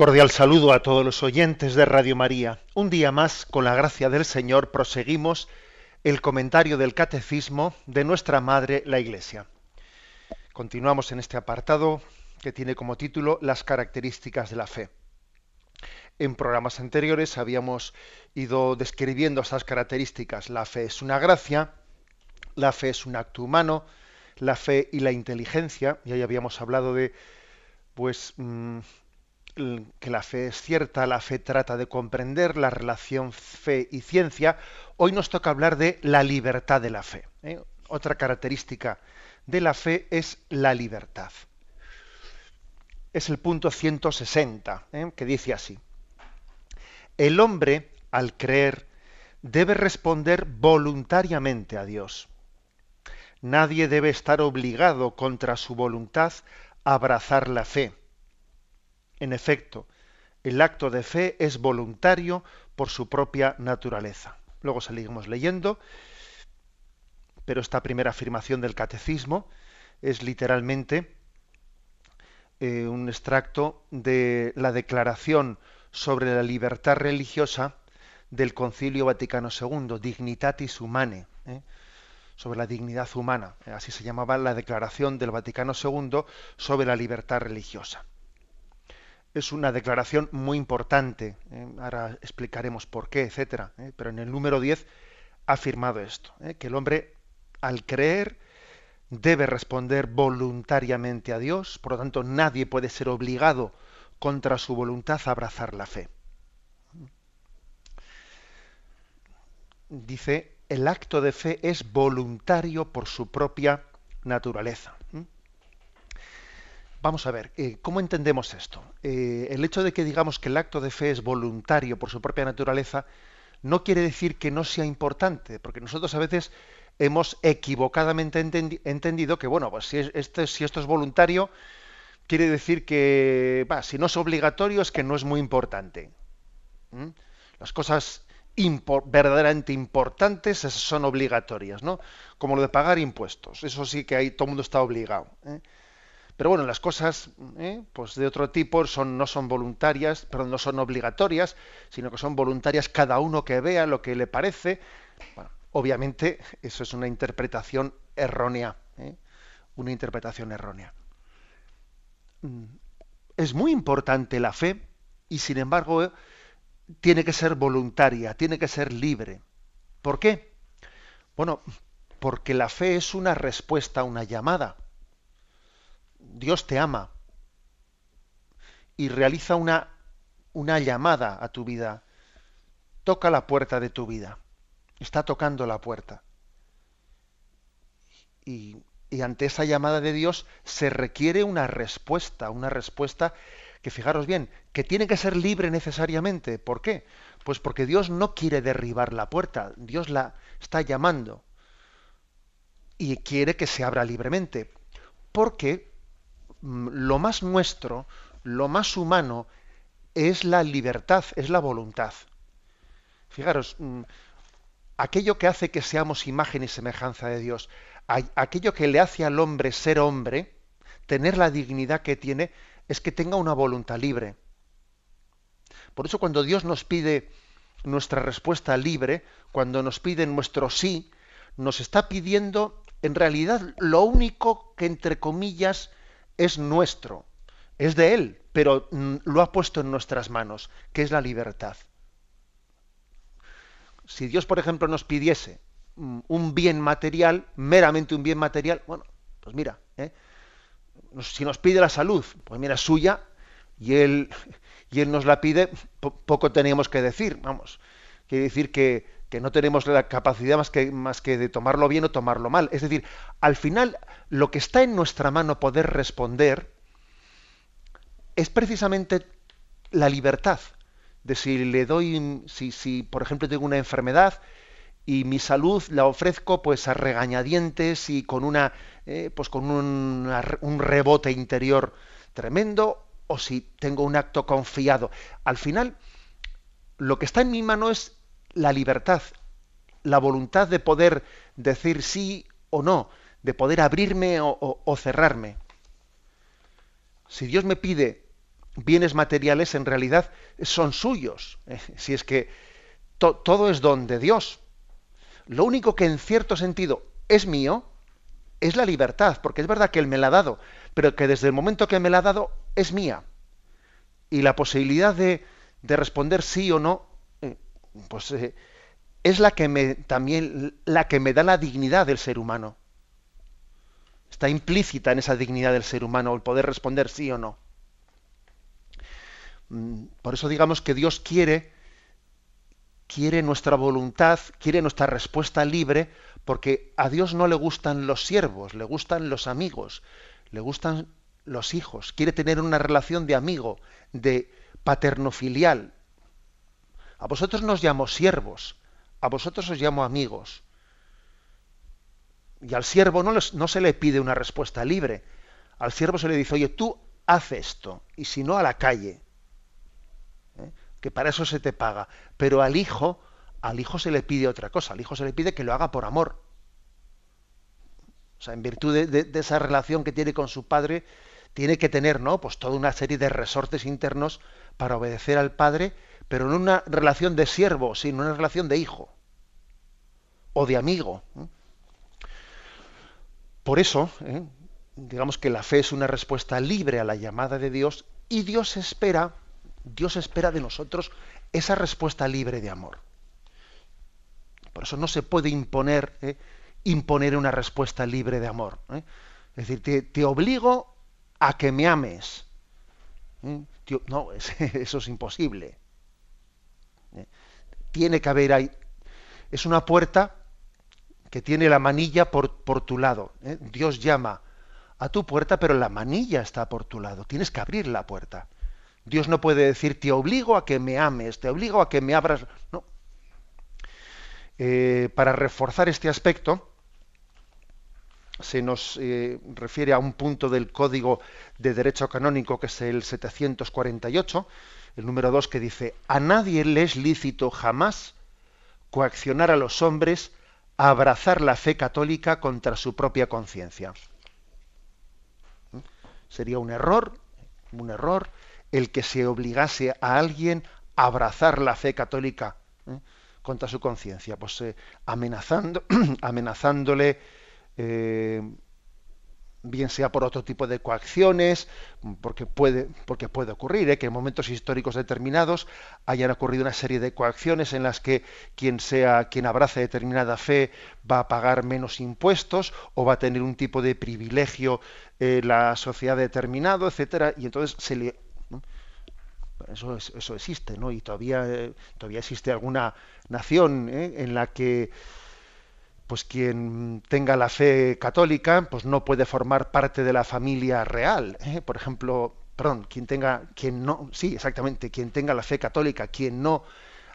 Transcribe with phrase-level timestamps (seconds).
[0.00, 2.58] Cordial saludo a todos los oyentes de Radio María.
[2.72, 5.46] Un día más, con la gracia del Señor, proseguimos
[6.04, 9.44] el comentario del Catecismo de nuestra Madre, la Iglesia.
[10.54, 12.00] Continuamos en este apartado
[12.40, 14.88] que tiene como título Las características de la fe.
[16.18, 17.92] En programas anteriores habíamos
[18.34, 20.48] ido describiendo esas características.
[20.48, 21.72] La fe es una gracia,
[22.54, 23.84] la fe es un acto humano,
[24.36, 27.12] la fe y la inteligencia, y ahí habíamos hablado de
[27.92, 28.78] pues mm,
[29.98, 34.58] que la fe es cierta, la fe trata de comprender la relación fe y ciencia,
[34.96, 37.26] hoy nos toca hablar de la libertad de la fe.
[37.42, 37.60] ¿eh?
[37.88, 38.98] Otra característica
[39.46, 41.30] de la fe es la libertad.
[43.12, 45.12] Es el punto 160, ¿eh?
[45.14, 45.78] que dice así.
[47.16, 48.86] El hombre, al creer,
[49.42, 52.28] debe responder voluntariamente a Dios.
[53.42, 56.32] Nadie debe estar obligado contra su voluntad
[56.84, 57.92] a abrazar la fe
[59.20, 59.86] en efecto,
[60.42, 62.42] el acto de fe es voluntario
[62.74, 64.38] por su propia naturaleza.
[64.62, 65.78] Luego seguimos leyendo,
[67.44, 69.48] pero esta primera afirmación del catecismo
[70.00, 71.14] es literalmente
[72.60, 75.58] eh, un extracto de la declaración
[75.90, 77.76] sobre la libertad religiosa
[78.30, 81.62] del Concilio Vaticano II, Dignitatis Humanae, ¿eh?
[82.36, 83.56] sobre la dignidad humana.
[83.66, 86.22] Así se llamaba la declaración del Vaticano II
[86.56, 88.06] sobre la libertad religiosa
[89.34, 91.36] es una declaración muy importante.
[91.50, 91.68] ¿eh?
[91.78, 93.72] Ahora explicaremos por qué, etcétera.
[93.78, 93.92] ¿eh?
[93.96, 94.86] Pero en el número 10
[95.46, 96.54] ha afirmado esto, ¿eh?
[96.54, 97.14] que el hombre,
[97.60, 98.38] al creer,
[99.10, 103.72] debe responder voluntariamente a Dios, por lo tanto nadie puede ser obligado
[104.18, 106.08] contra su voluntad a abrazar la fe.
[109.88, 113.82] Dice, el acto de fe es voluntario por su propia
[114.22, 114.96] naturaleza.
[117.02, 118.82] Vamos a ver, eh, ¿cómo entendemos esto?
[119.02, 122.20] Eh, el hecho de que digamos que el acto de fe es voluntario por su
[122.20, 123.06] propia naturaleza
[123.62, 126.52] no quiere decir que no sea importante, porque nosotros a veces
[126.98, 128.38] hemos equivocadamente
[128.84, 131.50] entendido que, bueno, pues si, este, si esto es voluntario,
[132.26, 136.10] quiere decir que, si no es obligatorio es que no es muy importante.
[137.58, 138.26] Las cosas
[139.06, 141.98] verdaderamente importantes son obligatorias, ¿no?
[142.36, 143.64] Como lo de pagar impuestos.
[143.64, 145.28] Eso sí que ahí todo el mundo está obligado.
[145.46, 145.60] ¿eh?
[146.40, 147.28] Pero bueno, las cosas
[147.58, 147.84] ¿eh?
[147.92, 151.54] pues de otro tipo son, no son voluntarias, pero no son obligatorias,
[151.90, 154.80] sino que son voluntarias cada uno que vea lo que le parece.
[155.72, 159.16] obviamente eso es una interpretación errónea, ¿eh?
[159.76, 160.94] una interpretación errónea.
[162.40, 162.64] Mm,
[163.36, 164.80] es muy importante la fe
[165.28, 166.10] y sin embargo
[167.02, 169.42] tiene que ser voluntaria, tiene que ser libre.
[170.00, 170.54] ¿Por qué?
[171.36, 171.60] Bueno,
[172.18, 174.78] porque la fe es una respuesta a una llamada.
[176.20, 177.10] Dios te ama
[178.96, 179.88] y realiza una,
[180.52, 182.02] una llamada a tu vida.
[183.04, 184.38] Toca la puerta de tu vida.
[184.98, 186.22] Está tocando la puerta.
[188.44, 193.32] Y, y, ante esa llamada de Dios se requiere una respuesta, una respuesta
[193.82, 196.58] que fijaros bien, que tiene que ser libre necesariamente.
[196.58, 197.06] ¿Por qué?
[197.44, 201.42] Pues porque Dios no quiere derribar la puerta, Dios la está llamando
[202.98, 204.70] y quiere que se abra libremente.
[205.32, 205.89] Porque
[206.62, 208.06] lo más nuestro,
[208.42, 209.46] lo más humano,
[210.14, 212.12] es la libertad, es la voluntad.
[213.28, 214.02] Fijaros, mm,
[214.96, 217.68] aquello que hace que seamos imagen y semejanza de Dios,
[218.06, 220.54] aquello que le hace al hombre ser hombre,
[221.06, 222.52] tener la dignidad que tiene,
[222.88, 224.34] es que tenga una voluntad libre.
[225.94, 227.30] Por eso cuando Dios nos pide
[227.84, 231.10] nuestra respuesta libre, cuando nos pide nuestro sí,
[231.56, 235.90] nos está pidiendo en realidad lo único que entre comillas
[236.40, 237.26] es nuestro,
[237.76, 241.76] es de Él, pero mm, lo ha puesto en nuestras manos, que es la libertad.
[244.06, 245.60] Si Dios, por ejemplo, nos pidiese
[245.96, 249.04] mm, un bien material, meramente un bien material, bueno,
[249.40, 250.12] pues mira, ¿eh?
[251.20, 253.20] si nos pide la salud, pues mira, es suya,
[253.78, 254.30] y Él,
[254.90, 255.70] y él nos la pide,
[256.00, 257.80] poco tenemos que decir, vamos.
[258.26, 262.04] Quiere decir que, que no tenemos la capacidad más que, más que de tomarlo bien
[262.04, 262.68] o tomarlo mal.
[262.72, 263.04] Es decir,
[263.40, 263.98] al final
[264.28, 266.70] lo que está en nuestra mano poder responder
[268.36, 269.24] es precisamente
[269.92, 270.60] la libertad
[271.22, 274.40] de si le doy, si, si por ejemplo tengo una enfermedad
[275.06, 278.72] y mi salud la ofrezco pues a regañadientes y con una,
[279.06, 281.94] eh, pues con un, un rebote interior
[282.34, 285.10] tremendo o si tengo un acto confiado.
[285.44, 285.96] Al final,
[286.98, 288.19] lo que está en mi mano es
[288.54, 289.22] la libertad,
[290.02, 291.24] la voluntad de poder
[291.56, 293.10] decir sí o no,
[293.42, 295.56] de poder abrirme o, cerrarme.
[297.28, 298.26] Si Dios me pide
[298.76, 300.30] bienes materiales, en realidad
[300.62, 301.58] son suyos.
[301.66, 302.48] Eh, si es que
[303.18, 304.60] todo es don de Dios.
[305.46, 307.84] Lo único que en cierto sentido es mío
[308.60, 310.58] es la libertad, porque es verdad que Él me la ha dado,
[310.94, 313.24] pero que desde el momento que me la ha dado es mía.
[314.28, 315.44] Y la posibilidad de,
[315.82, 317.06] responder sí o no,
[318.08, 318.54] pues eh,
[319.22, 322.76] es la que me también la que me da la dignidad del ser humano.
[324.30, 327.58] Está implícita en esa dignidad del ser humano el poder responder sí o no.
[329.68, 331.72] Mm, por eso digamos que Dios quiere
[333.12, 336.10] quiere nuestra voluntad, quiere nuestra respuesta libre,
[336.44, 340.02] porque a Dios no le gustan los siervos, le gustan los amigos,
[340.52, 341.08] le gustan
[341.44, 343.80] los hijos, quiere tener una relación de amigo,
[344.12, 344.48] de
[344.84, 345.92] paterno filial.
[347.20, 348.76] A vosotros nos llamo siervos,
[349.20, 350.62] a vosotros os llamo amigos.
[352.62, 355.22] Y al siervo no, se le pide una respuesta libre.
[355.78, 359.20] Al siervo se le dice, oye, tú haz esto, y si no, a la calle.
[360.58, 360.72] ¿Eh?
[361.00, 362.08] Que para eso se te paga.
[362.38, 363.20] Pero al hijo,
[363.60, 364.94] al hijo se le pide otra cosa.
[364.94, 366.42] Al hijo se le pide que lo haga por amor.
[368.38, 371.04] O sea, en virtud de, esa relación que tiene con su padre,
[371.52, 372.40] tiene que tener, ¿no?
[372.40, 374.40] Pues toda una serie de resortes internos
[374.78, 375.92] para obedecer al padre
[376.30, 379.12] pero no una relación de siervo, sino una relación de hijo
[380.52, 381.24] o de amigo.
[383.64, 384.44] Por eso, ¿eh?
[384.94, 388.76] digamos que la fe es una respuesta libre a la llamada de Dios y Dios
[388.76, 389.34] espera,
[389.82, 391.10] Dios espera de nosotros
[391.52, 393.00] esa respuesta libre de amor.
[394.72, 396.36] Por eso no se puede imponer, ¿eh?
[396.84, 398.78] imponer una respuesta libre de amor.
[398.92, 399.02] ¿eh?
[399.56, 400.94] Es decir, te, obligo
[401.40, 402.44] a que me ames.
[403.42, 404.28] no,
[404.60, 405.79] eso es imposible.
[407.92, 408.70] Tiene que haber ahí.
[409.50, 410.34] Es una puerta
[411.30, 413.32] que tiene la manilla por, por tu lado.
[413.42, 413.58] ¿eh?
[413.60, 414.42] Dios llama
[414.98, 417.24] a tu puerta, pero la manilla está por tu lado.
[417.24, 418.48] Tienes que abrir la puerta.
[419.04, 422.14] Dios no puede decir, te obligo a que me ames, te obligo a que me
[422.14, 422.46] abras.
[422.70, 422.84] No.
[424.58, 426.68] Eh, para reforzar este aspecto,
[428.40, 431.20] se nos eh, refiere a un punto del Código
[431.58, 434.46] de Derecho Canónico, que es el 748,
[434.96, 438.14] el número 2 que dice, a nadie le es lícito jamás
[438.90, 440.32] coaccionar a los hombres
[440.76, 443.92] a abrazar la fe católica contra su propia conciencia.
[445.72, 445.78] ¿Mm?
[446.28, 447.12] Sería un error,
[447.72, 448.30] un error,
[448.72, 450.64] el que se obligase a alguien
[450.96, 452.56] a abrazar la fe católica
[452.86, 452.98] ¿eh?
[453.42, 455.84] contra su conciencia, pues eh, amenazando,
[456.22, 457.18] amenazándole
[457.76, 458.42] eh,
[459.62, 461.68] bien sea por otro tipo de coacciones,
[462.20, 463.98] porque puede, porque puede ocurrir, ¿eh?
[463.98, 465.66] que en momentos históricos determinados
[466.06, 468.24] hayan ocurrido una serie de coacciones en las que
[468.54, 470.70] quien sea, quien abrace determinada fe
[471.10, 474.80] va a pagar menos impuestos o va a tener un tipo de privilegio
[475.18, 478.20] en la sociedad determinado, etcétera, y entonces se le
[479.72, 480.90] eso, eso existe, ¿no?
[480.90, 482.94] Y todavía, eh, todavía existe alguna
[483.28, 484.14] nación ¿eh?
[484.16, 484.90] en la que
[486.10, 491.38] pues quien tenga la fe católica, pues no puede formar parte de la familia real.
[491.38, 491.60] ¿eh?
[491.60, 496.42] Por ejemplo, perdón, quien tenga, quien no, sí, exactamente, quien tenga la fe católica, quien
[496.42, 496.64] no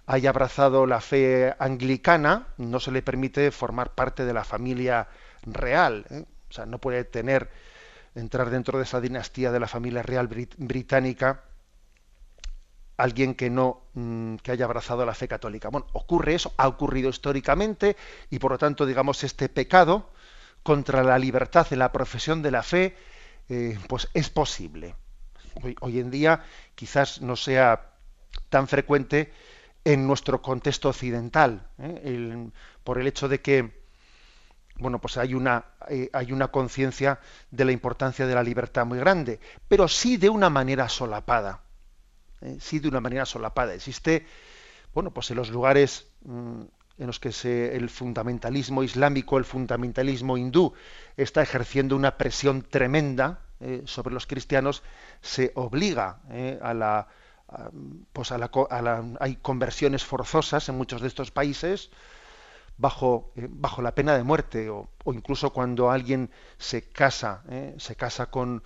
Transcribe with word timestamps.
haya 0.06 0.30
abrazado 0.30 0.86
la 0.86 1.02
fe 1.02 1.54
anglicana, 1.60 2.48
no 2.58 2.80
se 2.80 2.92
le 2.92 3.02
permite 3.02 3.52
formar 3.52 3.96
parte 3.96 4.24
de 4.24 4.32
la 4.32 4.46
familia 4.46 5.10
real. 5.46 6.06
¿eh? 6.10 6.24
O 6.50 6.54
sea, 6.54 6.66
no 6.66 6.80
puede 6.80 7.04
tener, 7.04 7.50
entrar 8.16 8.50
dentro 8.50 8.78
de 8.78 8.86
esa 8.86 9.02
dinastía 9.02 9.52
de 9.52 9.60
la 9.60 9.68
familia 9.68 10.04
real 10.04 10.30
británica 10.30 11.44
alguien 12.98 13.36
que 13.36 13.50
no 13.50 13.82
mm, 13.94 14.36
que 14.38 14.52
haya 14.52 14.66
abrazado 14.66 15.06
la 15.06 15.14
fe 15.14 15.28
católica. 15.28 15.70
Bueno, 15.70 15.88
ocurre 15.94 16.36
eso, 16.36 16.54
ha 16.58 16.68
ocurrido 16.68 17.10
históricamente 17.10 17.96
y 18.30 18.40
por 18.40 18.52
lo 18.52 18.58
tanto, 18.58 18.86
digamos, 18.86 19.24
este 19.24 19.50
pecado 19.50 20.10
contra 20.64 21.04
la 21.04 21.20
libertad 21.20 21.68
en 21.72 21.80
la 21.80 21.92
profesión 21.92 22.42
de 22.42 22.52
la 22.52 22.64
fe, 22.64 22.96
eh, 23.50 23.78
pues 23.88 24.10
es 24.14 24.30
posible. 24.30 24.96
Hoy, 25.80 26.00
en 26.00 26.12
día 26.12 26.44
quizás 26.76 27.22
no 27.22 27.36
sea 27.36 27.94
tan 28.50 28.68
frecuente 28.68 29.32
en 29.86 30.06
nuestro 30.06 30.42
contexto 30.42 30.90
occidental, 30.90 31.68
¿eh? 31.80 32.50
por 32.84 33.00
el 33.00 33.08
hecho 33.08 33.30
de 33.30 33.40
que 33.42 33.86
bueno, 34.78 35.00
pues 35.00 35.18
hay 35.18 35.34
una, 35.34 35.66
eh, 35.88 36.10
hay 36.12 36.32
una 36.32 36.50
conciencia 36.50 37.20
de 37.50 37.66
la 37.66 37.72
importancia 37.72 38.28
de 38.28 38.36
la 38.36 38.44
libertad 38.44 38.86
muy 38.86 39.00
grande, 39.00 39.40
pero 39.68 39.88
sí 39.88 40.18
de 40.18 40.30
una 40.30 40.50
manera 40.50 40.90
solapada. 40.90 41.62
¿Eh? 42.42 42.58
sí 42.60 42.80
de 42.80 42.88
una 42.88 43.02
manera 43.02 43.26
solapada. 43.26 43.74
Existe, 43.74 44.26
bueno, 44.94 45.12
pues 45.12 45.30
en 45.32 45.38
los 45.38 45.50
lugares 45.50 46.08
mm, 46.24 46.62
en 46.98 47.08
los 47.08 47.20
que 47.20 47.32
se, 47.32 47.76
el 47.76 47.90
fundamentalismo 47.90 48.84
islámico, 48.84 49.38
el 49.38 49.46
fundamentalismo 49.46 50.38
hindú 50.38 50.74
está 51.18 51.42
ejerciendo 51.42 51.96
una 51.96 52.18
presión 52.18 52.62
tremenda 52.62 53.42
eh, 53.60 53.84
sobre 53.86 54.14
los 54.14 54.28
cristianos, 54.28 54.82
se 55.22 55.52
obliga 55.56 56.20
eh, 56.30 56.60
a 56.62 56.74
la 56.74 57.08
pues 58.12 58.32
a 58.32 58.40
la, 58.40 59.04
hay 59.20 59.36
conversiones 59.36 60.04
forzosas 60.04 60.68
en 60.68 60.76
muchos 60.76 61.00
de 61.00 61.08
estos 61.08 61.30
países 61.30 61.92
bajo, 62.76 63.32
bajo 63.36 63.84
la 63.84 63.94
pena 63.94 64.18
de 64.18 64.24
muerte 64.24 64.70
o, 64.70 64.90
incluso 65.06 65.54
cuando 65.54 65.92
alguien 65.92 66.32
se 66.58 66.90
casa 66.90 67.44
se 67.78 67.96
casa 67.96 68.26
con 68.26 68.64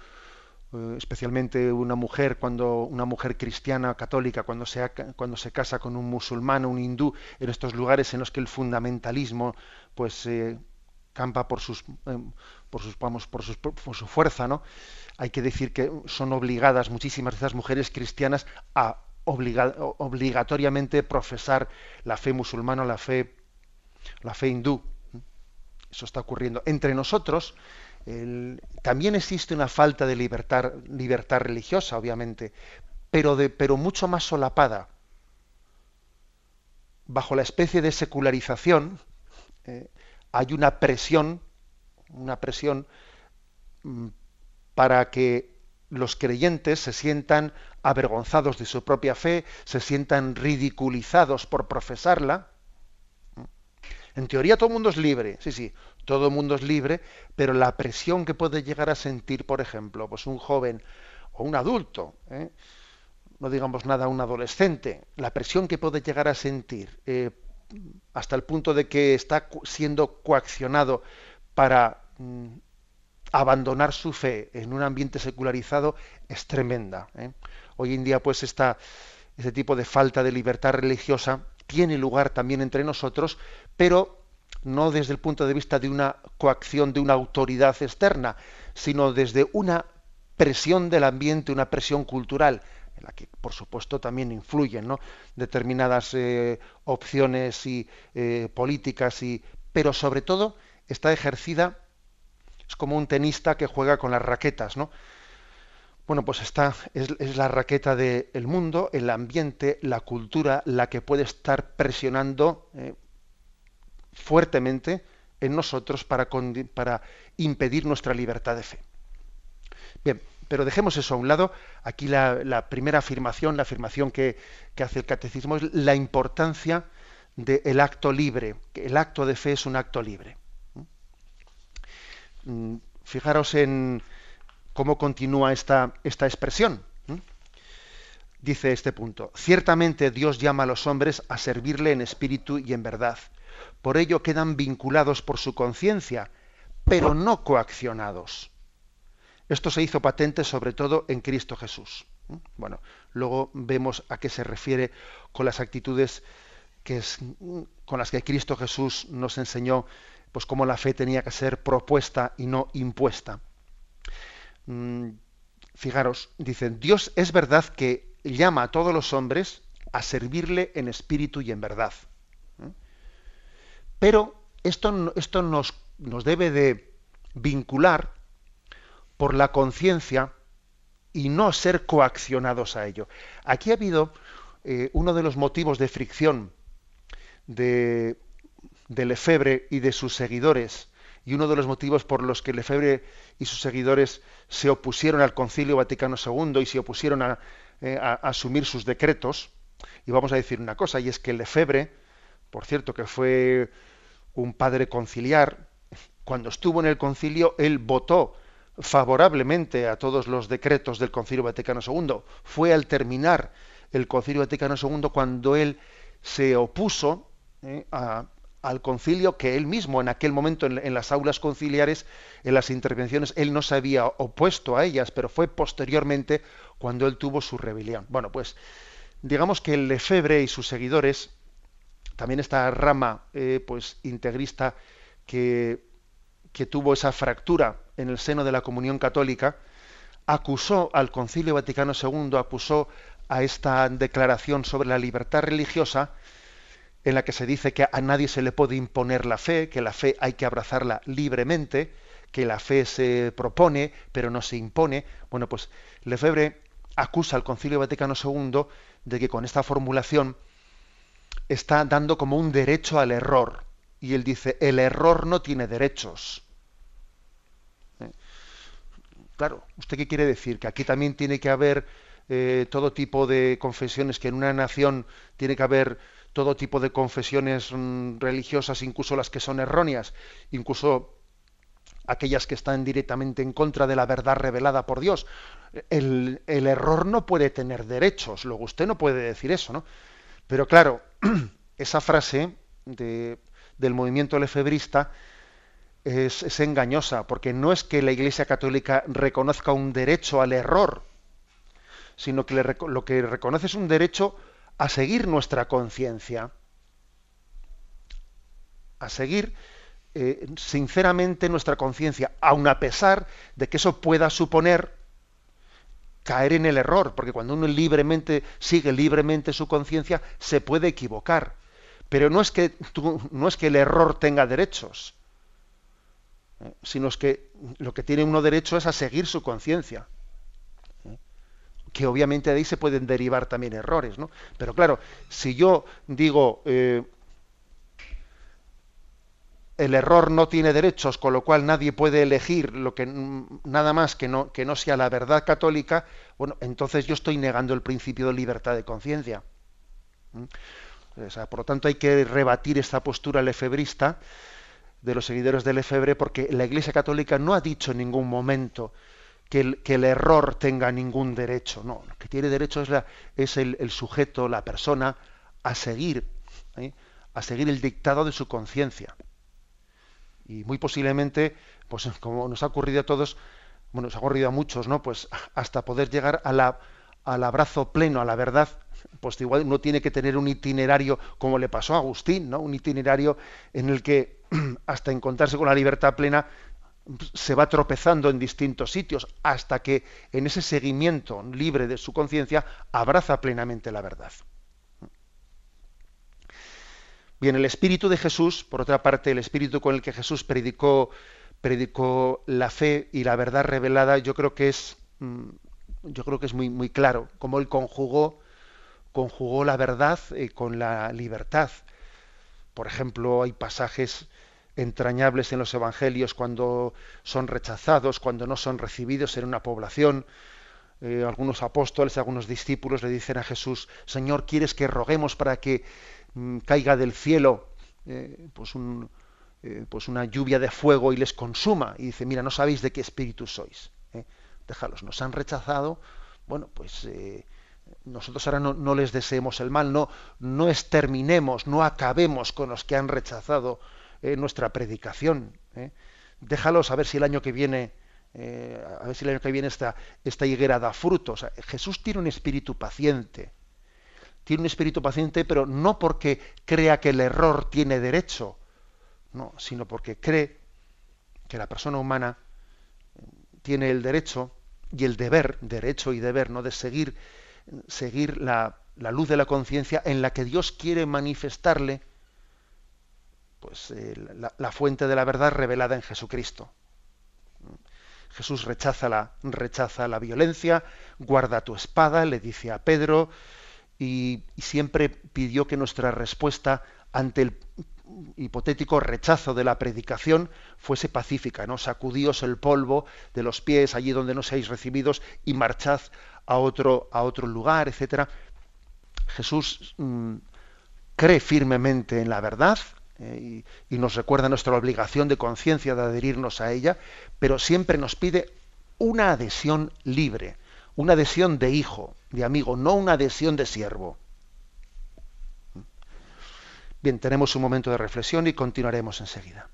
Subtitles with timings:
[0.98, 6.10] especialmente una mujer cuando una mujer cristiana católica cuando se cuando se casa con un
[6.10, 9.56] musulmán un hindú en estos lugares en los que el fundamentalismo
[9.96, 10.60] pues eh,
[11.14, 12.20] campa por sus eh,
[12.70, 14.62] por sus vamos por, sus, por su fuerza no
[15.18, 18.46] hay que decir que son obligadas muchísimas de esas mujeres cristianas
[18.76, 21.68] a obligatoriamente profesar
[22.04, 23.36] la fe musulmana la fe
[24.22, 24.82] la fe hindú.
[25.92, 27.56] Eso está ocurriendo entre nosotros
[28.82, 32.54] también existe una falta de libertad, libertad religiosa, obviamente,
[33.12, 34.90] pero, de, pero mucho más solapada.
[37.06, 39.00] Bajo la especie de secularización
[39.66, 39.90] eh,
[40.32, 41.42] hay una presión,
[42.10, 42.88] una presión
[43.84, 44.08] mm,
[44.76, 45.56] para que
[45.90, 52.48] los creyentes se sientan avergonzados de su propia fe, se sientan ridiculizados por profesarla.
[54.16, 55.74] En teoría todo el mundo es libre, sí, sí,
[56.10, 57.02] todo el mundo es libre,
[57.36, 60.82] pero la presión que puede llegar a sentir, por ejemplo, pues un joven
[61.34, 62.50] o un adulto, ¿eh?
[63.38, 67.30] no digamos nada un adolescente, la presión que puede llegar a sentir eh,
[68.16, 71.04] hasta el punto de que está siendo coaccionado
[71.54, 72.56] para mm,
[73.32, 75.94] abandonar su fe en un ambiente secularizado
[76.28, 77.08] es tremenda.
[77.14, 77.34] ¿eh?
[77.78, 78.80] Hoy en día, pues, esta,
[79.38, 83.38] ese tipo de falta de libertad religiosa tiene lugar también entre nosotros,
[83.78, 84.19] pero
[84.64, 88.36] no desde el punto de vista de una coacción de una autoridad externa,
[88.74, 89.86] sino desde una
[90.38, 92.62] presión del ambiente, una presión cultural,
[92.98, 95.00] en la que por supuesto también influyen ¿no?
[95.36, 101.80] determinadas eh, opciones y eh, políticas, y, pero sobre todo está ejercida,
[102.68, 104.92] es como un tenista que juega con las raquetas, ¿no?
[106.10, 111.22] Bueno, pues esta es, la raqueta del mundo, el ambiente, la cultura, la que puede
[111.22, 112.96] estar presionando eh,
[114.20, 115.04] fuertemente
[115.42, 116.28] en nosotros para,
[117.38, 118.80] impedir nuestra libertad de fe.
[120.04, 121.52] Bien, pero dejemos eso a un lado.
[121.84, 124.38] Aquí la, primera afirmación, la afirmación que,
[124.84, 126.86] hace el catecismo es la importancia
[127.36, 130.38] del acto libre, que el acto de fe es un acto libre.
[132.44, 134.02] Mm, fijaros en
[134.74, 136.84] cómo continúa esta, esta expresión.
[138.42, 142.84] Dice este punto, ciertamente Dios llama a los hombres a servirle en espíritu y en
[142.84, 143.20] verdad
[143.82, 146.32] por ello quedan vinculados por su conciencia,
[146.86, 148.52] pero no coaccionados.
[149.48, 152.06] Esto se hizo patente sobre todo en Cristo Jesús.
[152.58, 152.82] Bueno,
[153.14, 154.92] luego vemos a qué se refiere
[155.32, 156.24] con las actitudes
[157.86, 159.86] con las que Cristo Jesús nos enseñó,
[160.32, 163.42] pues cómo la fe tenía que ser propuesta y no impuesta.
[164.66, 165.10] Mm,
[165.76, 171.42] fijaros, dicen, Dios es verdad que llama a todos los hombres a servirle en espíritu
[171.42, 171.94] y en verdad.
[174.00, 176.94] Pero esto, esto nos, nos, debe de
[177.34, 178.14] vincular
[179.18, 180.34] por la conciencia
[181.14, 183.08] y no ser coaccionados a ello.
[183.44, 184.14] Aquí ha habido
[184.64, 186.52] eh, uno de los motivos de fricción
[187.48, 188.18] de,
[188.88, 190.90] de Lefebvre y de sus seguidores,
[191.26, 193.04] y uno de los motivos por los que Lefebvre
[193.38, 197.40] y sus seguidores se opusieron al Concilio Vaticano II y se opusieron a,
[197.82, 199.52] eh, a asumir sus decretos,
[200.06, 201.94] y vamos a decir una cosa, y es que Lefebvre,
[202.50, 203.70] por cierto, que fue
[204.34, 205.70] un padre conciliar,
[206.24, 208.36] cuando estuvo en el concilio, él votó
[208.78, 212.22] favorablemente a todos los decretos del Concilio Vaticano II.
[212.44, 213.52] Fue al terminar
[213.92, 215.80] el Concilio Vaticano II cuando él
[216.22, 217.30] se opuso
[217.62, 217.86] eh,
[218.62, 222.06] al concilio que él mismo en aquel momento en, las aulas conciliares,
[222.44, 226.42] en las intervenciones, él no se había opuesto a ellas, pero fue posteriormente
[226.78, 228.06] cuando él tuvo su rebelión.
[228.10, 228.56] Bueno, pues
[229.22, 231.32] digamos que Lefebvre y sus seguidores
[232.20, 234.76] también esta rama eh, pues integrista
[235.26, 235.86] que,
[236.52, 239.56] que tuvo esa fractura en el seno de la comunión católica,
[240.26, 242.90] acusó al Concilio Vaticano II, acusó
[243.30, 246.12] a esta declaración sobre la libertad religiosa,
[247.06, 249.80] en la que se dice que a nadie se le puede imponer la fe, que
[249.80, 251.94] la fe hay que abrazarla libremente,
[252.34, 255.06] que la fe se propone, pero no se impone.
[255.32, 255.70] Bueno, pues
[256.04, 256.60] Lefebvre
[256.98, 258.66] acusa al Concilio Vaticano II
[259.06, 260.36] de que con esta formulación
[261.50, 263.66] está dando como un derecho al error.
[264.00, 266.44] Y él dice, el error no tiene derechos.
[268.00, 268.12] ¿Eh?
[269.38, 270.60] Claro, ¿usted qué quiere decir?
[270.60, 271.86] Que aquí también tiene que haber
[272.28, 275.06] eh, todo tipo de confesiones, que en una nación
[275.38, 275.98] tiene que haber
[276.34, 280.14] todo tipo de confesiones mm, religiosas, incluso las que son erróneas,
[280.52, 281.16] incluso
[282.08, 285.26] aquellas que están directamente en contra de la verdad revelada por Dios.
[285.90, 289.86] El, el error no puede tener derechos, luego usted no puede decir eso, ¿no?
[290.50, 291.04] Pero claro,
[291.78, 295.12] esa frase del movimiento lefebrista
[296.04, 301.04] es, engañosa, porque no es que la Iglesia Católica reconozca un derecho al error,
[302.16, 302.56] sino que
[302.88, 304.36] lo que reconoce es un derecho
[304.80, 306.50] a seguir nuestra conciencia,
[308.98, 309.54] a seguir
[310.16, 314.99] eh, sinceramente nuestra conciencia, aun a pesar de que eso pueda suponer
[316.30, 321.56] caer en el error, porque cuando uno libremente sigue libremente su conciencia, se puede equivocar.
[322.08, 322.76] Pero no es que
[323.32, 325.16] no es que el error tenga derechos,
[326.60, 326.72] ¿eh?
[326.84, 330.06] sino es que lo que tiene uno derecho es a seguir su conciencia.
[331.06, 331.18] ¿eh?
[331.94, 334.30] Que obviamente de ahí se pueden derivar también errores, ¿no?
[334.60, 337.02] Pero claro, si yo digo eh,
[339.80, 344.18] el error no tiene derechos, con lo cual nadie puede elegir lo que nada más
[344.18, 346.06] que no, que no sea la verdad católica,
[346.38, 349.42] bueno, entonces yo estoy negando el principio de libertad de conciencia.
[351.50, 354.20] por lo tanto, hay que rebatir esta postura lefebrista
[355.02, 358.92] de los seguidores del Lefebvre, porque la Iglesia Católica no ha dicho en ningún momento
[359.48, 361.84] que el, que el error tenga ningún derecho.
[361.86, 363.06] No, lo que tiene derecho es, la,
[363.38, 365.16] es el, sujeto, la persona,
[365.64, 366.26] a seguir,
[366.76, 366.92] ¿eh?
[367.34, 369.16] a seguir el dictado de su conciencia
[370.50, 371.56] y muy posiblemente,
[371.88, 373.38] pues como nos ha ocurrido a todos,
[373.94, 375.02] bueno, nos ha ocurrido a muchos, ¿no?
[375.02, 378.68] Pues hasta poder llegar al abrazo pleno, a la verdad,
[379.20, 382.60] pues igual uno tiene que tener un itinerario como le pasó a Agustín, ¿no?
[382.60, 383.38] Un itinerario
[383.74, 384.42] en el que
[384.88, 386.48] hasta encontrarse con la libertad plena
[387.34, 392.66] se va tropezando en distintos sitios hasta que en ese seguimiento libre de su conciencia
[392.92, 394.32] abraza plenamente la verdad.
[397.40, 401.10] Bien, el espíritu de Jesús, por otra parte, el espíritu con el que Jesús predicó,
[401.62, 405.50] predicó la fe y la verdad revelada, yo creo que es, mm,
[406.04, 408.40] yo creo que es muy, muy claro, cómo él conjugó,
[409.14, 411.72] conjugó la verdad eh, con la libertad.
[412.74, 414.28] Por ejemplo, hay pasajes
[414.76, 420.26] entrañables en los evangelios cuando son rechazados, cuando no son recibidos en una población.
[421.02, 425.86] Eh, algunos apóstoles, algunos discípulos le dicen a Jesús, Señor, ¿quieres que roguemos para que
[426.66, 427.70] caiga del cielo
[428.06, 428.74] eh, pues,
[429.64, 431.96] eh, pues, una lluvia de fuego y les consuma.
[431.98, 433.92] Y dice, mira, no sabéis de qué espíritu sois.
[434.14, 434.26] ¿eh?
[434.68, 436.00] Déjalos, nos han rechazado.
[436.48, 437.08] Bueno, pues
[438.06, 442.96] nosotros ahora no, les deseemos el mal, no, no exterminemos, no acabemos con los que
[442.96, 443.80] han rechazado
[444.24, 445.56] nuestra predicación.
[446.42, 447.92] Déjalos a ver si el año que viene,
[448.34, 451.46] a ver si el año que viene esta, esta higuera da frutos.
[451.68, 453.52] Jesús tiene un espíritu paciente
[454.44, 458.58] tiene un espíritu paciente, pero no porque crea que el error tiene derecho,
[459.34, 460.60] no, sino porque cree
[461.48, 462.38] que la persona humana
[463.62, 464.52] tiene el derecho
[464.92, 466.62] y el deber, derecho y deber, ¿no?
[466.62, 467.16] de seguir,
[467.88, 472.02] seguir la, luz de la conciencia en la que Dios quiere manifestarle
[473.60, 476.72] pues, eh, la, la, fuente de la verdad revelada en Jesucristo.
[478.32, 480.84] Jesús rechaza la, rechaza la violencia,
[481.18, 483.30] guarda tu espada, le dice a Pedro,
[484.00, 487.58] y, siempre pidió que nuestra respuesta ante el
[488.38, 491.78] hipotético rechazo de la predicación fuese pacífica, ¿no?
[491.78, 496.02] Sacudíos el polvo de los pies allí donde no seáis recibidos y marchad
[496.46, 498.30] a otro, a otro lugar, etcétera.
[499.28, 500.36] Jesús mm,
[501.16, 502.80] cree firmemente en la verdad
[503.20, 506.98] eh, y, y, nos recuerda nuestra obligación de conciencia de adherirnos a ella,
[507.38, 508.50] pero siempre nos pide
[508.98, 510.58] una adhesión libre,
[511.00, 514.18] una adhesión de hijo, de amigo, no una adhesión de siervo.
[517.02, 519.70] Bien, tenemos un momento de reflexión y continuaremos enseguida.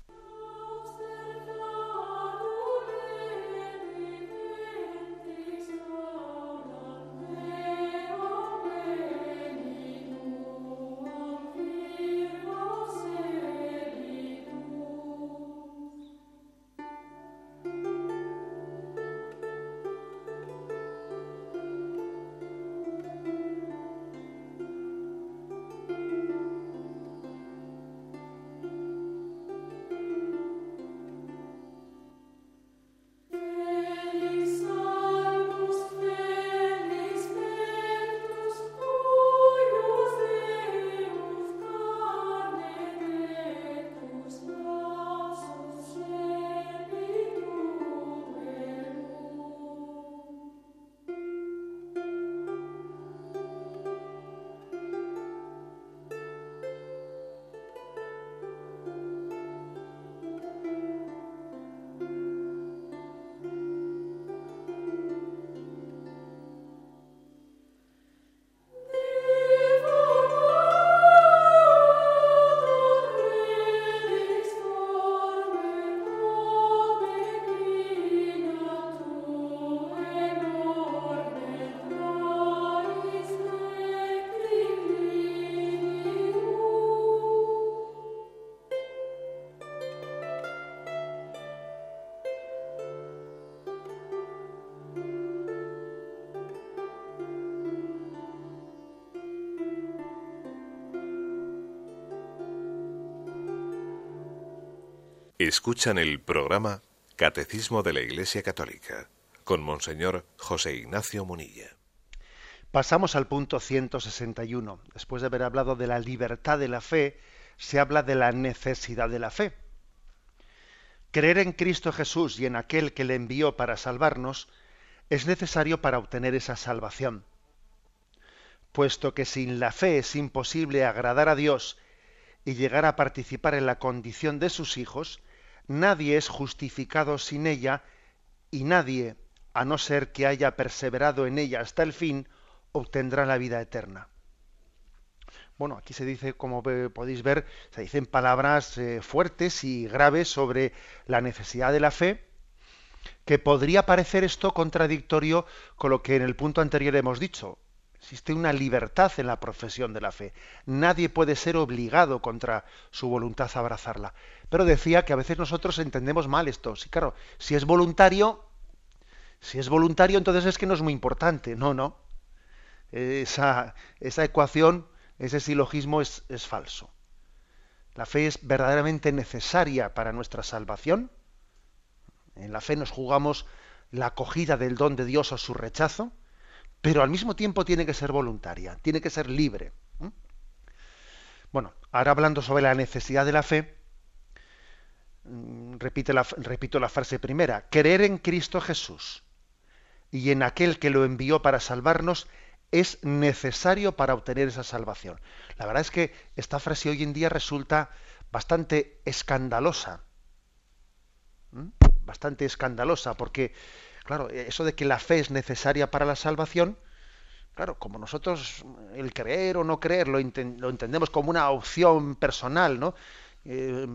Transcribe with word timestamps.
Escuchan 105.38 105.98
el 105.98 106.18
programa 106.18 106.80
Catecismo 107.14 107.82
de 107.82 107.92
la 107.92 108.00
Iglesia 108.00 108.42
Católica 108.42 109.10
con 109.44 109.62
Monseñor 109.62 110.24
José 110.38 110.76
Ignacio 110.76 111.26
Munilla. 111.26 111.76
Pasamos 112.70 113.16
al 113.16 113.26
punto 113.26 113.60
161. 113.60 114.80
Después 114.94 115.20
de 115.20 115.26
haber 115.26 115.42
hablado 115.42 115.76
de 115.76 115.88
la 115.88 115.98
libertad 115.98 116.58
de 116.58 116.68
la 116.68 116.80
fe, 116.80 117.20
se 117.58 117.78
habla 117.78 118.02
de 118.02 118.14
la 118.14 118.32
necesidad 118.32 119.10
de 119.10 119.18
la 119.18 119.30
fe. 119.30 119.52
Creer 121.10 121.36
en 121.36 121.52
Cristo 121.52 121.92
Jesús 121.92 122.40
y 122.40 122.46
en 122.46 122.56
aquel 122.56 122.94
que 122.94 123.04
le 123.04 123.14
envió 123.14 123.58
para 123.58 123.76
salvarnos 123.76 124.48
es 125.10 125.26
necesario 125.26 125.82
para 125.82 125.98
obtener 125.98 126.34
esa 126.34 126.56
salvación. 126.56 127.26
Puesto 128.72 129.12
que 129.12 129.26
sin 129.26 129.60
la 129.60 129.70
fe 129.70 129.98
es 129.98 130.16
imposible 130.16 130.86
agradar 130.86 131.28
a 131.28 131.36
Dios 131.36 131.76
y 132.46 132.54
llegar 132.54 132.86
a 132.86 132.96
participar 132.96 133.54
en 133.54 133.66
la 133.66 133.78
condición 133.78 134.38
de 134.38 134.48
sus 134.48 134.78
hijos, 134.78 135.20
nadie 135.68 136.16
es 136.16 136.28
justificado 136.28 137.18
sin 137.18 137.46
ella 137.46 137.82
y 138.50 138.64
nadie, 138.64 139.16
a 139.52 139.64
no 139.64 139.78
ser 139.78 140.12
que 140.12 140.26
haya 140.26 140.56
perseverado 140.56 141.26
en 141.26 141.38
ella 141.38 141.60
hasta 141.60 141.82
el 141.82 141.92
fin, 141.92 142.28
obtendrá 142.72 143.26
la 143.26 143.38
vida 143.38 143.60
eterna. 143.60 144.08
Bueno, 145.58 145.76
aquí 145.78 145.94
se 145.94 146.04
dice, 146.04 146.34
como 146.34 146.62
podéis 146.62 147.22
ver, 147.22 147.46
se 147.70 147.80
dicen 147.80 148.04
palabras 148.04 148.76
eh, 148.76 149.00
fuertes 149.00 149.64
y 149.64 149.88
graves 149.88 150.28
sobre 150.28 150.72
la 151.06 151.22
necesidad 151.22 151.72
de 151.72 151.80
la 151.80 151.90
fe, 151.90 152.26
que 153.24 153.38
podría 153.38 153.86
parecer 153.86 154.22
esto 154.24 154.52
contradictorio 154.52 155.46
con 155.76 155.90
lo 155.90 156.02
que 156.02 156.16
en 156.16 156.22
el 156.22 156.36
punto 156.36 156.60
anterior 156.60 156.94
hemos 156.94 157.18
dicho. 157.18 157.58
Existe 157.98 158.32
una 158.32 158.52
libertad 158.52 159.10
en 159.16 159.26
la 159.26 159.40
profesión 159.40 159.92
de 159.92 160.00
la 160.00 160.12
fe. 160.12 160.32
Nadie 160.66 161.08
puede 161.08 161.34
ser 161.34 161.56
obligado 161.56 162.20
contra 162.20 162.64
su 162.90 163.08
voluntad 163.08 163.50
a 163.54 163.58
abrazarla. 163.58 164.14
Pero 164.48 164.64
decía 164.64 165.04
que 165.04 165.12
a 165.12 165.16
veces 165.16 165.38
nosotros 165.38 165.78
entendemos 165.78 166.28
mal 166.28 166.46
esto. 166.46 166.76
Sí, 166.76 166.88
claro, 166.88 167.14
si 167.38 167.54
es 167.54 167.64
voluntario, 167.64 168.44
si 169.40 169.58
es 169.58 169.68
voluntario, 169.68 170.18
entonces 170.18 170.44
es 170.44 170.58
que 170.58 170.66
no 170.66 170.74
es 170.74 170.82
muy 170.82 170.92
importante. 170.92 171.56
No, 171.56 171.74
no. 171.74 171.96
Esa, 172.92 173.74
esa 174.00 174.24
ecuación, 174.24 174.86
ese 175.18 175.40
silogismo 175.40 176.00
es, 176.00 176.24
es 176.28 176.46
falso. 176.46 176.90
La 177.94 178.06
fe 178.06 178.26
es 178.26 178.38
verdaderamente 178.46 179.10
necesaria 179.10 179.94
para 179.94 180.12
nuestra 180.12 180.42
salvación. 180.42 181.10
En 182.34 182.52
la 182.52 182.60
fe 182.60 182.76
nos 182.76 182.90
jugamos 182.90 183.46
la 183.90 184.06
acogida 184.06 184.56
del 184.58 184.76
don 184.76 184.96
de 184.96 185.06
Dios 185.06 185.32
o 185.32 185.38
su 185.38 185.54
rechazo 185.54 186.12
pero 186.80 187.02
al 187.02 187.10
mismo 187.10 187.34
tiempo 187.34 187.64
tiene 187.64 187.86
que 187.86 187.94
ser 187.94 188.12
voluntaria, 188.12 188.76
tiene 188.82 189.00
que 189.00 189.10
ser 189.10 189.28
libre. 189.28 189.72
Bueno, 191.52 191.72
ahora 191.92 192.10
hablando 192.10 192.42
sobre 192.42 192.62
la 192.62 192.74
necesidad 192.74 193.24
de 193.24 193.32
la 193.32 193.42
fe, 193.42 193.76
mm, 195.24 195.76
repito 195.78 196.78
la 196.78 196.88
frase 196.88 197.18
primera, 197.18 197.68
creer 197.70 198.02
en 198.02 198.18
Cristo 198.18 198.60
Jesús 198.60 199.22
y 200.10 200.30
en 200.30 200.42
aquel 200.42 200.78
que 200.78 200.90
lo 200.90 201.04
envió 201.04 201.42
para 201.42 201.60
salvarnos 201.60 202.26
es 202.72 203.02
necesario 203.04 203.92
para 203.96 204.14
obtener 204.14 204.48
esa 204.48 204.64
salvación. 204.64 205.20
La 205.58 205.66
verdad 205.66 205.82
es 205.82 205.90
que 205.90 206.14
esta 206.36 206.58
frase 206.58 206.90
hoy 206.90 207.02
en 207.02 207.12
día 207.12 207.28
resulta 207.28 207.90
bastante 208.32 209.00
escandalosa, 209.04 210.02
bastante 212.04 212.44
escandalosa, 212.44 213.14
porque 213.16 213.54
Claro, 214.06 214.30
eso 214.30 214.62
de 214.64 214.74
que 214.76 214.84
la 214.84 215.00
fe 215.00 215.18
es 215.18 215.32
necesaria 215.32 215.90
para 215.90 216.06
la 216.06 216.14
salvación, 216.14 216.78
claro, 217.56 217.76
como 217.76 217.98
nosotros 217.98 218.64
el 218.94 219.12
creer 219.12 219.56
o 219.56 219.64
no 219.64 219.80
creer 219.80 220.06
lo, 220.06 220.20
entendemos 220.20 221.10
como 221.10 221.30
una 221.30 221.50
opción 221.50 222.14
personal, 222.14 222.78
¿no? 222.78 222.94
Eh, 223.44 223.86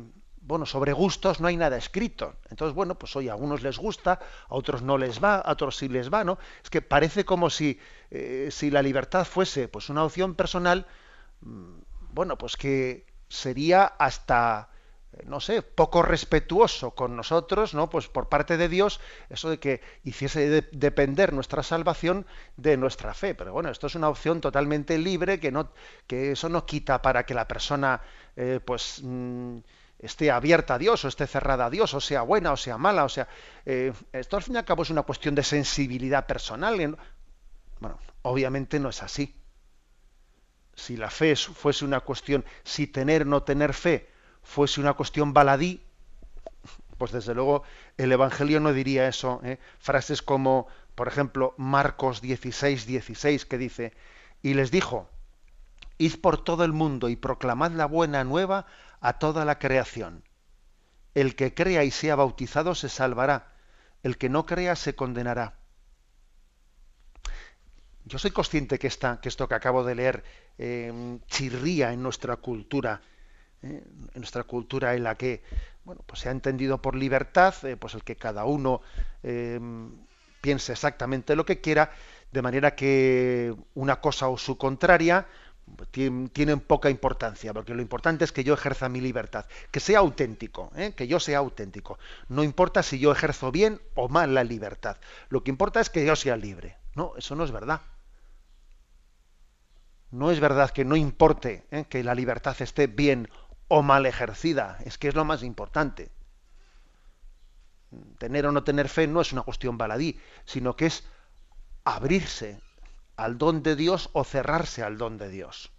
bueno, 0.41 0.65
sobre 0.65 0.91
gustos 0.91 1.39
no 1.39 1.47
hay 1.47 1.55
nada 1.55 1.77
escrito. 1.77 2.35
Entonces, 2.49 2.75
bueno, 2.75 2.95
pues 2.95 3.15
hoy 3.15 3.29
a 3.29 3.35
unos 3.35 3.61
les 3.63 3.77
gusta, 3.77 4.19
a 4.49 4.55
otros 4.55 4.81
no 4.81 4.97
les 4.97 5.23
va, 5.23 5.35
a 5.37 5.51
otros 5.53 5.77
sí 5.77 5.87
les 5.87 6.11
va, 6.11 6.25
¿no? 6.25 6.39
Es 6.61 6.69
que 6.69 6.81
parece 6.81 7.23
como 7.23 7.49
si, 7.49 7.79
eh, 8.09 8.49
si 8.51 8.69
la 8.69 8.81
libertad 8.81 9.23
fuese 9.25 9.69
pues 9.69 9.89
una 9.89 10.03
opción 10.03 10.35
personal, 10.35 10.87
mm, 11.41 11.79
bueno, 12.11 12.37
pues 12.37 12.57
que 12.57 13.05
sería 13.29 13.85
hasta 13.85 14.70
no 15.25 15.39
sé, 15.39 15.61
poco 15.61 16.01
respetuoso 16.01 16.91
con 16.91 17.15
nosotros, 17.15 17.73
¿no? 17.73 17.89
Pues 17.89 18.07
por 18.07 18.29
parte 18.29 18.57
de 18.57 18.69
Dios, 18.69 18.99
eso 19.29 19.49
de 19.49 19.59
que 19.59 19.81
hiciese 20.03 20.67
depender 20.71 21.33
nuestra 21.33 21.63
salvación 21.63 22.25
de 22.57 22.77
nuestra 22.77 23.13
fe. 23.13 23.35
Pero 23.35 23.53
bueno, 23.53 23.69
esto 23.69 23.87
es 23.87 23.95
una 23.95 24.09
opción 24.09 24.41
totalmente 24.41 24.97
libre, 24.97 25.39
que 25.39 25.51
no, 25.51 25.71
que 26.07 26.31
eso 26.31 26.49
no 26.49 26.65
quita 26.65 27.01
para 27.01 27.25
que 27.25 27.33
la 27.33 27.47
persona, 27.47 28.01
eh, 28.35 28.59
pues 28.63 29.01
mm, 29.03 29.57
esté 29.99 30.31
abierta 30.31 30.75
a 30.75 30.77
Dios 30.77 31.05
o 31.05 31.07
esté 31.07 31.27
cerrada 31.27 31.65
a 31.65 31.69
Dios, 31.69 31.93
o 31.93 32.01
sea 32.01 32.23
buena 32.23 32.51
o 32.51 32.57
sea 32.57 32.77
mala, 32.77 33.03
o 33.03 33.09
sea, 33.09 33.27
eh, 33.65 33.93
esto 34.11 34.37
al 34.37 34.43
fin 34.43 34.55
y 34.55 34.57
al 34.57 34.65
cabo 34.65 34.83
es 34.83 34.89
una 34.89 35.03
cuestión 35.03 35.35
de 35.35 35.43
sensibilidad 35.43 36.25
personal. 36.25 36.97
Bueno, 37.79 37.99
obviamente 38.23 38.79
no 38.79 38.89
es 38.89 39.03
así. 39.03 39.35
Si 40.73 40.97
la 40.97 41.09
fe 41.09 41.35
fuese 41.35 41.85
una 41.85 41.99
cuestión, 41.99 42.45
si 42.63 42.87
tener 42.87 43.23
o 43.23 43.25
no 43.25 43.43
tener 43.43 43.73
fe 43.73 44.09
fuese 44.43 44.81
una 44.81 44.93
cuestión 44.93 45.33
baladí, 45.33 45.81
pues 46.97 47.11
desde 47.11 47.33
luego 47.33 47.63
el 47.97 48.11
Evangelio 48.11 48.59
no 48.59 48.73
diría 48.73 49.07
eso. 49.07 49.41
¿eh? 49.43 49.57
Frases 49.79 50.21
como, 50.21 50.67
por 50.93 51.07
ejemplo, 51.07 51.55
Marcos 51.57 52.21
16, 52.21 52.85
16, 52.85 53.45
que 53.45 53.57
dice, 53.57 53.93
y 54.43 54.53
les 54.53 54.69
dijo, 54.69 55.09
id 55.97 56.21
por 56.21 56.43
todo 56.43 56.63
el 56.63 56.73
mundo 56.73 57.09
y 57.09 57.15
proclamad 57.15 57.71
la 57.71 57.85
buena 57.85 58.23
nueva 58.23 58.67
a 58.99 59.19
toda 59.19 59.45
la 59.45 59.57
creación. 59.57 60.23
El 61.15 61.35
que 61.35 61.53
crea 61.53 61.83
y 61.83 61.91
sea 61.91 62.15
bautizado 62.15 62.75
se 62.75 62.87
salvará, 62.87 63.53
el 64.03 64.17
que 64.17 64.29
no 64.29 64.45
crea 64.45 64.75
se 64.75 64.95
condenará. 64.95 65.57
Yo 68.05 68.17
soy 68.17 68.31
consciente 68.31 68.79
que, 68.79 68.87
esta, 68.87 69.19
que 69.21 69.29
esto 69.29 69.47
que 69.47 69.55
acabo 69.55 69.83
de 69.83 69.95
leer 69.95 70.23
eh, 70.57 71.19
chirría 71.27 71.93
en 71.93 72.01
nuestra 72.01 72.37
cultura 72.37 73.01
¿eh? 73.63 73.83
en 74.13 74.21
nuestra 74.21 74.43
cultura 74.43 74.95
en 74.95 75.03
la 75.03 75.15
que 75.15 75.41
bueno, 75.83 76.03
pues 76.05 76.21
se 76.21 76.29
ha 76.29 76.31
entendido 76.31 76.81
por 76.81 76.95
libertad, 76.95 77.53
eh, 77.63 77.75
pues 77.77 77.95
el 77.95 78.03
que 78.03 78.15
cada 78.15 78.45
uno 78.45 78.81
em, 79.23 79.91
piense 80.41 80.73
exactamente 80.73 81.35
lo 81.35 81.45
que 81.45 81.61
quiera, 81.61 81.91
de 82.31 82.41
manera 82.41 82.75
que 82.75 83.53
una 83.73 83.99
cosa 83.99 84.29
o 84.29 84.37
su 84.37 84.57
contraria 84.57 85.27
pues, 85.75 85.89
tienen, 85.89 86.59
poca 86.59 86.89
importancia, 86.89 87.53
porque 87.53 87.73
lo 87.73 87.81
importante 87.81 88.23
es 88.23 88.31
que 88.31 88.43
yo 88.43 88.53
ejerza 88.53 88.89
mi 88.89 89.01
libertad, 89.01 89.45
que 89.71 89.79
sea 89.79 89.99
auténtico, 89.99 90.71
¿eh? 90.75 90.93
que 90.95 91.07
yo 91.07 91.19
sea 91.19 91.39
auténtico. 91.39 91.97
No 92.29 92.43
importa 92.43 92.83
si 92.83 92.99
yo 92.99 93.11
ejerzo 93.11 93.51
bien 93.51 93.81
o 93.95 94.07
mal 94.07 94.33
la 94.33 94.43
libertad, 94.43 94.97
lo 95.29 95.43
que 95.43 95.51
importa 95.51 95.79
es 95.79 95.89
que 95.89 96.05
yo 96.05 96.15
sea 96.15 96.37
libre. 96.37 96.77
No, 96.95 97.13
eso 97.17 97.35
no 97.35 97.43
es 97.43 97.51
verdad. 97.51 97.81
No 100.11 100.29
es 100.29 100.41
verdad 100.41 100.71
que 100.71 100.83
no 100.83 100.97
importe 100.97 101.63
que 101.87 102.03
la 102.03 102.13
libertad 102.13 102.57
esté 102.59 102.87
bien 102.87 103.29
o 103.73 103.81
mal 103.81 104.05
ejercida. 104.05 104.77
Es 104.83 104.97
que 104.97 105.07
es 105.07 105.15
lo 105.15 105.23
más 105.23 105.43
importante. 105.43 106.11
Tener 108.17 108.45
o 108.45 108.51
no 108.51 108.65
tener 108.65 108.89
fe 108.89 109.07
no 109.07 109.21
es 109.21 109.31
una 109.31 109.43
cuestión 109.43 109.77
baladí, 109.77 110.19
sino 110.43 110.75
que 110.75 110.87
es 110.87 111.05
abrirse 111.85 112.59
al 113.15 113.37
don 113.37 113.63
de 113.63 113.77
Dios 113.77 114.09
o 114.11 114.25
cerrarse 114.25 114.83
al 114.83 114.97
don 114.97 115.17
de 115.17 115.29
Dios. 115.29 115.71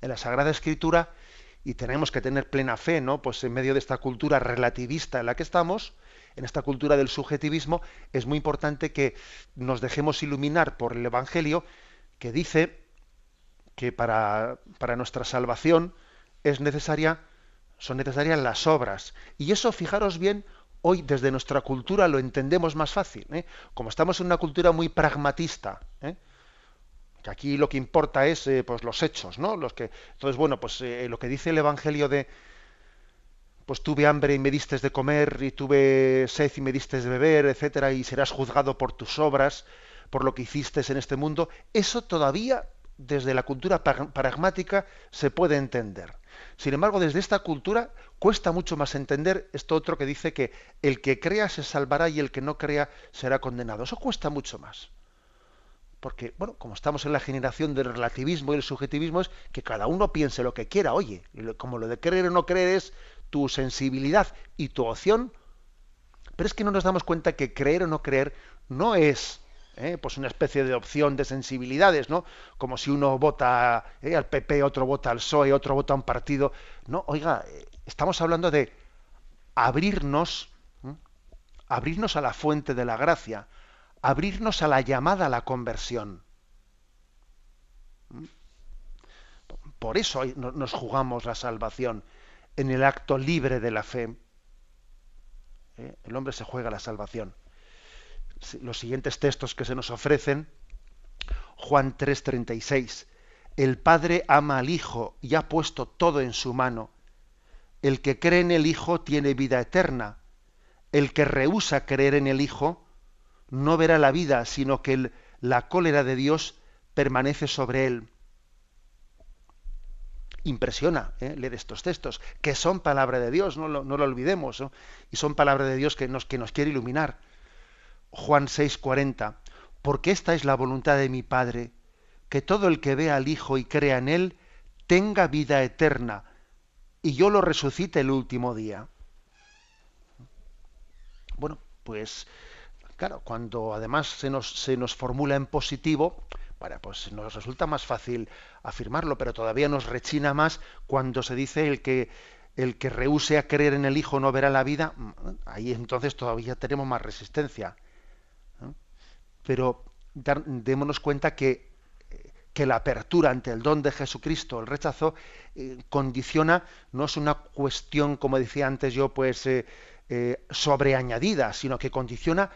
En 0.00 0.08
la 0.08 0.16
Sagrada 0.16 0.50
Escritura, 0.50 1.14
y 1.62 1.74
tenemos 1.74 2.10
que 2.10 2.20
tener 2.20 2.50
plena 2.50 2.76
fe, 2.76 3.00
¿no? 3.00 3.22
Pues 3.22 3.44
en 3.44 3.52
medio 3.52 3.72
de 3.72 3.78
esta 3.78 3.98
cultura 3.98 4.40
relativista 4.40 5.20
en 5.20 5.26
la 5.26 5.36
que 5.36 5.44
estamos, 5.44 5.94
en 6.34 6.44
esta 6.44 6.62
cultura 6.62 6.96
del 6.96 7.08
subjetivismo, 7.08 7.82
es 8.12 8.26
muy 8.26 8.38
importante 8.38 8.92
que 8.92 9.14
nos 9.54 9.80
dejemos 9.80 10.24
iluminar 10.24 10.76
por 10.76 10.94
el 10.96 11.06
Evangelio, 11.06 11.64
que 12.18 12.32
dice 12.32 12.82
que 13.76 13.92
para, 13.92 14.58
para 14.78 14.96
nuestra 14.96 15.24
salvación, 15.24 15.94
es 16.50 16.60
necesaria, 16.60 17.20
son 17.78 17.96
necesarias 17.98 18.38
las 18.38 18.66
obras. 18.66 19.14
Y 19.38 19.52
eso, 19.52 19.72
fijaros 19.72 20.18
bien, 20.18 20.44
hoy 20.82 21.02
desde 21.02 21.30
nuestra 21.30 21.60
cultura 21.60 22.08
lo 22.08 22.18
entendemos 22.18 22.76
más 22.76 22.92
fácil. 22.92 23.26
¿eh? 23.32 23.44
Como 23.74 23.88
estamos 23.88 24.20
en 24.20 24.26
una 24.26 24.36
cultura 24.36 24.72
muy 24.72 24.88
pragmatista, 24.88 25.80
¿eh? 26.00 26.16
que 27.22 27.30
aquí 27.30 27.56
lo 27.56 27.68
que 27.68 27.76
importa 27.76 28.26
es 28.26 28.46
eh, 28.46 28.62
pues 28.64 28.84
los 28.84 29.02
hechos, 29.02 29.38
¿no? 29.38 29.56
Los 29.56 29.72
que, 29.72 29.90
entonces, 30.12 30.36
bueno, 30.36 30.60
pues 30.60 30.80
lo 30.80 31.18
que 31.18 31.28
dice 31.28 31.50
el 31.50 31.58
Evangelio 31.58 32.08
de 32.08 32.28
pues 33.66 33.82
tuve 33.82 34.06
hambre 34.06 34.32
y 34.32 34.38
me 34.38 34.52
diste 34.52 34.78
de 34.78 34.92
comer, 34.92 35.38
y 35.42 35.50
tuve 35.50 36.26
sed 36.28 36.52
y 36.54 36.60
me 36.60 36.70
diste 36.70 37.00
de 37.00 37.08
beber, 37.08 37.46
etcétera, 37.46 37.90
y 37.90 38.04
serás 38.04 38.30
juzgado 38.30 38.78
por 38.78 38.92
tus 38.92 39.18
obras, 39.18 39.64
por 40.08 40.24
lo 40.24 40.36
que 40.36 40.42
hiciste 40.42 40.82
en 40.88 40.98
este 40.98 41.16
mundo, 41.16 41.48
eso 41.72 42.02
todavía 42.02 42.68
desde 42.96 43.34
la 43.34 43.42
cultura 43.42 43.82
pragmática 43.82 44.86
se 45.10 45.30
puede 45.30 45.56
entender. 45.56 46.14
Sin 46.56 46.72
embargo, 46.72 47.00
desde 47.00 47.18
esta 47.18 47.40
cultura 47.40 47.90
cuesta 48.18 48.50
mucho 48.52 48.76
más 48.76 48.94
entender 48.94 49.50
esto 49.52 49.74
otro 49.74 49.98
que 49.98 50.06
dice 50.06 50.32
que 50.32 50.52
el 50.82 51.00
que 51.00 51.20
crea 51.20 51.48
se 51.48 51.62
salvará 51.62 52.08
y 52.08 52.18
el 52.18 52.30
que 52.30 52.40
no 52.40 52.56
crea 52.56 52.88
será 53.12 53.40
condenado. 53.40 53.84
Eso 53.84 53.96
cuesta 53.96 54.30
mucho 54.30 54.58
más. 54.58 54.90
Porque, 56.00 56.34
bueno, 56.38 56.54
como 56.54 56.74
estamos 56.74 57.04
en 57.04 57.12
la 57.12 57.20
generación 57.20 57.74
del 57.74 57.92
relativismo 57.92 58.52
y 58.52 58.56
el 58.56 58.62
subjetivismo, 58.62 59.20
es 59.20 59.30
que 59.52 59.62
cada 59.62 59.86
uno 59.86 60.12
piense 60.12 60.42
lo 60.42 60.54
que 60.54 60.68
quiera. 60.68 60.94
Oye, 60.94 61.22
como 61.56 61.78
lo 61.78 61.88
de 61.88 62.00
creer 62.00 62.26
o 62.26 62.30
no 62.30 62.46
creer 62.46 62.68
es 62.76 62.92
tu 63.30 63.48
sensibilidad 63.48 64.28
y 64.56 64.68
tu 64.68 64.86
opción, 64.86 65.32
pero 66.36 66.46
es 66.46 66.54
que 66.54 66.64
no 66.64 66.70
nos 66.70 66.84
damos 66.84 67.02
cuenta 67.02 67.32
que 67.32 67.52
creer 67.52 67.82
o 67.82 67.86
no 67.86 68.02
creer 68.02 68.34
no 68.68 68.94
es 68.94 69.40
¿eh? 69.76 69.98
pues 69.98 70.16
una 70.16 70.26
especie 70.26 70.64
de 70.64 70.74
opción 70.74 71.16
de 71.16 71.24
sensibilidades, 71.24 72.08
¿no? 72.08 72.24
Como 72.58 72.76
si 72.76 72.90
uno 72.90 73.18
vota 73.18 73.84
¿eh? 74.02 74.16
al 74.16 74.26
PP, 74.26 74.62
otro 74.62 74.86
vota 74.86 75.10
al 75.10 75.18
PSOE, 75.18 75.52
otro 75.52 75.74
vota 75.74 75.92
a 75.92 75.96
un 75.96 76.02
partido. 76.02 76.52
No, 76.86 77.04
oiga, 77.06 77.44
eh, 77.46 77.66
estamos 77.84 78.20
hablando 78.20 78.50
de 78.50 78.72
abrirnos, 79.54 80.50
abrirnos 81.68 82.16
a 82.16 82.20
la 82.20 82.32
fuente 82.32 82.74
de 82.74 82.84
la 82.84 82.96
gracia, 82.96 83.46
abrirnos 84.02 84.62
a 84.62 84.68
la 84.68 84.80
llamada 84.80 85.26
a 85.26 85.30
la 85.30 85.42
conversión. 85.42 86.22
Por 89.78 89.98
eso 89.98 90.24
nos 90.24 90.72
jugamos 90.72 91.26
la 91.26 91.34
salvación 91.34 92.02
en 92.56 92.70
el 92.70 92.82
acto 92.82 93.18
libre 93.18 93.60
de 93.60 93.70
la 93.70 93.82
fe. 93.82 94.16
El 95.76 96.16
hombre 96.16 96.32
se 96.32 96.44
juega 96.44 96.70
la 96.70 96.78
salvación 96.78 97.34
los 98.60 98.78
siguientes 98.78 99.18
textos 99.18 99.54
que 99.54 99.64
se 99.64 99.74
nos 99.74 99.90
ofrecen, 99.90 100.48
Juan 101.56 101.96
3:36, 101.96 103.06
el 103.56 103.78
Padre 103.78 104.24
ama 104.28 104.58
al 104.58 104.68
Hijo 104.68 105.16
y 105.22 105.34
ha 105.34 105.48
puesto 105.48 105.86
todo 105.86 106.20
en 106.20 106.32
su 106.32 106.52
mano. 106.52 106.90
El 107.82 108.00
que 108.00 108.18
cree 108.18 108.40
en 108.40 108.50
el 108.50 108.66
Hijo 108.66 109.00
tiene 109.00 109.34
vida 109.34 109.60
eterna. 109.60 110.18
El 110.92 111.12
que 111.12 111.24
rehúsa 111.24 111.86
creer 111.86 112.14
en 112.14 112.26
el 112.26 112.40
Hijo 112.40 112.86
no 113.48 113.76
verá 113.76 113.98
la 113.98 114.12
vida, 114.12 114.44
sino 114.44 114.82
que 114.82 115.10
la 115.40 115.68
cólera 115.68 116.04
de 116.04 116.16
Dios 116.16 116.56
permanece 116.94 117.46
sobre 117.46 117.86
él. 117.86 118.08
Impresiona 120.44 121.14
¿eh? 121.20 121.34
leer 121.36 121.54
estos 121.54 121.82
textos, 121.82 122.20
que 122.40 122.54
son 122.54 122.80
palabra 122.80 123.18
de 123.18 123.30
Dios, 123.30 123.56
no 123.56 123.68
lo, 123.68 123.80
olvidemos, 124.04 124.62
y 125.10 125.16
son 125.16 125.34
palabra 125.34 125.64
de 125.64 125.76
Dios 125.76 125.96
que 125.96 126.08
nos, 126.08 126.24
que 126.24 126.38
nos 126.38 126.52
quiere 126.52 126.70
iluminar. 126.70 127.18
Juan 128.16 128.48
6:40, 128.48 129.36
porque 129.82 130.10
esta 130.10 130.34
es 130.34 130.46
la 130.46 130.56
voluntad 130.56 130.96
de 130.96 131.10
mi 131.10 131.22
Padre, 131.22 131.70
que 132.30 132.40
todo 132.40 132.66
el 132.66 132.80
que 132.80 132.94
vea 132.94 133.14
al 133.14 133.28
Hijo 133.28 133.58
y 133.58 133.64
crea 133.66 133.98
en 133.98 134.08
Él 134.08 134.38
tenga 134.86 135.28
vida 135.28 135.62
eterna, 135.62 136.24
y 137.02 137.12
yo 137.12 137.28
lo 137.28 137.42
resucite 137.42 138.00
el 138.00 138.10
último 138.10 138.54
día. 138.54 138.88
Bueno, 141.36 141.58
pues 141.84 142.26
claro, 142.96 143.20
cuando 143.20 143.74
además 143.74 144.08
se 144.08 144.30
nos, 144.30 144.50
se 144.50 144.78
nos 144.78 144.96
formula 144.96 145.36
en 145.36 145.44
positivo, 145.44 146.24
bueno, 146.58 146.78
pues 146.80 147.12
nos 147.12 147.34
resulta 147.34 147.66
más 147.66 147.84
fácil 147.84 148.30
afirmarlo, 148.62 149.18
pero 149.18 149.34
todavía 149.34 149.68
nos 149.68 149.84
rechina 149.84 150.32
más 150.32 150.60
cuando 150.86 151.22
se 151.22 151.34
dice 151.34 151.68
el 151.68 151.82
que 151.82 152.08
el 152.56 152.78
que 152.78 152.88
rehúse 152.88 153.36
a 153.36 153.46
creer 153.46 153.74
en 153.74 153.84
el 153.84 153.98
Hijo 153.98 154.18
no 154.20 154.32
verá 154.32 154.48
la 154.48 154.64
vida, 154.64 154.94
ahí 155.44 155.72
entonces 155.72 156.16
todavía 156.16 156.54
tenemos 156.54 156.86
más 156.86 157.02
resistencia 157.02 157.76
pero 159.46 159.84
démonos 160.44 160.98
cuenta 160.98 161.36
que, 161.36 161.70
que, 162.52 162.66
la 162.66 162.76
apertura 162.76 163.30
ante 163.30 163.52
el 163.52 163.62
don 163.62 163.80
de 163.80 163.92
Jesucristo, 163.92 164.58
el 164.58 164.66
rechazo, 164.66 165.14
eh, 165.54 165.78
condiciona, 165.88 166.64
no 166.92 167.04
es 167.04 167.16
una 167.16 167.34
cuestión, 167.34 168.16
como 168.16 168.38
decía 168.38 168.66
antes 168.66 168.92
yo, 168.92 169.14
pues 169.14 169.46
eh, 169.46 169.64
eh, 170.08 170.44
sobreañadida, 170.50 171.52
sino 171.52 171.78
que 171.78 171.92
condiciona 171.92 172.50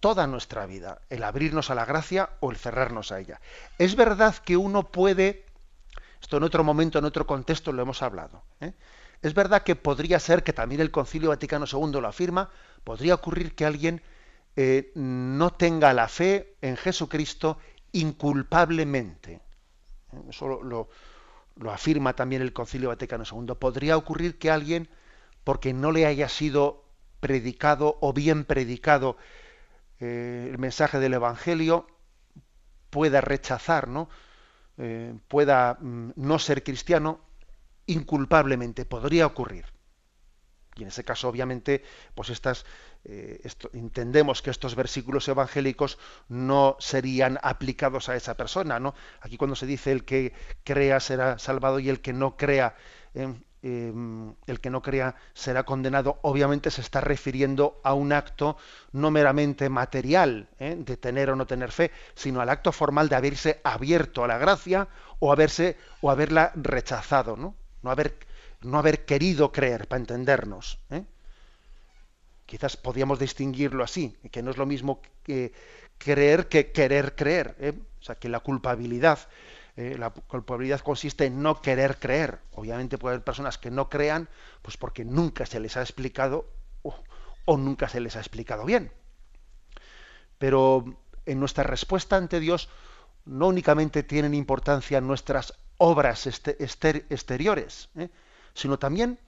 toda 0.00 0.26
nuestra 0.26 0.66
vida, 0.66 1.00
el 1.08 1.22
abrirnos 1.22 1.70
a 1.70 1.76
la 1.76 1.84
gracia 1.84 2.30
o 2.40 2.50
el 2.50 2.56
cerrarnos 2.56 3.12
a 3.12 3.20
ella. 3.20 3.40
Es 3.78 3.94
verdad 3.94 4.34
que 4.36 4.56
uno 4.56 4.90
puede, 4.90 5.46
esto 6.20 6.38
en 6.38 6.42
otro 6.42 6.64
momento, 6.64 6.98
en 6.98 7.04
otro 7.04 7.26
contexto 7.26 7.70
lo 7.72 7.82
hemos 7.82 8.02
hablado, 8.02 8.42
es 9.22 9.34
verdad 9.34 9.62
que 9.62 9.76
podría 9.76 10.18
ser, 10.18 10.42
que 10.42 10.52
también 10.52 10.80
el 10.80 10.90
Concilio 10.90 11.30
Vaticano 11.30 11.64
II 11.70 12.00
lo 12.00 12.08
afirma, 12.08 12.50
podría 12.82 13.14
ocurrir 13.14 13.54
que 13.54 13.64
alguien 13.64 14.02
eh, 14.56 14.92
no 14.94 15.52
tenga 15.52 15.92
la 15.92 16.08
fe 16.08 16.56
en 16.60 16.76
Jesucristo 16.76 17.58
inculpablemente. 17.92 19.40
Eso 20.28 20.62
lo, 20.62 20.88
afirma 21.70 22.14
también 22.14 22.42
el 22.42 22.52
Concilio 22.52 22.88
Vaticano 22.88 23.24
II. 23.30 23.54
Podría 23.58 23.96
ocurrir 23.96 24.38
que 24.38 24.50
alguien, 24.50 24.88
porque 25.42 25.72
no 25.72 25.92
le 25.92 26.06
haya 26.06 26.28
sido 26.28 26.84
predicado 27.20 27.98
o 28.00 28.12
bien 28.12 28.44
predicado 28.44 29.16
eh, 30.00 30.48
el 30.50 30.58
mensaje 30.58 30.98
del 30.98 31.14
Evangelio, 31.14 31.86
pueda 32.90 33.20
rechazar, 33.20 33.88
¿no? 33.88 34.08
Eh, 34.78 35.14
pueda 35.28 35.78
mm, 35.80 36.12
no 36.16 36.38
ser 36.38 36.62
cristiano 36.62 37.20
inculpablemente. 37.86 38.84
Podría 38.84 39.26
ocurrir. 39.26 39.73
Y 40.76 40.82
en 40.82 40.88
ese 40.88 41.04
caso, 41.04 41.28
obviamente, 41.28 41.82
pues 42.14 42.30
estas, 42.30 42.64
eh, 43.04 43.40
entendemos 43.72 44.42
que 44.42 44.50
estos 44.50 44.74
versículos 44.74 45.28
evangélicos 45.28 45.98
no 46.28 46.76
serían 46.80 47.38
aplicados 47.42 48.08
a 48.08 48.16
esa 48.16 48.36
persona, 48.36 48.80
¿no? 48.80 48.94
Aquí 49.20 49.36
cuando 49.36 49.56
se 49.56 49.66
dice 49.66 49.92
el 49.92 50.04
que 50.04 50.32
crea 50.64 51.00
será 51.00 51.38
salvado 51.38 51.78
y 51.78 51.88
el 51.88 52.00
que 52.00 52.12
no 52.12 52.36
crea, 52.36 52.76
em, 53.14 53.42
em, 53.62 54.34
el 54.46 54.60
que 54.60 54.70
no 54.70 54.82
crea 54.82 55.14
será 55.32 55.64
condenado, 55.64 56.18
obviamente 56.22 56.70
se 56.70 56.80
está 56.80 57.00
refiriendo 57.00 57.80
a 57.84 57.94
un 57.94 58.12
acto 58.12 58.56
no 58.92 59.10
meramente 59.10 59.68
material, 59.68 60.48
¿eh? 60.58 60.76
de 60.78 60.96
tener 60.96 61.30
o 61.30 61.36
no 61.36 61.46
tener 61.46 61.72
fe, 61.72 61.90
sino 62.14 62.40
al 62.40 62.48
acto 62.50 62.72
formal 62.72 63.08
de 63.08 63.16
haberse 63.16 63.60
abierto 63.64 64.24
a 64.24 64.28
la 64.28 64.38
gracia 64.38 64.88
o 65.20 65.32
haberse 65.32 65.76
o 66.00 66.10
haberla 66.10 66.52
rechazado, 66.56 67.36
¿no? 67.36 67.54
No 67.82 67.90
haber 67.90 68.16
no 68.64 68.78
haber 68.78 69.04
querido 69.04 69.52
creer, 69.52 69.86
para 69.86 70.00
entendernos. 70.00 70.78
¿eh? 70.90 71.04
Quizás 72.46 72.76
podíamos 72.76 73.18
distinguirlo 73.18 73.84
así, 73.84 74.16
que 74.30 74.42
no 74.42 74.50
es 74.50 74.56
lo 74.56 74.66
mismo 74.66 75.00
que 75.22 75.52
creer 75.98 76.48
que 76.48 76.72
querer 76.72 77.14
creer. 77.14 77.54
¿eh? 77.58 77.72
O 78.00 78.04
sea, 78.04 78.16
que 78.16 78.28
la 78.28 78.40
culpabilidad, 78.40 79.18
eh, 79.76 79.96
la 79.98 80.10
culpabilidad 80.10 80.80
consiste 80.80 81.26
en 81.26 81.42
no 81.42 81.60
querer 81.60 81.98
creer. 81.98 82.40
Obviamente 82.52 82.98
puede 82.98 83.14
haber 83.14 83.24
personas 83.24 83.58
que 83.58 83.70
no 83.70 83.88
crean, 83.88 84.28
pues 84.62 84.76
porque 84.76 85.04
nunca 85.04 85.46
se 85.46 85.60
les 85.60 85.76
ha 85.76 85.80
explicado 85.80 86.48
o 87.46 87.58
nunca 87.58 87.88
se 87.88 88.00
les 88.00 88.16
ha 88.16 88.20
explicado 88.20 88.64
bien. 88.64 88.90
Pero 90.38 90.84
en 91.26 91.40
nuestra 91.40 91.64
respuesta 91.64 92.16
ante 92.16 92.40
Dios 92.40 92.68
no 93.24 93.48
únicamente 93.48 94.02
tienen 94.02 94.34
importancia 94.34 95.00
nuestras 95.00 95.54
obras 95.78 96.26
exteriores, 96.26 97.88
¿eh? 97.96 98.08
Sino 98.54 98.78
también 98.78 99.18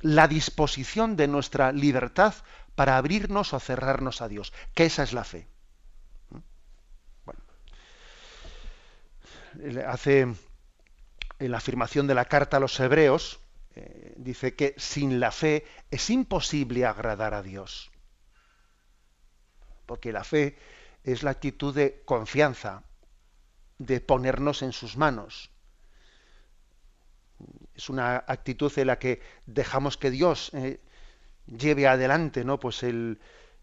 la 0.00 0.28
disposición 0.28 1.16
de 1.16 1.28
nuestra 1.28 1.72
libertad 1.72 2.34
para 2.74 2.98
abrirnos 2.98 3.54
o 3.54 3.60
cerrarnos 3.60 4.20
a 4.20 4.28
Dios, 4.28 4.52
que 4.74 4.84
esa 4.84 5.02
es 5.02 5.12
la 5.12 5.24
fe. 5.24 5.48
¿Mm? 6.30 6.38
Bueno, 7.24 7.40
hace 9.88 10.20
en 11.38 11.50
la 11.50 11.56
afirmación 11.56 12.06
de 12.06 12.14
la 12.14 12.26
carta 12.26 12.58
a 12.58 12.60
los 12.60 12.78
hebreos, 12.80 13.40
eh, 13.76 14.12
dice 14.16 14.54
que 14.54 14.74
sin 14.76 15.18
la 15.20 15.32
fe 15.32 15.66
es 15.90 16.10
imposible 16.10 16.84
agradar 16.84 17.34
a 17.34 17.42
Dios. 17.42 17.90
Porque 19.86 20.12
la 20.12 20.24
fe 20.24 20.58
es 21.02 21.22
la 21.22 21.30
actitud 21.30 21.74
de 21.74 22.02
confianza, 22.04 22.82
de 23.78 24.00
ponernos 24.00 24.62
en 24.62 24.72
sus 24.72 24.96
manos 24.96 25.53
es 27.74 27.88
una 27.88 28.24
actitud 28.26 28.72
en 28.76 28.86
la 28.86 28.98
que 28.98 29.20
dejamos 29.46 29.96
que 29.96 30.10
Dios 30.10 30.50
eh, 30.54 30.80
lleve 31.46 31.86
adelante 31.86 32.44
¿no? 32.44 32.60
pues 32.60 32.82
el, 32.82 33.18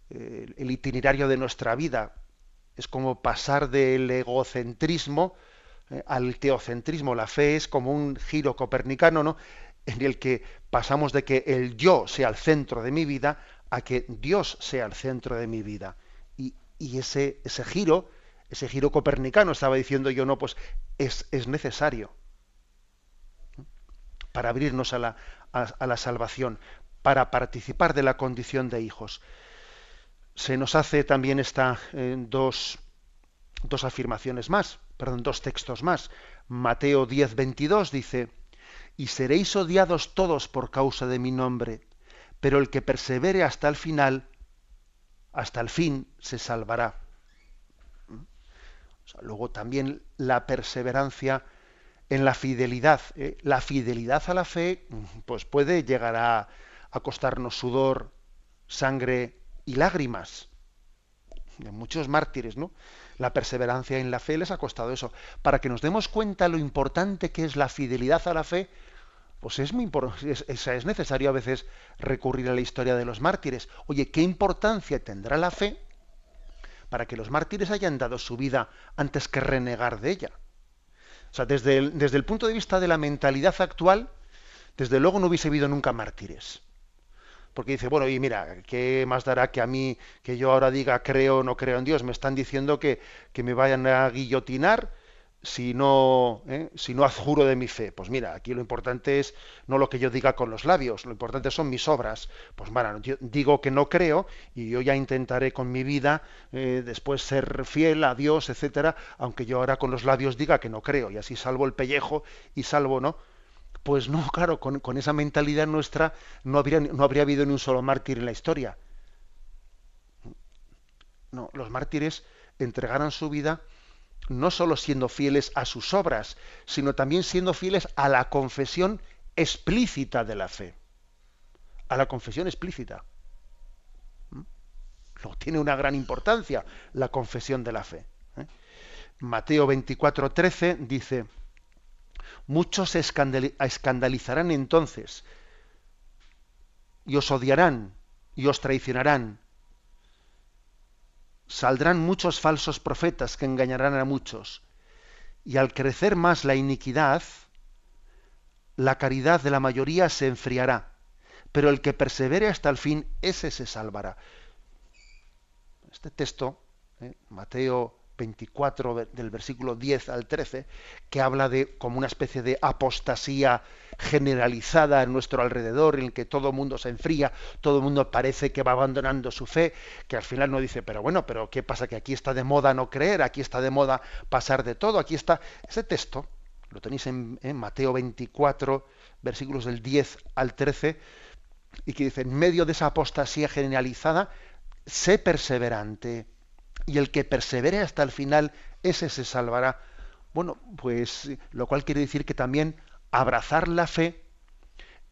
el, 0.10 0.72
itinerario 0.72 1.28
de 1.28 1.38
nuestra 1.38 1.76
vida. 1.76 2.14
Es 2.76 2.88
como 2.88 3.22
pasar 3.22 3.70
del 3.70 4.10
egocentrismo 4.10 5.36
eh, 5.90 6.04
al 6.08 6.38
teocentrismo. 6.38 7.16
La 7.16 7.28
fe 7.28 7.56
es 7.56 7.68
como 7.68 7.94
un 7.94 8.16
giro 8.18 8.56
copernicano, 8.56 9.24
¿no? 9.24 9.38
en 9.86 10.02
el 10.02 10.20
que 10.20 10.44
pasamos 10.70 11.12
de 11.12 11.24
que 11.24 11.44
el 11.48 11.76
yo 11.76 12.08
sea 12.08 12.30
el 12.30 12.36
centro 12.36 12.84
de 12.84 12.92
mi 12.92 13.06
vida 13.06 13.44
a 13.70 13.82
que 13.82 14.06
Dios 14.08 14.58
sea 14.60 14.86
el 14.86 14.94
centro 14.94 15.38
de 15.38 15.48
mi 15.48 15.64
vida. 15.64 15.96
Y, 16.38 16.54
y 16.78 16.98
ese, 16.98 17.40
ese 17.46 17.64
giro, 17.64 18.10
ese 18.50 18.68
giro 18.68 18.92
copernicano, 18.92 19.54
estaba 19.54 19.76
diciendo 19.76 20.12
yo, 20.12 20.26
no, 20.26 20.38
pues 20.38 20.58
es, 20.98 21.28
es 21.32 21.48
necesario 21.48 22.12
para 24.32 24.50
abrirnos 24.50 24.94
a 24.94 25.00
la, 25.00 25.16
a, 25.52 25.88
la 25.88 25.98
salvación, 25.98 26.60
para 27.02 27.32
participar 27.32 27.94
de 27.94 28.04
la 28.04 28.18
condición 28.18 28.70
de 28.70 28.82
hijos. 28.82 29.22
Se 30.36 30.58
nos 30.58 30.76
hace 30.76 31.04
también 31.04 31.40
esta, 31.40 31.80
eh, 31.94 32.16
dos, 32.18 32.80
dos 33.64 33.84
afirmaciones 33.84 34.50
más, 34.50 34.80
perdón, 34.98 35.24
dos 35.24 35.42
textos 35.42 35.84
más. 35.84 36.10
Mateo 36.48 37.06
10, 37.06 37.36
22 37.36 37.92
dice, 37.92 38.30
y 38.98 39.08
seréis 39.08 39.56
odiados 39.56 40.14
todos 40.14 40.48
por 40.48 40.72
causa 40.72 41.08
de 41.08 41.20
mi 41.20 41.32
nombre, 41.32 41.82
pero 42.40 42.60
el 42.60 42.70
que 42.70 42.82
persevere 42.82 43.44
hasta 43.44 43.68
el 43.68 43.76
final, 43.76 44.28
hasta 45.34 45.62
el 45.62 45.70
fin, 45.70 46.08
se 46.20 46.38
salvará. 46.40 47.00
luego 49.22 49.52
también 49.52 50.04
la 50.18 50.46
perseverancia 50.46 51.44
en 52.12 52.26
la 52.26 52.34
fidelidad. 52.34 53.00
¿eh? 53.16 53.38
La 53.42 53.62
fidelidad 53.62 54.22
a 54.28 54.34
la 54.34 54.44
fe, 54.44 54.86
pues 55.26 55.46
puede 55.46 55.84
llegar 55.86 56.16
a, 56.18 56.50
costarnos 57.02 57.58
sudor, 57.58 58.12
sangre 58.68 59.40
y 59.66 59.76
lágrimas. 59.76 60.50
Muchos 61.72 62.10
mártires, 62.10 62.58
¿no? 62.58 62.72
La 63.18 63.32
perseverancia 63.32 63.98
en 63.98 64.12
la 64.12 64.20
fe 64.20 64.38
les 64.38 64.52
ha 64.52 64.58
costado 64.58 64.92
eso. 64.92 65.14
Para 65.42 65.62
que 65.62 65.70
nos 65.70 65.82
demos 65.82 66.10
cuenta 66.10 66.50
lo 66.50 66.58
importante 66.58 67.32
que 67.32 67.46
es 67.46 67.56
la 67.56 67.70
fidelidad 67.70 68.28
a 68.28 68.34
la 68.34 68.44
fe, 68.44 68.68
pues 69.40 69.60
es 69.60 69.72
muy 69.72 69.90
es, 70.24 70.68
es 70.68 70.86
necesario 70.86 71.30
a 71.30 71.34
veces 71.34 71.66
recurrir 71.98 72.50
a 72.50 72.54
la 72.54 72.62
historia 72.62 72.96
de 72.96 73.06
los 73.06 73.22
mártires. 73.22 73.70
Oye, 73.86 74.12
¿qué 74.12 74.22
importancia 74.22 75.02
tendrá 75.02 75.38
la 75.38 75.52
fe 75.52 75.80
para 76.90 77.06
que 77.06 77.16
los 77.16 77.30
mártires 77.30 77.72
hayan 77.72 77.98
dado 77.98 78.18
su 78.18 78.36
vida 78.36 78.70
antes 78.98 79.30
que 79.30 79.40
renegar 79.40 80.02
de 80.02 80.12
ella? 80.12 80.32
O 81.32 81.36
sea, 81.36 81.46
desde 81.46 81.78
el, 81.78 81.98
desde 81.98 82.18
el 82.18 82.26
punto 82.26 82.48
de 82.48 82.54
vista 82.54 82.80
de 82.80 82.88
la 82.88 82.98
mentalidad 82.98 83.56
actual, 83.60 84.10
desde 84.78 85.00
luego 85.00 85.20
no 85.20 85.28
hubiese 85.28 85.48
habido 85.48 85.68
nunca 85.68 85.94
mártires. 85.94 86.62
Porque 87.54 87.74
dice, 87.74 87.88
bueno, 87.88 88.08
y 88.08 88.20
mira, 88.20 88.62
¿qué 88.66 89.06
más 89.08 89.26
dará 89.26 89.52
que 89.52 89.62
a 89.62 89.68
mí, 89.68 89.98
que 90.24 90.38
yo 90.38 90.52
ahora 90.52 90.72
diga 90.72 91.04
creo 91.04 91.40
o 91.40 91.44
no 91.44 91.58
creo 91.58 91.80
en 91.80 91.86
Dios? 91.86 92.04
Me 92.04 92.12
están 92.12 92.36
diciendo 92.36 92.80
que, 92.80 93.02
que 93.34 93.44
me 93.44 93.54
vayan 93.54 93.86
a 93.88 94.10
guillotinar 94.10 94.90
si 95.44 95.74
no, 95.74 96.44
¿eh? 96.48 96.70
si 96.76 96.94
no 96.94 97.04
adjuro 97.04 97.46
de 97.46 97.56
mi 97.56 97.68
fe. 97.68 97.92
Pues 97.92 98.10
mira, 98.10 98.36
aquí 98.36 98.54
lo 98.54 98.62
importante 98.62 99.20
es 99.20 99.34
no 99.68 99.78
lo 99.78 99.90
que 99.90 100.00
yo 100.00 100.10
diga 100.10 100.36
con 100.36 100.50
los 100.52 100.66
labios, 100.66 101.06
lo 101.06 101.12
importante 101.12 101.50
son 101.50 101.70
mis 101.70 101.88
obras. 101.88 102.30
Pues 102.56 102.70
bueno, 102.70 103.00
yo 103.00 103.16
digo 103.20 103.60
que 103.62 103.72
no 103.72 103.90
creo 103.90 104.28
y 104.54 104.70
yo 104.70 104.82
ya 104.82 104.96
intentaré 104.96 105.52
con 105.52 105.72
mi 105.72 105.84
vida 105.84 106.22
eh, 106.52 106.84
después 106.86 107.24
ser 107.24 107.66
fiel 107.66 108.04
a 108.04 108.16
Dios, 108.16 108.50
etcétera, 108.50 108.96
aunque 109.18 109.46
yo 109.46 109.58
ahora 109.58 109.78
con 109.78 109.92
los 109.92 110.04
labios 110.04 110.38
diga 110.38 110.60
que 110.60 110.70
no 110.70 110.82
creo 110.82 111.10
y 111.10 111.18
así 111.18 111.36
salvo 111.36 111.66
el 111.66 111.74
pellejo 111.74 112.24
y 112.54 112.64
salvo, 112.64 113.02
¿no? 113.02 113.18
Pues 113.84 114.10
no, 114.10 114.28
claro, 114.32 114.60
con, 114.60 114.80
con 114.80 114.98
esa 114.98 115.14
mentalidad 115.14 115.66
nuestra 115.66 116.14
no 116.44 116.60
habría, 116.60 116.80
no 116.80 117.04
habría 117.04 117.24
habido 117.24 117.46
ni 117.46 117.54
un 117.54 117.60
solo 117.60 117.82
mártir 117.82 118.20
en 118.20 118.26
la 118.26 118.32
historia. 118.32 118.78
No, 121.32 121.50
los 121.54 121.70
mártires 121.70 122.24
entregaron 122.60 123.10
su 123.12 123.30
vida 123.30 123.62
no 124.30 124.52
solo 124.52 124.78
siendo 124.78 125.10
fieles 125.10 125.52
a 125.56 125.66
sus 125.66 125.94
obras, 125.94 126.38
sino 126.66 126.96
también 126.96 127.24
siendo 127.24 127.54
fieles 127.54 127.88
a 127.96 128.10
la 128.10 128.30
confesión 128.30 129.02
explícita 129.36 130.24
de 130.24 130.36
la 130.36 130.48
fe. 130.48 130.76
A 131.90 131.98
la 131.98 132.08
confesión 132.08 132.48
explícita. 132.48 133.04
¿Mm? 134.30 134.42
Lo 135.24 135.36
tiene 135.36 135.60
una 135.60 135.76
gran 135.76 135.96
importancia 135.96 136.66
la 136.94 137.10
confesión 137.10 137.64
de 137.64 137.72
la 137.72 137.84
fe. 137.84 138.06
¿eh? 138.38 138.48
Mateo 139.20 139.68
24, 139.68 140.32
13 140.32 140.76
dice, 140.80 141.26
muchos 142.48 142.92
se 142.92 143.00
escandalizarán 143.00 144.52
entonces 144.52 145.24
y 147.06 147.16
os 147.18 147.30
odiarán 147.32 147.94
y 148.36 148.48
os 148.48 148.62
traicionarán 148.62 149.41
saldrán 151.52 152.00
muchos 152.00 152.40
falsos 152.40 152.80
profetas 152.80 153.36
que 153.36 153.46
engañarán 153.46 153.96
a 153.96 154.06
muchos. 154.06 154.64
Y 155.44 155.58
al 155.58 155.74
crecer 155.74 156.16
más 156.16 156.46
la 156.46 156.56
iniquidad, 156.56 157.22
la 158.78 158.98
caridad 158.98 159.42
de 159.42 159.52
la 159.52 159.60
mayoría 159.60 160.08
se 160.08 160.28
enfriará. 160.28 160.94
Pero 161.52 161.70
el 161.70 161.82
que 161.82 161.94
persevere 161.94 162.48
hasta 162.48 162.70
el 162.70 162.78
fin, 162.78 163.06
ese 163.22 163.52
se 163.52 163.66
salvará. 163.66 164.16
Este 165.92 166.10
texto, 166.10 166.64
¿eh? 167.02 167.18
Mateo 167.30 168.01
24 168.22 169.08
del 169.12 169.30
versículo 169.32 169.76
10 169.76 170.10
al 170.10 170.28
13, 170.28 170.66
que 171.10 171.22
habla 171.22 171.50
de 171.50 171.78
como 171.78 171.98
una 171.98 172.06
especie 172.06 172.44
de 172.44 172.58
apostasía 172.62 173.64
generalizada 173.98 175.02
en 175.02 175.12
nuestro 175.12 175.42
alrededor, 175.42 175.98
en 175.98 176.06
el 176.06 176.14
que 176.14 176.26
todo 176.26 176.50
el 176.50 176.56
mundo 176.56 176.78
se 176.78 176.90
enfría, 176.90 177.32
todo 177.62 177.78
el 177.78 177.84
mundo 177.84 178.12
parece 178.12 178.52
que 178.52 178.62
va 178.62 178.74
abandonando 178.74 179.32
su 179.32 179.48
fe, 179.48 179.74
que 180.08 180.18
al 180.18 180.24
final 180.24 180.52
no 180.52 180.60
dice, 180.60 180.84
pero 180.84 181.02
bueno, 181.02 181.26
pero 181.26 181.50
¿qué 181.50 181.64
pasa? 181.64 181.88
Que 181.88 181.96
aquí 181.96 182.14
está 182.14 182.34
de 182.34 182.44
moda 182.44 182.74
no 182.76 182.90
creer, 182.90 183.24
aquí 183.24 183.42
está 183.42 183.60
de 183.60 183.72
moda 183.72 184.02
pasar 184.30 184.64
de 184.64 184.76
todo, 184.76 185.00
aquí 185.00 185.16
está 185.16 185.42
ese 185.68 185.84
texto, 185.84 186.28
lo 186.70 186.80
tenéis 186.80 187.08
en, 187.08 187.40
en 187.42 187.56
Mateo 187.58 187.92
24, 187.94 188.86
versículos 189.24 189.66
del 189.66 189.82
10 189.82 190.18
al 190.36 190.54
13, 190.54 191.00
y 191.86 191.94
que 191.94 192.04
dice, 192.04 192.22
en 192.22 192.34
medio 192.34 192.66
de 192.66 192.74
esa 192.74 192.86
apostasía 192.86 193.50
generalizada, 193.50 194.30
sé 194.86 195.18
perseverante 195.18 196.28
y 196.86 196.98
el 196.98 197.12
que 197.12 197.24
persevere 197.24 197.80
hasta 197.80 198.04
el 198.04 198.12
final, 198.12 198.52
ese 198.84 199.10
se 199.10 199.26
salvará. 199.26 199.82
Bueno, 200.34 200.58
pues 200.78 201.30
lo 201.52 201.68
cual 201.68 201.84
quiere 201.84 202.02
decir 202.02 202.26
que 202.26 202.34
también 202.34 202.76
abrazar 203.12 203.68
la 203.68 203.88
fe 203.88 204.24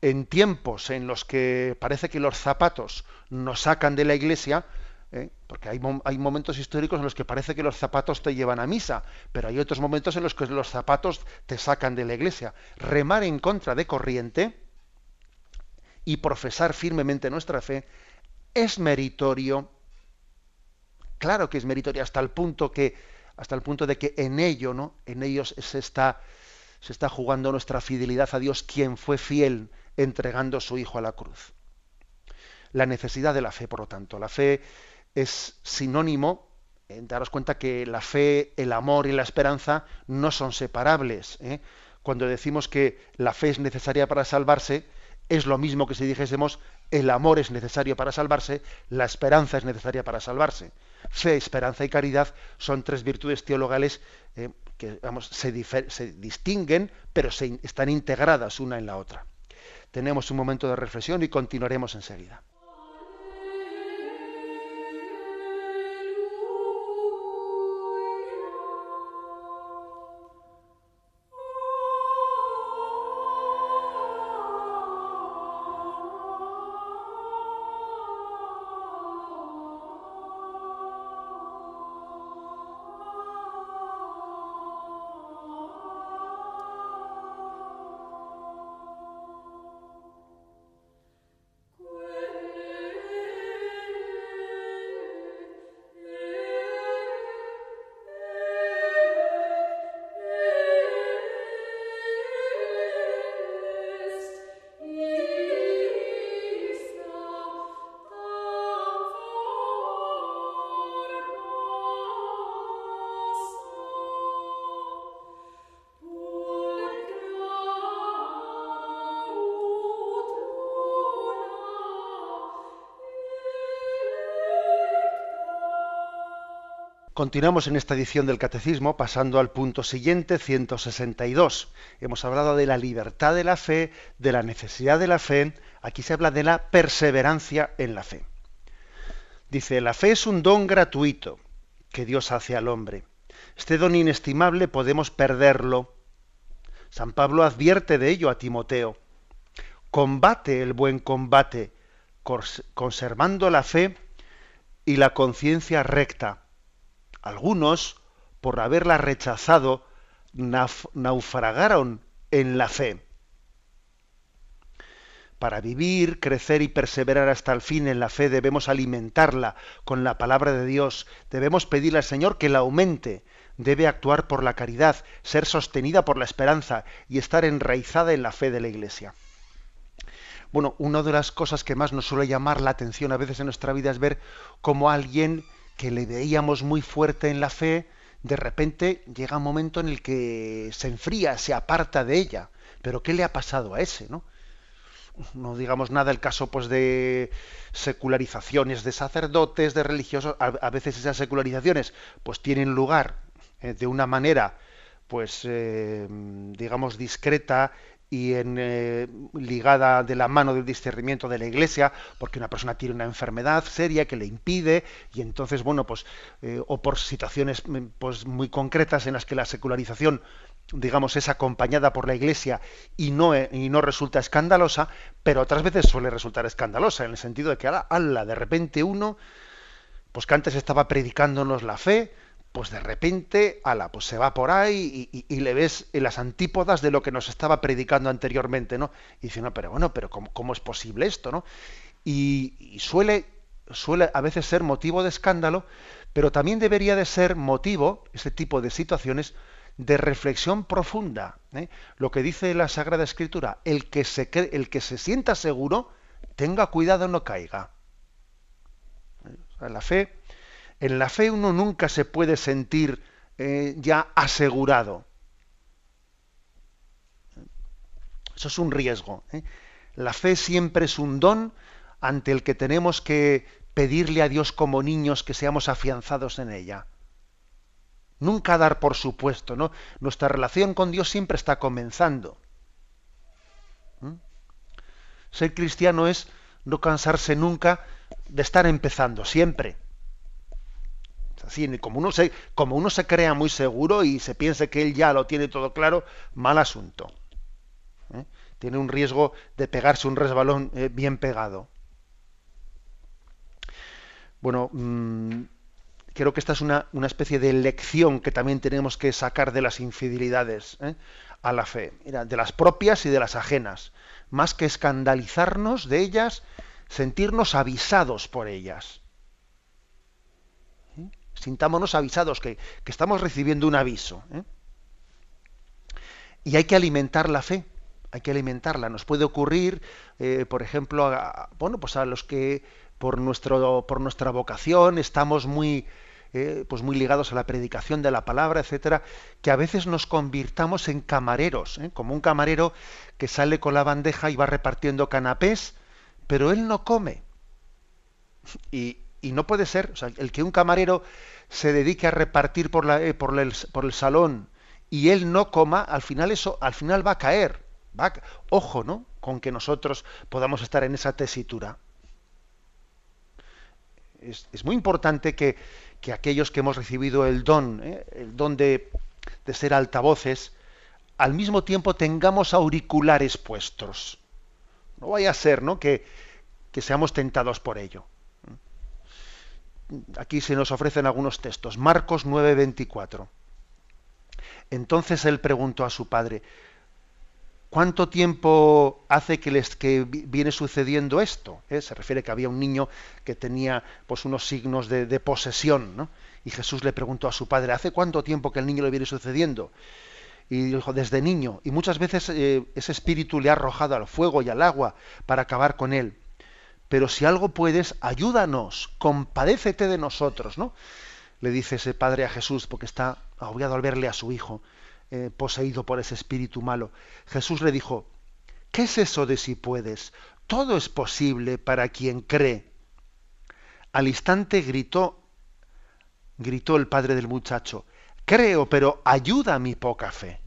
en 0.01 0.25
tiempos 0.25 0.89
en 0.89 1.07
los 1.07 1.25
que 1.25 1.77
parece 1.79 2.09
que 2.09 2.19
los 2.19 2.37
zapatos 2.37 3.05
nos 3.29 3.61
sacan 3.61 3.95
de 3.95 4.05
la 4.05 4.15
iglesia, 4.15 4.65
¿eh? 5.11 5.29
porque 5.47 5.69
hay, 5.69 5.81
hay, 6.05 6.17
momentos 6.17 6.57
históricos 6.57 6.97
en 6.97 7.03
los 7.03 7.15
que 7.15 7.25
parece 7.25 7.53
que 7.53 7.63
los 7.63 7.75
zapatos 7.75 8.23
te 8.23 8.33
llevan 8.33 8.59
a 8.59 8.67
misa, 8.67 9.03
pero 9.33 9.49
hay 9.49 9.59
otros 9.59 9.81
momentos 9.81 10.15
en 10.15 10.23
los 10.23 10.35
que 10.35 10.45
los 10.45 10.69
zapatos 10.69 11.21
te 11.45 11.57
sacan 11.57 11.95
de 11.95 12.05
la 12.05 12.13
iglesia. 12.13 12.53
Remar 12.77 13.23
en 13.23 13.39
contra 13.39 13.75
de 13.75 13.85
corriente 13.85 14.57
y 16.05 16.17
profesar 16.17 16.73
firmemente 16.73 17.29
nuestra 17.29 17.61
fe 17.61 17.85
es 18.53 18.79
meritorio 18.79 19.69
claro 21.19 21.49
que 21.49 21.59
es 21.59 21.65
meritoria 21.65 22.03
hasta 22.03 22.19
el 22.19 22.31
punto 22.31 22.71
que 22.71 22.95
hasta 23.37 23.55
el 23.55 23.61
punto 23.61 23.87
de 23.87 23.97
que 23.97 24.15
en 24.17 24.39
ello, 24.39 24.73
¿no? 24.73 24.95
En 25.05 25.23
ellos 25.23 25.55
se 25.57 25.79
está 25.79 26.19
se 26.81 26.93
está 26.93 27.09
jugando 27.09 27.51
nuestra 27.51 27.81
fidelidad 27.81 28.29
a 28.31 28.39
Dios, 28.39 28.63
quien 28.63 28.97
fue 28.97 29.17
fiel 29.17 29.69
entregando 29.97 30.59
su 30.59 30.77
hijo 30.77 30.97
a 30.97 31.01
la 31.01 31.11
cruz. 31.11 31.53
La 32.71 32.85
necesidad 32.85 33.33
de 33.33 33.41
la 33.41 33.51
fe, 33.51 33.67
por 33.67 33.81
lo 33.81 33.87
tanto, 33.87 34.17
la 34.17 34.29
fe 34.29 34.61
es 35.13 35.59
sinónimo 35.63 36.49
daros 36.89 37.29
cuenta 37.29 37.57
que 37.57 37.85
la 37.85 38.01
fe, 38.01 38.53
el 38.57 38.73
amor 38.73 39.05
y 39.07 39.11
la 39.11 39.21
esperanza 39.21 39.85
no 40.07 40.31
son 40.31 40.51
separables. 40.51 41.37
¿eh? 41.41 41.61
Cuando 42.01 42.27
decimos 42.27 42.67
que 42.67 42.99
la 43.15 43.33
fe 43.33 43.49
es 43.49 43.59
necesaria 43.59 44.07
para 44.07 44.25
salvarse, 44.25 44.85
es 45.29 45.45
lo 45.45 45.57
mismo 45.59 45.85
que 45.85 45.93
si 45.93 46.05
dijésemos 46.05 46.59
el 46.89 47.11
amor 47.11 47.37
es 47.37 47.51
necesario 47.51 47.95
para 47.95 48.11
salvarse, 48.11 48.63
la 48.89 49.05
esperanza 49.05 49.59
es 49.59 49.65
necesaria 49.65 50.03
para 50.03 50.19
salvarse. 50.19 50.71
Fe, 51.09 51.37
esperanza 51.37 51.85
y 51.85 51.89
caridad 51.89 52.33
son 52.57 52.83
tres 52.83 53.03
virtudes 53.03 53.43
teologales 53.45 54.01
eh, 54.35 54.49
que 54.77 54.99
se, 55.31 55.89
se, 55.89 56.11
distinguen, 56.13 56.91
pero 57.13 57.31
se, 57.31 57.59
están 57.63 57.89
integradas 57.89 58.59
una 58.59 58.77
en 58.77 58.85
la 58.85 58.97
otra. 58.97 59.25
Tenemos 59.91 60.29
un 60.31 60.37
momento 60.37 60.67
de 60.67 60.75
reflexión 60.75 61.23
y 61.23 61.29
continuaremos 61.29 61.95
enseguida. 61.95 62.43
Continuamos 127.19 127.67
en 127.67 127.75
esta 127.75 127.95
edición 127.95 128.27
del 128.27 128.37
Catecismo 128.37 128.95
pasando 128.95 129.41
al 129.41 129.51
punto 129.51 129.83
siguiente, 129.83 130.37
162. 130.37 131.67
Hemos 131.99 132.23
hablado 132.23 132.55
de 132.55 132.65
la 132.65 132.77
libertad 132.77 133.35
de 133.35 133.43
la 133.43 133.57
fe, 133.57 133.91
de 134.19 134.31
la 134.31 134.41
necesidad 134.41 134.97
de 134.99 135.07
la 135.07 135.19
fe. 135.19 135.53
Aquí 135.81 136.01
se 136.01 136.13
habla 136.13 136.31
de 136.31 136.43
la 136.43 136.71
perseverancia 136.71 137.71
en 137.77 137.93
la 137.93 138.03
fe. 138.03 138.23
Dice, 139.49 139.81
la 139.81 139.93
fe 139.93 140.11
es 140.11 140.27
un 140.27 140.43
don 140.43 140.65
gratuito 140.65 141.39
que 141.91 142.05
Dios 142.05 142.31
hace 142.31 142.55
al 142.55 142.69
hombre. 142.69 143.03
Este 143.57 143.77
don 143.77 143.95
inestimable 143.95 144.69
podemos 144.69 145.11
perderlo 145.11 145.93
San 146.89 147.11
Pablo 147.11 147.43
advierte 147.43 147.97
de 147.97 148.11
ello 148.11 148.29
a 148.29 148.37
Timoteo. 148.37 148.95
Combate 149.91 150.61
el 150.61 150.71
buen 150.71 150.99
combate, 150.99 151.73
conservando 152.23 153.49
la 153.49 153.63
fe 153.63 153.97
y 154.85 154.95
la 154.95 155.13
conciencia 155.13 155.83
recta. 155.83 156.45
Algunos, 157.21 158.01
por 158.41 158.59
haberla 158.59 158.97
rechazado, 158.97 159.85
naufragaron 160.33 162.01
en 162.31 162.57
la 162.57 162.69
fe. 162.69 163.05
Para 165.39 165.61
vivir, 165.61 166.19
crecer 166.19 166.61
y 166.61 166.67
perseverar 166.67 167.29
hasta 167.29 167.53
el 167.53 167.61
fin 167.61 167.87
en 167.87 168.01
la 168.01 168.09
fe 168.09 168.29
debemos 168.29 168.67
alimentarla 168.67 169.55
con 169.85 170.03
la 170.03 170.17
palabra 170.17 170.51
de 170.51 170.65
Dios, 170.65 171.07
debemos 171.29 171.65
pedirle 171.65 171.99
al 171.99 172.03
Señor 172.03 172.37
que 172.37 172.49
la 172.49 172.59
aumente, 172.59 173.23
debe 173.55 173.87
actuar 173.87 174.27
por 174.27 174.43
la 174.43 174.55
caridad, 174.55 174.97
ser 175.23 175.45
sostenida 175.45 176.03
por 176.03 176.17
la 176.17 176.25
esperanza 176.25 176.83
y 177.07 177.19
estar 177.19 177.45
enraizada 177.45 178.13
en 178.13 178.21
la 178.21 178.33
fe 178.33 178.51
de 178.51 178.59
la 178.59 178.67
Iglesia. 178.67 179.13
Bueno, 180.51 180.75
una 180.77 181.03
de 181.03 181.11
las 181.11 181.31
cosas 181.31 181.63
que 181.63 181.75
más 181.75 181.93
nos 181.93 182.07
suele 182.07 182.27
llamar 182.27 182.59
la 182.59 182.71
atención 182.71 183.11
a 183.11 183.17
veces 183.17 183.39
en 183.39 183.45
nuestra 183.45 183.71
vida 183.71 183.91
es 183.91 183.99
ver 183.99 184.19
cómo 184.61 184.89
alguien 184.89 185.45
que 185.79 185.91
le 185.91 186.05
veíamos 186.05 186.61
muy 186.61 186.81
fuerte 186.81 187.29
en 187.29 187.39
la 187.39 187.49
fe, 187.49 187.87
de 188.21 188.35
repente 188.35 189.01
llega 189.15 189.37
un 189.37 189.43
momento 189.43 189.79
en 189.79 189.87
el 189.87 190.01
que 190.01 190.71
se 190.73 190.89
enfría, 190.89 191.37
se 191.37 191.53
aparta 191.53 192.03
de 192.03 192.17
ella. 192.17 192.49
Pero 192.81 193.01
¿qué 193.01 193.13
le 193.13 193.23
ha 193.23 193.31
pasado 193.31 193.75
a 193.75 193.79
ese, 193.79 194.07
no? 194.09 194.25
no 195.33 195.55
digamos 195.55 195.89
nada 195.89 196.11
el 196.11 196.19
caso 196.19 196.47
pues 196.47 196.67
de 196.67 197.31
secularizaciones 197.71 198.83
de 198.83 198.91
sacerdotes, 198.91 199.73
de 199.73 199.83
religiosos, 199.83 200.35
a, 200.39 200.69
veces 200.69 200.97
esas 200.97 201.15
secularizaciones 201.15 201.93
pues 202.23 202.41
tienen 202.41 202.75
lugar 202.75 203.15
eh, 203.61 203.73
de 203.73 203.87
una 203.87 204.05
manera 204.05 204.57
pues 205.07 205.45
eh, 205.45 206.07
digamos 206.09 206.97
discreta 206.97 207.71
y 208.09 208.33
en, 208.33 208.57
eh, 208.59 209.07
ligada 209.33 210.03
de 210.03 210.15
la 210.15 210.27
mano 210.27 210.53
del 210.53 210.65
discernimiento 210.65 211.27
de 211.27 211.37
la 211.37 211.45
iglesia, 211.45 211.93
porque 212.17 212.39
una 212.39 212.49
persona 212.49 212.77
tiene 212.77 212.95
una 212.95 213.05
enfermedad 213.05 213.63
seria 213.63 214.07
que 214.07 214.15
le 214.15 214.25
impide, 214.25 214.83
y 215.13 215.21
entonces, 215.21 215.63
bueno, 215.63 215.85
pues, 215.85 216.05
o 216.67 216.81
por 216.81 216.97
situaciones 216.97 217.63
pues, 217.99 218.25
muy 218.25 218.49
concretas 218.49 219.05
en 219.07 219.13
las 219.13 219.25
que 219.25 219.35
la 219.35 219.45
secularización 219.45 220.21
digamos, 220.73 221.15
es 221.15 221.29
acompañada 221.29 221.93
por 221.93 222.07
la 222.07 222.15
Iglesia 222.15 222.61
y 222.97 223.11
no, 223.11 223.33
eh, 223.33 223.49
y 223.51 223.69
no 223.69 223.81
resulta 223.81 224.19
escandalosa, 224.19 224.89
pero 225.23 225.41
otras 225.41 225.63
veces 225.63 225.87
suele 225.87 226.09
resultar 226.09 226.45
escandalosa, 226.45 227.05
en 227.05 227.11
el 227.11 227.17
sentido 227.17 227.49
de 227.49 227.57
que, 227.57 227.67
ala, 227.67 228.25
de 228.25 228.35
repente 228.35 228.83
uno, 228.83 229.17
pues 230.11 230.25
que 230.25 230.33
antes 230.33 230.55
estaba 230.55 230.87
predicándonos 230.87 231.63
la 231.63 231.77
fe, 231.77 232.13
pues 232.51 232.71
de 232.71 232.79
repente, 232.79 233.61
ala, 233.63 233.91
pues 233.91 234.05
se 234.05 234.17
va 234.17 234.33
por 234.33 234.51
ahí 234.51 235.09
y, 235.11 235.39
le 235.39 235.53
ves 235.53 235.87
en 235.93 236.03
las 236.03 236.17
antípodas 236.19 236.81
de 236.81 236.91
lo 236.91 237.03
que 237.03 237.11
nos 237.11 237.29
estaba 237.29 237.61
predicando 237.61 238.09
anteriormente, 238.09 238.77
¿no? 238.77 238.91
Y 239.21 239.27
dice, 239.27 239.41
no, 239.41 239.53
pero 239.53 239.71
bueno, 239.71 239.93
pero 239.93 240.09
¿cómo, 240.09 240.53
es 240.53 240.59
posible 240.59 241.05
esto, 241.05 241.31
no? 241.31 241.45
Y, 242.03 242.55
y 242.59 242.79
suele, 242.79 243.25
suele 243.69 244.09
a 244.13 244.21
veces 244.21 244.45
ser 244.45 244.63
motivo 244.63 245.03
de 245.03 245.09
escándalo, 245.09 245.65
pero 246.13 246.31
también 246.31 246.59
debería 246.59 246.95
de 246.95 247.05
ser 247.05 247.35
motivo, 247.35 248.03
este 248.13 248.31
tipo 248.31 248.61
de 248.61 248.71
situaciones, 248.71 249.35
de 249.79 249.95
reflexión 249.95 250.65
profunda. 250.65 251.39
¿eh? 251.53 251.69
Lo 251.97 252.11
que 252.11 252.21
dice 252.21 252.53
la 252.53 252.67
Sagrada 252.67 253.05
Escritura, 253.05 253.59
el 253.63 253.89
que, 253.89 254.03
se 254.03 254.29
el 254.33 254.69
que 254.69 254.81
se 254.81 254.97
sienta 254.97 255.35
seguro, 255.35 255.89
tenga 256.35 256.67
cuidado 256.67 257.07
no 257.07 257.23
caiga. 257.23 257.71
En 259.61 259.73
la 259.73 259.81
fe, 259.81 260.18
en 260.79 260.99
la 260.99 261.09
fe 261.09 261.31
uno 261.31 261.53
nunca 261.53 261.89
se 261.89 262.05
puede 262.05 262.37
sentir 262.37 263.03
eh, 263.37 263.75
ya 263.77 264.09
asegurado. 264.15 265.05
Eso 268.35 268.47
es 268.47 268.57
un 268.57 268.71
riesgo. 268.71 269.23
¿eh? 269.31 269.43
La 269.95 270.13
fe 270.13 270.35
siempre 270.35 270.85
es 270.85 270.97
un 270.97 271.19
don 271.19 271.53
ante 271.99 272.31
el 272.31 272.43
que 272.43 272.55
tenemos 272.55 273.01
que 273.01 273.45
pedirle 273.73 274.21
a 274.21 274.29
Dios 274.29 274.53
como 274.53 274.81
niños 274.81 275.23
que 275.23 275.33
seamos 275.33 275.67
afianzados 275.67 276.39
en 276.39 276.51
ella. 276.51 276.87
Nunca 278.19 278.57
dar 278.57 278.79
por 278.79 278.95
supuesto, 278.95 279.55
¿no? 279.55 279.71
Nuestra 279.99 280.27
relación 280.27 280.73
con 280.73 280.91
Dios 280.91 281.09
siempre 281.09 281.35
está 281.35 281.59
comenzando. 281.59 282.37
¿Mm? 284.01 284.15
Ser 285.31 285.53
cristiano 285.53 286.07
es 286.07 286.27
no 286.65 286.81
cansarse 286.81 287.35
nunca 287.35 287.85
de 288.27 288.41
estar 288.41 288.65
empezando, 288.65 289.25
siempre. 289.25 289.77
Así, 291.49 291.79
como 291.79 291.97
uno, 291.97 292.11
se, 292.11 292.31
como 292.53 292.75
uno 292.75 292.91
se 292.91 293.07
crea 293.07 293.33
muy 293.33 293.49
seguro 293.49 294.03
y 294.03 294.19
se 294.19 294.35
piense 294.35 294.69
que 294.69 294.83
él 294.83 294.93
ya 294.93 295.13
lo 295.13 295.25
tiene 295.25 295.47
todo 295.47 295.73
claro, 295.73 296.05
mal 296.35 296.59
asunto. 296.59 297.11
¿eh? 298.13 298.23
Tiene 298.59 298.77
un 298.77 298.87
riesgo 298.87 299.33
de 299.57 299.67
pegarse 299.67 300.07
un 300.07 300.15
resbalón 300.15 300.69
eh, 300.75 300.89
bien 300.93 301.17
pegado. 301.17 301.67
Bueno, 304.41 304.69
mm, 304.71 305.41
creo 306.13 306.35
que 306.35 306.39
esta 306.39 306.53
es 306.53 306.61
una, 306.61 306.85
especie 307.03 307.39
de 307.39 307.51
lección 307.51 308.19
que 308.19 308.31
también 308.31 308.59
tenemos 308.59 308.95
que 308.95 309.11
sacar 309.11 309.51
de 309.51 309.63
las 309.63 309.79
infidelidades 309.79 310.77
¿eh? 310.81 310.93
a 311.41 311.51
la 311.51 311.65
fe, 311.65 311.93
de 312.05 312.37
las 312.37 312.51
propias 312.51 313.07
y 313.07 313.09
de 313.09 313.19
las 313.19 313.35
ajenas. 313.35 313.91
Más 314.29 314.53
que 314.53 314.65
escandalizarnos 314.65 315.89
de 315.89 315.97
ellas, 315.97 316.43
sentirnos 316.89 317.55
avisados 317.55 318.27
por 318.27 318.47
ellas. 318.47 319.01
¿Eh? 321.39 321.43
Sintámonos 321.43 321.95
avisados 321.95 322.39
que, 322.39 322.57
estamos 322.85 323.21
recibiendo 323.21 323.67
un 323.67 323.75
aviso. 323.75 324.23
¿eh? 324.33 324.43
Y 326.43 326.55
hay 326.55 326.63
que 326.65 326.75
alimentar 326.75 327.29
la 327.29 327.41
fe, 327.41 327.65
hay 328.11 328.21
que 328.21 328.31
alimentarla. 328.31 328.89
Nos 328.89 329.05
puede 329.05 329.23
ocurrir, 329.23 329.81
por 330.49 330.61
ejemplo, 330.61 331.07
a, 331.07 331.49
bueno, 331.59 331.79
pues 331.79 331.95
a 331.95 332.05
los 332.05 332.23
que 332.23 332.63
por, 332.97 333.19
nuestro, 333.19 333.85
por 333.87 334.01
nuestra 334.01 334.31
vocación 334.31 334.97
estamos 334.97 335.45
muy 335.45 335.85
eh, 336.31 336.63
pues 336.69 336.83
muy 336.83 336.95
ligados 336.95 337.31
a 337.31 337.35
la 337.35 337.47
predicación 337.47 338.03
de 338.03 338.11
la 338.11 338.23
palabra, 338.23 338.59
etcétera, 338.59 339.01
que 339.41 339.49
a 339.49 339.55
veces 339.55 339.87
nos 339.87 340.05
convirtamos 340.05 340.87
en 340.87 341.01
camareros, 341.01 341.79
¿eh? 341.79 341.89
como 341.91 342.13
un 342.13 342.21
camarero 342.21 342.71
que 343.17 343.27
sale 343.27 343.59
con 343.59 343.73
la 343.73 343.83
bandeja 343.83 344.29
y 344.29 344.35
va 344.35 344.45
repartiendo 344.45 345.09
canapés, 345.09 345.73
pero 346.27 346.51
él 346.51 346.67
no 346.67 346.83
come. 346.83 347.23
Y, 348.71 348.97
no 349.21 349.45
puede 349.45 349.65
ser, 349.65 349.93
el 350.17 350.31
que 350.31 350.43
un 350.43 350.51
camarero 350.51 351.03
se 351.49 351.73
dedique 351.73 352.07
a 352.07 352.11
repartir 352.11 352.71
por, 352.71 352.85
la, 352.85 353.01
eh, 353.01 353.13
por, 353.13 353.37
el, 353.37 353.93
salón 353.93 354.47
y 354.89 355.09
él 355.09 355.31
no 355.31 355.51
coma, 355.51 355.81
al 355.81 356.01
final 356.01 356.31
eso, 356.31 356.57
al 356.61 356.73
final 356.73 357.05
va 357.05 357.11
a 357.11 357.17
caer. 357.17 357.59
Va 357.99 358.13
ojo, 358.49 358.83
¿no? 358.83 359.05
Con 359.19 359.39
que 359.39 359.51
nosotros 359.51 360.05
podamos 360.29 360.61
estar 360.61 360.83
en 360.83 360.93
esa 360.93 361.13
tesitura. 361.13 361.77
es 364.21 364.63
muy 364.63 364.75
importante 364.75 365.35
que, 365.35 365.57
que 366.01 366.13
aquellos 366.13 366.51
que 366.51 366.61
hemos 366.61 366.77
recibido 366.77 367.25
el 367.25 367.43
don, 367.43 367.81
¿eh? 367.83 368.05
el 368.11 368.35
don 368.35 368.57
de, 368.57 368.89
ser 369.51 369.73
altavoces, 369.73 370.53
al 371.17 371.33
mismo 371.33 371.63
tiempo 371.63 371.95
tengamos 371.95 372.53
auriculares 372.53 373.37
puestos. 373.37 374.19
No 374.97 375.09
vaya 375.09 375.31
a 375.31 375.33
ser 375.33 375.63
¿no? 375.63 375.79
Que, 375.79 376.05
que 376.71 376.81
seamos 376.81 377.13
tentados 377.13 377.59
por 377.59 377.77
ello. 377.77 378.05
Aquí 380.17 380.41
se 380.41 380.55
nos 380.55 380.71
ofrecen 380.71 381.05
algunos 381.05 381.39
textos. 381.39 381.77
Marcos 381.77 382.25
9:24. 382.25 383.27
Entonces 384.69 385.25
él 385.25 385.39
preguntó 385.39 385.85
a 385.85 385.89
su 385.89 386.07
padre, 386.07 386.41
¿Cuánto 387.69 388.09
tiempo 388.09 389.05
hace 389.09 389.39
que 389.39 389.51
les 389.51 389.75
que 389.75 390.03
viene 390.03 390.51
sucediendo 390.51 391.21
esto? 391.21 391.61
¿Eh? 391.69 391.81
Se 391.81 391.93
refiere 391.93 392.23
que 392.23 392.31
había 392.31 392.49
un 392.49 392.59
niño 392.59 392.89
que 393.23 393.35
tenía 393.35 393.83
pues 394.07 394.25
unos 394.25 394.47
signos 394.47 394.89
de, 394.89 395.19
posesión, 395.19 395.95
¿no? 395.95 396.09
Y 396.43 396.49
Jesús 396.49 396.83
le 396.83 396.93
preguntó 396.93 397.27
a 397.27 397.31
su 397.31 397.47
padre, 397.47 397.73
¿hace 397.73 397.91
cuánto 397.91 398.23
tiempo 398.23 398.51
que 398.51 398.57
el 398.57 398.65
niño 398.65 398.83
le 398.83 398.89
viene 398.89 399.05
sucediendo? 399.05 399.71
Y 400.49 400.63
dijo, 400.63 400.93
desde 400.93 401.21
niño. 401.21 401.61
Y 401.63 401.69
muchas 401.69 401.99
veces 401.99 402.29
eh, 402.29 402.65
ese 402.73 402.91
espíritu 402.91 403.39
le 403.39 403.49
ha 403.49 403.53
arrojado 403.53 403.95
al 403.95 404.07
fuego 404.07 404.41
y 404.41 404.49
al 404.49 404.63
agua 404.63 404.95
para 405.27 405.43
acabar 405.43 405.75
con 405.75 405.93
él. 405.93 406.17
Pero 406.89 407.07
si 407.07 407.23
algo 407.25 407.49
puedes, 407.49 407.95
ayúdanos, 408.01 408.89
compadécete 408.97 409.87
de 409.87 409.97
nosotros, 409.97 410.57
¿no? 410.57 410.73
Le 411.39 411.51
dice 411.51 411.75
ese 411.75 411.93
padre 411.93 412.25
a 412.25 412.29
Jesús, 412.29 412.67
porque 412.67 412.85
está 412.85 413.19
agobiado 413.37 413.75
al 413.75 413.81
verle 413.81 414.07
a 414.07 414.13
su 414.13 414.31
hijo. 414.31 414.61
Eh, 415.11 415.31
poseído 415.35 415.87
por 415.87 415.99
ese 415.99 416.13
espíritu 416.13 416.61
malo. 416.61 416.91
Jesús 417.25 417.61
le 417.61 417.71
dijo, 417.71 418.05
¿qué 418.71 418.83
es 418.83 418.99
eso 418.99 419.25
de 419.25 419.37
si 419.37 419.55
puedes? 419.55 420.13
Todo 420.45 420.77
es 420.77 420.87
posible 420.87 421.57
para 421.57 421.89
quien 421.89 422.21
cree. 422.21 422.71
Al 423.91 424.07
instante 424.07 424.61
gritó, 424.61 425.23
gritó 426.37 426.75
el 426.75 426.87
padre 426.87 427.15
del 427.15 427.27
muchacho, 427.27 427.85
creo, 428.23 428.69
pero 428.69 429.01
ayuda 429.03 429.55
a 429.55 429.59
mi 429.59 429.73
poca 429.73 430.11
fe. 430.11 430.39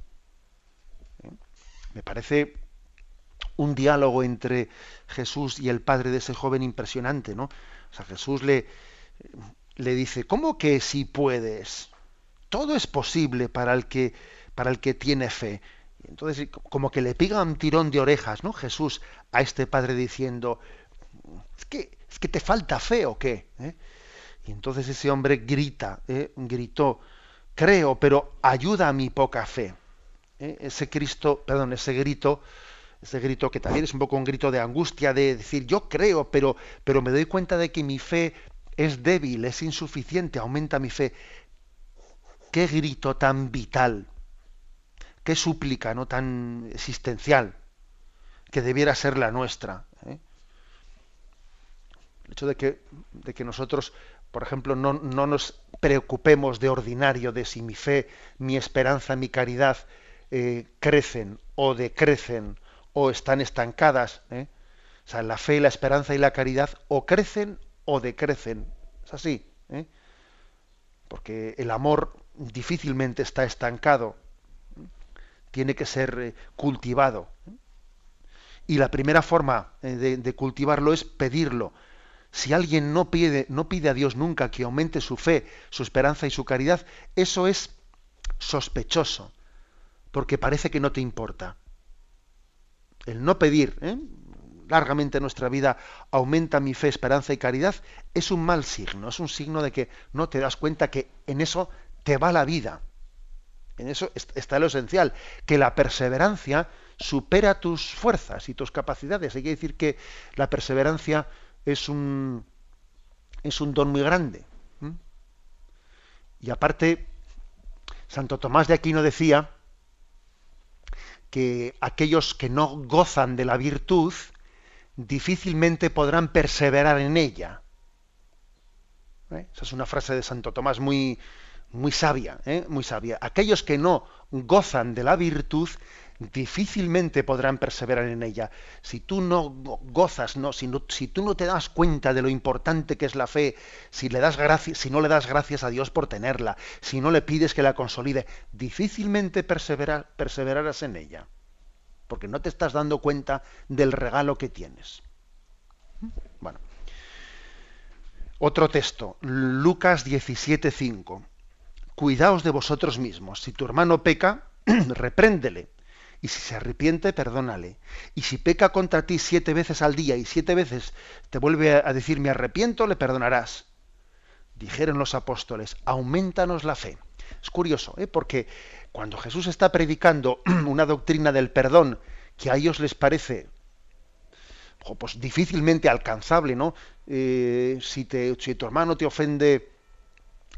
¿Eh? 1.25 1.31
Me 1.95 2.05
parece 2.05 2.55
un 3.57 3.75
diálogo 3.75 4.23
entre 4.23 4.69
Jesús 5.09 5.59
y 5.59 5.69
el 5.69 5.81
padre 5.81 6.11
de 6.11 6.19
ese 6.19 6.35
joven 6.35 6.63
impresionante, 6.63 7.35
¿no? 7.35 7.45
O 7.45 7.95
sea, 7.95 8.05
Jesús 8.05 8.43
le, 8.43 8.67
le 9.77 9.95
dice, 9.95 10.25
¿cómo 10.25 10.59
que 10.59 10.81
si 10.81 11.05
puedes? 11.05 11.91
Todo 12.49 12.75
es 12.75 12.87
posible 12.87 13.49
para 13.49 13.75
el 13.75 13.87
que 13.87 14.15
para 14.55 14.71
el 14.71 14.81
que 14.81 14.95
tiene 14.95 15.31
fe. 15.31 15.61
Entonces, 16.05 16.49
como 16.51 16.91
que 16.91 17.01
le 17.01 17.15
pega 17.15 17.43
un 17.43 17.57
tirón 17.57 17.91
de 17.91 18.01
orejas, 18.01 18.45
¿no? 18.45 18.53
Jesús 18.53 19.01
a 19.31 19.41
este 19.41 19.67
padre 19.67 19.95
diciendo, 19.95 20.59
es 21.57 21.65
que, 21.67 21.99
es 22.11 22.19
que 22.19 22.29
te 22.29 22.41
falta 22.41 22.79
fe 22.81 23.07
o 23.07 23.19
qué. 23.19 23.47
¿eh? 23.59 23.75
Y 24.47 24.51
entonces 24.51 24.89
ese 24.89 25.11
hombre 25.11 25.37
grita, 25.37 26.01
¿eh? 26.09 26.33
gritó, 26.37 27.01
creo, 27.55 27.99
pero 27.99 28.35
ayuda 28.43 28.89
a 28.89 28.93
mi 28.93 29.11
poca 29.11 29.47
fe. 29.47 29.75
¿eh? 30.39 30.57
Ese 30.61 30.91
Cristo, 30.91 31.45
perdón, 31.47 31.73
ese 31.73 31.93
grito, 31.93 32.43
ese 33.03 33.19
grito 33.19 33.51
que 33.51 33.59
también 33.59 33.85
es 33.85 33.93
un 33.93 33.99
poco 33.99 34.17
un 34.17 34.25
grito 34.25 34.51
de 34.51 34.61
angustia, 34.61 35.13
de 35.13 35.37
decir, 35.37 35.67
yo 35.67 35.89
creo, 35.89 36.31
pero, 36.31 36.57
pero 36.85 37.03
me 37.03 37.11
doy 37.11 37.25
cuenta 37.25 37.59
de 37.59 37.73
que 37.73 37.83
mi 37.83 37.99
fe 37.99 38.33
es 38.77 39.03
débil, 39.03 39.45
es 39.45 39.61
insuficiente, 39.63 40.39
aumenta 40.39 40.79
mi 40.79 40.89
fe. 40.89 41.13
Qué 42.53 42.69
grito 42.69 43.17
tan 43.17 43.51
vital, 43.51 44.07
qué 45.25 45.35
súplica 45.35 45.95
no 45.95 46.07
tan 46.07 46.71
existencial 46.73 47.57
que 48.53 48.63
debiera 48.63 48.95
ser 48.95 49.19
la 49.19 49.33
nuestra. 49.33 49.87
¿eh? 50.07 50.19
El 52.27 52.33
hecho 52.33 52.47
de 52.47 52.55
que, 52.55 52.83
de 53.13 53.35
que 53.35 53.45
nosotros, 53.45 53.93
por 54.31 54.45
ejemplo, 54.45 54.77
no, 54.77 54.93
no, 54.93 55.27
nos 55.27 55.61
preocupemos 55.81 56.61
de 56.61 56.69
ordinario 56.69 57.33
de 57.33 57.45
si 57.47 57.63
mi 57.63 57.75
fe, 57.75 58.09
mi 58.39 58.57
esperanza, 58.57 59.17
mi 59.17 59.29
caridad 59.29 59.79
eh, 60.31 60.67
crecen 60.79 61.41
o 61.57 61.75
decrecen 61.75 62.59
o 62.93 63.11
están 63.11 63.41
estancadas. 63.41 64.23
¿eh? 64.31 64.47
O 65.07 65.11
sea, 65.11 65.23
la 65.23 65.37
fe, 65.37 65.61
la 65.61 65.69
esperanza 65.69 66.15
y 66.15 66.19
la 66.19 66.33
caridad 66.33 66.71
o 66.89 67.07
crecen 67.07 67.59
o 67.85 68.01
decrecen. 68.01 68.67
Es 69.05 69.15
así. 69.15 69.47
¿eh? 69.69 69.87
Porque 71.09 71.55
el 71.59 71.71
amor 71.71 72.17
difícilmente 72.35 73.23
está 73.23 73.45
estancado. 73.45 74.17
Tiene 75.51 75.75
que 75.75 75.87
ser 75.87 76.19
eh, 76.19 76.35
cultivado. 76.57 77.29
Y 78.67 78.79
la 78.79 78.91
primera 78.91 79.23
forma 79.23 79.73
eh, 79.83 79.97
de, 79.97 80.35
cultivarlo 80.35 80.93
es 80.93 81.05
pedirlo. 81.05 81.73
Si 82.31 82.53
alguien 82.53 82.95
no 82.95 83.11
pide, 83.11 83.45
no 83.49 83.69
pide 83.69 83.91
a 83.91 83.95
Dios 83.95 84.17
nunca 84.17 84.51
que 84.51 84.63
aumente 84.63 85.01
su 85.01 85.17
fe, 85.17 85.47
su 85.69 85.83
esperanza 85.83 86.27
y 86.27 86.31
su 86.31 86.45
caridad, 86.45 86.87
eso 87.15 87.47
es 87.47 87.71
sospechoso, 88.39 89.33
porque 90.11 90.39
parece 90.39 90.71
que 90.71 90.81
no 90.81 90.93
te 90.93 91.03
importa. 91.03 91.57
El 93.07 93.25
no 93.25 93.39
pedir, 93.39 93.77
¿eh? 93.81 93.99
largamente 94.69 95.21
nuestra 95.21 95.49
vida 95.49 95.77
aumenta 96.11 96.61
mi 96.61 96.75
fe, 96.75 96.89
esperanza 96.89 97.33
y 97.33 97.37
caridad, 97.37 97.75
es 98.15 98.31
un 98.31 98.45
mal 98.45 98.65
signo, 98.65 99.09
es 99.09 99.21
un 99.21 99.29
signo 99.29 99.63
de 99.63 99.73
que 99.73 99.89
no 100.13 100.29
te 100.29 100.39
das 100.39 100.57
cuenta 100.57 100.91
que 100.91 101.11
en 101.27 101.41
eso 101.41 101.69
te 102.05 102.17
va 102.17 102.33
la 102.33 102.45
vida. 102.45 102.81
En 103.79 103.89
eso 103.89 104.13
está 104.15 104.59
lo 104.59 104.67
esencial, 104.67 105.13
que 105.47 105.59
la 105.59 105.75
perseverancia 105.75 106.69
supera 106.99 107.61
tus 107.61 107.95
fuerzas 107.95 108.49
y 108.49 108.55
tus 108.55 108.71
capacidades. 108.71 109.35
Hay 109.35 109.43
que 109.43 109.51
decir 109.51 109.77
que 109.77 109.99
la 110.37 110.49
perseverancia 110.49 111.27
es 111.65 111.89
un, 111.89 112.45
es 113.43 113.61
un 113.61 113.75
don 113.75 113.89
muy 113.89 114.03
grande. 114.03 114.45
Y 116.41 116.51
aparte, 116.51 117.07
Santo 118.09 118.39
Tomás 118.39 118.67
de 118.67 118.75
Aquino 118.75 119.03
decía 119.03 119.51
que 121.33 121.75
aquellos 121.81 122.35
que 122.35 122.51
no 122.51 122.77
gozan 122.85 123.37
de 123.37 123.47
la 123.47 123.57
virtud 123.57 124.13
difícilmente 124.97 125.89
podrán 125.89 126.29
perseverar 126.29 127.01
en 127.01 127.17
ella. 127.17 127.63
¿Eh? 129.31 129.47
Esa 129.55 129.65
es 129.65 129.73
una 129.73 129.87
frase 129.87 130.15
de 130.15 130.23
Santo 130.23 130.53
Tomás 130.53 130.79
muy, 130.79 131.19
muy 131.71 131.91
sabia, 131.91 132.39
¿eh? 132.45 132.67
muy 132.69 132.85
sabia. 132.85 133.17
Aquellos 133.23 133.63
que 133.63 133.79
no 133.79 134.05
gozan 134.31 134.95
de 134.95 135.05
la 135.05 135.17
virtud 135.17 135.71
difícilmente 136.31 137.25
podrán 137.25 137.59
perseverar 137.59 138.07
en 138.07 138.23
ella. 138.23 138.51
Si 138.83 139.01
tú 139.01 139.21
no 139.21 139.51
gozas, 139.51 140.37
no, 140.37 140.53
si, 140.53 140.71
si 140.89 141.09
tú 141.09 141.25
no 141.25 141.35
te 141.35 141.47
das 141.47 141.69
cuenta 141.69 142.13
de 142.15 142.23
lo 142.23 142.29
importante 142.29 142.97
que 142.97 143.07
es 143.07 143.15
la 143.15 143.27
fe, 143.27 143.57
si, 143.91 144.09
le 144.09 144.21
das 144.21 144.39
no 144.91 145.01
le 145.01 145.09
das 145.09 145.27
gracias 145.27 145.65
a 145.65 145.71
Dios 145.71 145.91
por 145.91 146.07
tenerla, 146.07 146.57
si 146.81 147.01
no 147.01 147.11
le 147.11 147.23
pides 147.23 147.55
que 147.55 147.63
la 147.63 147.75
consolide, 147.75 148.27
difícilmente 148.53 149.43
perseverarás 149.43 150.83
en 150.83 150.97
ella 150.97 151.27
porque 152.13 152.29
no 152.29 152.43
te 152.43 152.51
estás 152.51 152.75
dando 152.75 152.99
cuenta 152.99 153.43
del 153.69 153.91
regalo 153.91 154.37
que 154.37 154.51
tienes. 154.51 155.03
Bueno. 156.41 156.59
Otro 158.39 158.69
texto, 158.69 159.17
Lucas 159.23 160.05
17:5. 160.05 161.25
Cuidaos 161.95 162.43
de 162.43 162.51
vosotros 162.51 162.99
mismos. 162.99 163.41
Si 163.41 163.53
tu 163.53 163.65
hermano 163.65 164.03
peca, 164.03 164.49
repréndele. 164.67 165.71
Y 166.23 166.29
si 166.29 166.41
se 166.41 166.55
arrepiente, 166.55 167.13
perdónale. 167.13 167.77
Y 168.15 168.23
si 168.23 168.39
peca 168.39 168.71
contra 168.71 169.05
ti 169.05 169.19
siete 169.19 169.53
veces 169.55 169.83
al 169.83 169.97
día 169.97 170.17
y 170.17 170.25
siete 170.25 170.55
veces 170.55 170.95
te 171.31 171.39
vuelve 171.39 171.75
a 171.75 171.93
decir 171.93 172.21
me 172.21 172.31
arrepiento, 172.31 172.87
le 172.87 172.97
perdonarás. 172.97 173.67
Dijeron 174.55 174.99
los 174.99 175.17
apóstoles, 175.17 175.77
aumentanos 175.85 176.63
la 176.63 176.77
fe. 176.77 176.97
Es 177.43 177.51
curioso, 177.51 177.95
¿eh? 177.99 178.07
porque 178.07 178.47
cuando 178.93 179.19
Jesús 179.19 179.49
está 179.49 179.73
predicando 179.73 180.41
una 180.67 180.87
doctrina 180.87 181.33
del 181.33 181.51
perdón 181.51 181.99
que 182.37 182.51
a 182.51 182.57
ellos 182.57 182.79
les 182.79 182.95
parece 182.95 183.49
pues 184.99 185.21
difícilmente 185.21 185.89
alcanzable, 185.89 186.57
¿no? 186.57 186.75
Eh, 187.07 187.79
si, 187.81 188.05
te, 188.05 188.35
si 188.39 188.55
tu 188.55 188.67
hermano 188.67 188.97
te 188.97 189.07
ofende 189.07 189.72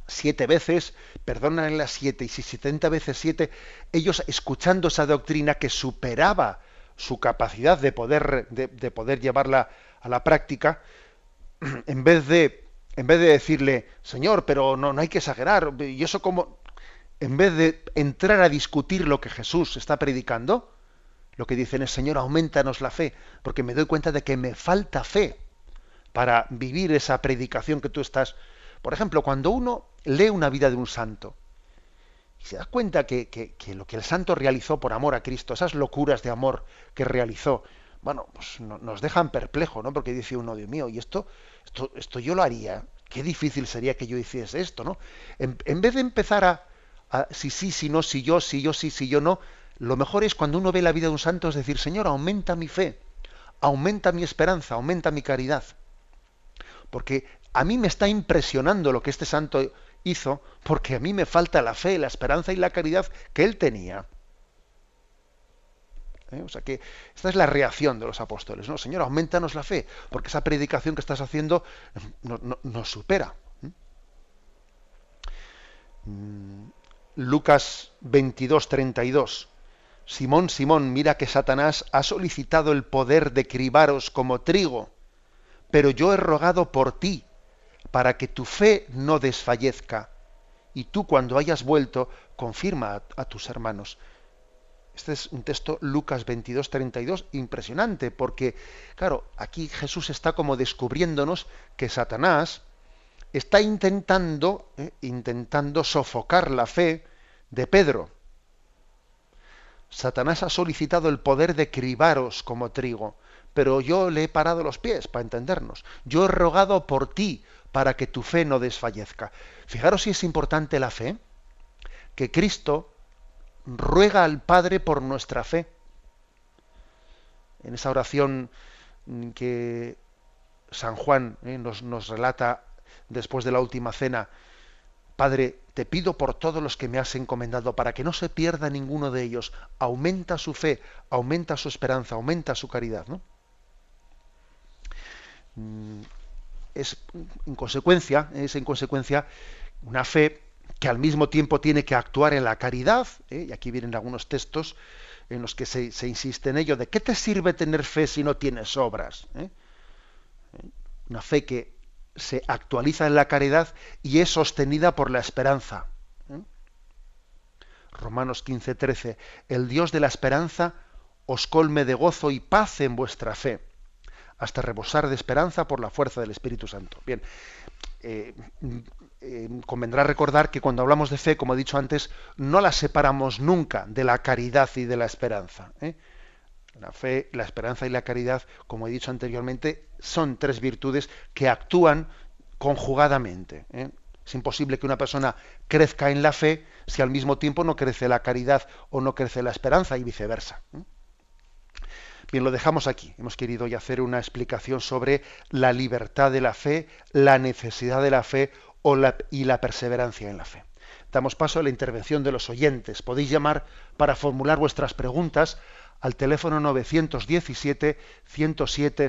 siete 0.07 0.46
veces, 0.46 0.94
perdónale 1.24 1.76
las 1.76 1.92
siete, 1.92 2.24
y 2.24 2.28
si 2.28 2.42
setenta 2.42 2.88
veces 2.88 3.18
siete, 3.18 3.50
ellos 3.92 4.22
escuchando 4.26 4.88
esa 4.88 5.07
doctrina 5.07 5.55
que 5.55 5.70
superaba 5.70 6.61
su 6.96 7.18
capacidad 7.18 7.78
de 7.78 7.92
poder, 7.92 8.46
de, 8.50 8.68
de 8.68 8.90
poder 8.90 9.20
llevarla 9.20 9.68
a 10.00 10.09
la 10.09 10.22
práctica, 10.22 10.82
en 11.86 12.05
vez 12.05 12.26
de, 12.28 12.68
en 12.96 13.07
vez 13.07 13.20
de 13.20 13.26
decirle, 13.26 13.88
Señor, 14.02 14.44
pero 14.44 14.76
no, 14.76 14.92
no 14.92 15.00
hay 15.00 15.09
que 15.09 15.18
exagerar, 15.18 15.74
y 15.80 16.02
eso 16.02 16.20
como, 16.20 16.59
en 17.20 17.36
vez 17.36 17.55
de 17.57 17.84
entrar 17.94 18.40
a 18.40 18.48
discutir 18.48 19.09
lo 19.09 19.20
que 19.20 19.30
Jesús 19.30 19.76
está 19.76 19.98
predicando, 19.98 20.74
lo 21.36 21.46
que 21.46 21.57
dicen 21.57 21.82
es, 21.82 21.90
Señor, 21.90 22.18
aumentanos 22.18 22.80
la 22.80 22.90
fe, 22.90 23.14
porque 23.42 23.62
me 23.62 23.74
doy 23.74 23.86
cuenta 23.86 24.12
de 24.12 24.22
que 24.22 24.36
me 24.36 24.55
falta 24.55 25.02
fe 25.02 25.38
para 26.12 26.46
vivir 26.50 26.92
esa 26.92 27.20
predicación 27.20 27.80
que 27.80 27.88
tú 27.88 28.00
estás. 28.00 28.36
Por 28.85 28.93
ejemplo, 28.93 29.22
cuando 29.22 29.49
uno 29.49 29.87
lee 30.05 30.28
una 30.28 30.51
vida 30.51 30.68
de 30.68 30.76
un 30.76 30.87
santo 30.87 31.35
y 32.39 32.45
se 32.45 32.59
da 32.59 32.66
cuenta 32.66 33.07
que, 33.07 33.57
lo 33.74 33.87
que 33.87 33.97
el 33.97 34.03
santo 34.03 34.35
realizó 34.35 34.78
por 34.78 34.93
amor 34.93 35.14
a 35.14 35.22
Cristo, 35.22 35.55
esas 35.55 35.72
locuras 35.72 36.22
de 36.22 36.28
amor 36.28 36.66
que 36.93 37.07
realizó, 37.07 37.62
bueno, 38.03 38.26
pues 38.35 38.61
nos 38.61 39.01
dejan 39.01 39.30
perplejos, 39.30 39.82
¿no? 39.82 39.95
Porque 39.95 40.12
dice 40.12 40.37
uno, 40.37 40.55
Dios 40.55 40.68
mío, 40.68 40.91
y 40.91 40.99
esto, 40.99 41.26
esto, 41.64 41.93
esto 41.97 42.18
yo 42.18 42.35
lo 42.35 42.43
haría. 42.43 42.85
Qué 43.09 43.22
difícil 43.22 43.66
sería 43.66 43.97
que 43.97 44.07
yo 44.07 44.18
hiciese 44.18 44.61
esto, 44.61 44.85
¿no? 44.85 44.99
en 45.39 45.80
vez 45.80 45.95
de 45.95 46.01
empezar 46.01 46.45
a, 46.45 46.66
si 47.30 47.49
sí, 47.49 47.72
si 47.72 47.89
no, 47.89 48.03
si 48.03 48.22
yo, 48.22 48.39
si 48.43 48.61
yo 48.61 48.74
sí, 48.74 48.91
si 48.91 49.09
yo 49.09 49.22
no. 49.22 49.41
Lo 49.78 49.97
mejor 49.97 50.24
es 50.24 50.35
cuando 50.35 50.59
uno 50.59 50.72
ve 50.72 50.82
la 50.82 50.93
vida 50.93 51.07
de 51.07 51.12
un 51.12 51.18
santo, 51.18 51.49
es 51.49 51.55
decir, 51.55 51.78
Señor, 51.78 52.07
aumenta 52.07 52.55
mi 52.55 52.68
fe, 52.68 53.01
aumenta 53.62 54.12
mi 54.12 54.24
esperanza, 54.24 54.74
aumenta 54.74 55.11
mi 55.11 55.22
caridad. 55.22 55.64
Porque 56.91 57.24
a 57.55 57.64
mí 57.64 57.78
me 57.78 57.86
está 57.86 58.09
impresionando 58.09 58.92
lo 58.92 59.02
que 59.02 59.11
este 59.11 59.24
santo 59.24 59.72
hizo, 60.02 60.42
porque 60.62 60.96
a 60.96 61.00
mí 61.00 61.14
me 61.14 61.24
falta 61.24 61.62
la 61.62 61.74
fe, 61.74 61.98
la 61.98 62.09
esperanza 62.09 62.52
y 62.52 62.57
la 62.57 62.70
caridad 62.70 63.07
que 63.32 63.44
él 63.44 63.57
tenía. 63.57 64.07
¿Eh? 66.32 66.42
O 66.42 66.48
sea 66.48 66.62
que 66.62 66.80
esta 67.14 67.28
es 67.28 67.36
la 67.36 67.46
reacción 67.46 68.00
de 68.00 68.07
los 68.07 68.20
apóstoles, 68.20 68.68
¿no? 68.68 68.76
Señor, 68.76 69.02
aumentanos 69.02 69.55
la 69.55 69.62
fe, 69.62 69.86
porque 70.11 70.28
esa 70.28 70.42
predicación 70.42 70.96
que 70.96 71.00
estás 71.00 71.20
haciendo 71.20 71.62
nos 72.62 72.90
supera. 72.90 73.34
¿eh? 73.62 73.70
Mm, 76.07 76.66
Lucas 77.16 77.92
22, 78.00 78.68
32. 78.68 79.48
Simón, 80.07 80.50
Simón, 80.50 80.92
mira 80.92 81.16
que 81.16 81.26
Satanás 81.26 81.84
ha 81.92 82.02
solicitado 82.02 82.72
el 82.72 82.82
poder 82.82 83.32
de 83.32 83.46
cribaros 83.46 84.11
como 84.11 84.40
trigo, 84.40 84.90
pero 85.70 85.90
yo 85.90 86.12
he 86.12 86.16
rogado 86.16 86.72
por 86.72 86.98
ti, 86.98 87.24
para 87.91 88.16
que 88.16 88.28
tu 88.28 88.45
fe 88.45 88.87
no 88.91 89.18
desfallezca, 89.18 90.11
y 90.74 90.85
tú 90.85 91.07
cuando 91.07 91.39
hayas 91.39 91.62
vuelto, 91.62 92.09
confirma 92.37 93.03
a, 93.16 93.24
tus 93.24 93.49
hermanos. 93.49 93.99
Este 94.95 95.12
es 95.12 95.28
un 95.28 95.43
texto 95.43 95.78
Lucas 95.80 96.24
22, 96.24 96.68
32, 96.68 97.26
impresionante, 97.32 98.11
porque, 98.11 98.55
claro, 98.97 99.24
aquí 99.37 99.68
Jesús 99.68 100.11
está 100.11 100.32
como 100.32 100.57
descubriéndonos 100.57 101.47
que 101.76 101.89
Satanás, 101.89 102.62
está 103.32 103.61
intentando, 103.61 104.70
eh, 104.76 104.93
intentando 105.01 105.82
sofocar 105.82 106.51
la 106.51 106.66
fe 106.66 107.05
de 107.51 107.66
Pedro. 107.66 108.11
Satanás 109.91 110.43
ha 110.43 110.49
solicitado 110.49 111.09
el 111.09 111.20
poder 111.20 111.55
de 111.55 111.70
cribaros 111.70 112.43
como 112.43 112.72
trigo, 112.72 113.16
pero 113.53 113.80
yo 113.80 114.11
le 114.11 114.24
he 114.24 114.28
parado 114.28 114.64
los 114.64 114.78
pies 114.78 115.07
para 115.07 115.22
entendernos. 115.22 115.85
Yo 116.05 116.24
he 116.24 116.28
rogado 116.28 116.87
por 116.87 117.12
ti 117.12 117.45
para 117.74 117.96
que 117.96 118.06
tu 118.06 118.22
fe 118.22 118.44
no 118.44 118.60
desfallezca. 118.60 119.32
Fijaros 119.66 120.02
si 120.02 120.10
es 120.10 120.22
importante 120.22 120.78
la 120.78 120.92
fe, 120.92 121.16
que 122.14 122.30
Cristo 122.30 122.94
ruega 123.66 124.22
al 124.22 124.40
Padre 124.40 124.78
por 124.78 125.02
nuestra 125.02 125.42
fe. 125.42 125.66
En 127.64 127.74
esa 127.74 127.90
oración 127.90 128.48
que 129.34 129.96
San 130.70 130.94
Juan 130.94 131.36
eh, 131.42 131.58
nos, 131.58 132.06
relata 132.06 132.62
después 133.08 133.44
de 133.44 133.50
la 133.50 133.58
última 133.58 133.90
cena, 133.90 134.28
Padre, 135.16 135.58
te 135.74 135.84
pido 135.84 136.16
por 136.16 136.34
todos 136.34 136.62
los 136.62 136.76
que 136.76 136.86
me 136.86 137.00
has 137.00 137.16
encomendado, 137.16 137.74
para 137.74 137.92
que 137.92 138.04
no 138.04 138.12
se 138.12 138.28
pierda 138.28 138.70
ninguno 138.70 139.10
de 139.10 139.24
ellos. 139.24 139.52
Aumenta 139.80 140.38
su 140.38 140.54
fe, 140.54 140.80
aumenta 141.10 141.56
su 141.56 141.66
esperanza, 141.66 142.14
aumenta 142.14 142.54
su 142.54 142.68
caridad. 142.68 143.04
¿no? 143.08 143.20
Mm, 145.56 146.02
es 146.74 146.96
en 147.46 147.54
consecuencia, 147.54 148.30
es 148.34 148.56
en 148.56 148.64
consecuencia 148.64 149.26
una 149.82 150.04
fe 150.04 150.42
que 150.78 150.88
al 150.88 150.98
mismo 150.98 151.28
tiempo 151.28 151.60
tiene 151.60 151.84
que 151.84 151.94
actuar 151.94 152.34
en 152.34 152.44
la 152.44 152.56
caridad, 152.56 153.06
¿eh? 153.30 153.46
y 153.48 153.52
aquí 153.52 153.70
vienen 153.70 153.94
algunos 153.94 154.28
textos 154.28 154.76
en 155.30 155.40
los 155.40 155.54
que 155.54 155.66
se, 155.66 156.06
insiste 156.06 156.50
en 156.50 156.58
ello, 156.58 156.76
de 156.76 156.88
qué 156.88 157.00
te 157.00 157.14
sirve 157.14 157.54
tener 157.54 157.84
fe 157.84 158.06
si 158.06 158.22
no 158.22 158.36
tienes 158.36 158.76
obras. 158.76 159.26
¿Eh? 159.34 159.48
Una 161.08 161.22
fe 161.22 161.44
que 161.44 161.74
se 162.16 162.42
actualiza 162.46 163.06
en 163.06 163.14
la 163.14 163.26
caridad 163.28 163.74
y 164.02 164.20
es 164.20 164.30
sostenida 164.30 164.94
por 164.94 165.10
la 165.10 165.20
esperanza. 165.20 165.86
¿eh? 166.28 166.40
Romanos 167.92 168.42
15, 168.42 168.74
13. 168.74 169.18
El 169.48 169.68
Dios 169.68 169.92
de 169.92 170.00
la 170.00 170.06
esperanza 170.06 170.74
os 171.26 171.46
colme 171.46 171.84
de 171.84 171.94
gozo 171.94 172.30
y 172.30 172.40
paz 172.40 172.80
en 172.80 172.96
vuestra 172.96 173.34
fe, 173.34 173.60
hasta 174.39 174.62
rebosar 174.62 175.09
de 175.09 175.14
esperanza 175.14 175.66
por 175.66 175.80
la 175.80 175.91
fuerza 175.91 176.20
del 176.20 176.30
Espíritu 176.30 176.66
Santo. 176.66 176.99
Bien, 177.07 177.22
eh, 178.01 178.35
eh, 179.20 179.49
convendrá 179.66 180.05
recordar 180.05 180.51
que 180.51 180.61
cuando 180.61 180.82
hablamos 180.82 181.11
de 181.11 181.18
fe, 181.18 181.37
como 181.37 181.55
he 181.55 181.57
dicho 181.57 181.78
antes, 181.78 182.11
no 182.37 182.61
la 182.61 182.72
separamos 182.72 183.41
nunca 183.41 183.87
de 183.89 184.05
la 184.05 184.18
caridad 184.18 184.68
y 184.76 184.85
de 184.85 184.97
la 184.97 185.07
esperanza. 185.07 185.72
La 186.78 186.93
fe, 186.93 187.30
la 187.32 187.45
esperanza 187.45 187.87
y 187.87 187.91
la 187.91 188.03
caridad, 188.03 188.43
como 188.66 188.89
he 188.89 188.91
dicho 188.91 189.11
anteriormente, 189.11 189.87
son 190.01 190.37
tres 190.37 190.61
virtudes 190.61 191.09
que 191.32 191.49
actúan 191.49 192.09
conjugadamente. 192.59 193.64
¿eh? 193.72 193.91
Es 194.26 194.35
imposible 194.35 194.78
que 194.78 194.87
una 194.87 194.99
persona 194.99 195.37
crezca 195.68 196.11
en 196.11 196.22
la 196.22 196.32
fe 196.32 196.66
si 196.87 197.03
al 197.03 197.11
mismo 197.11 197.39
tiempo 197.39 197.64
no 197.64 197.76
crece 197.76 198.09
la 198.09 198.22
caridad 198.22 198.66
o 198.91 199.01
no 199.01 199.14
crece 199.14 199.43
la 199.43 199.51
esperanza 199.51 199.97
y 199.99 200.05
viceversa. 200.05 200.62
Bien, 202.32 202.44
lo 202.44 202.50
dejamos 202.50 202.86
aquí. 202.86 203.14
Hemos 203.18 203.36
querido 203.36 203.66
ya 203.66 203.78
hacer 203.78 204.00
una 204.00 204.18
explicación 204.18 204.80
sobre 204.80 205.22
la 205.50 205.72
libertad 205.72 206.30
de 206.30 206.40
la 206.40 206.54
fe, 206.54 206.88
la 207.12 207.38
necesidad 207.38 208.02
de 208.02 208.10
la 208.10 208.22
fe 208.22 208.50
y 209.30 209.44
la 209.44 209.60
perseverancia 209.60 210.30
en 210.30 210.36
la 210.36 210.44
fe. 210.44 210.64
Damos 211.10 211.36
paso 211.36 211.60
a 211.60 211.62
la 211.62 211.70
intervención 211.70 212.24
de 212.24 212.32
los 212.32 212.50
oyentes. 212.50 213.02
Podéis 213.02 213.30
llamar 213.30 213.66
para 213.96 214.16
formular 214.16 214.58
vuestras 214.58 214.94
preguntas 214.94 215.58
al 216.00 216.16
teléfono 216.16 216.60
917 216.60 217.98
107 218.26 219.08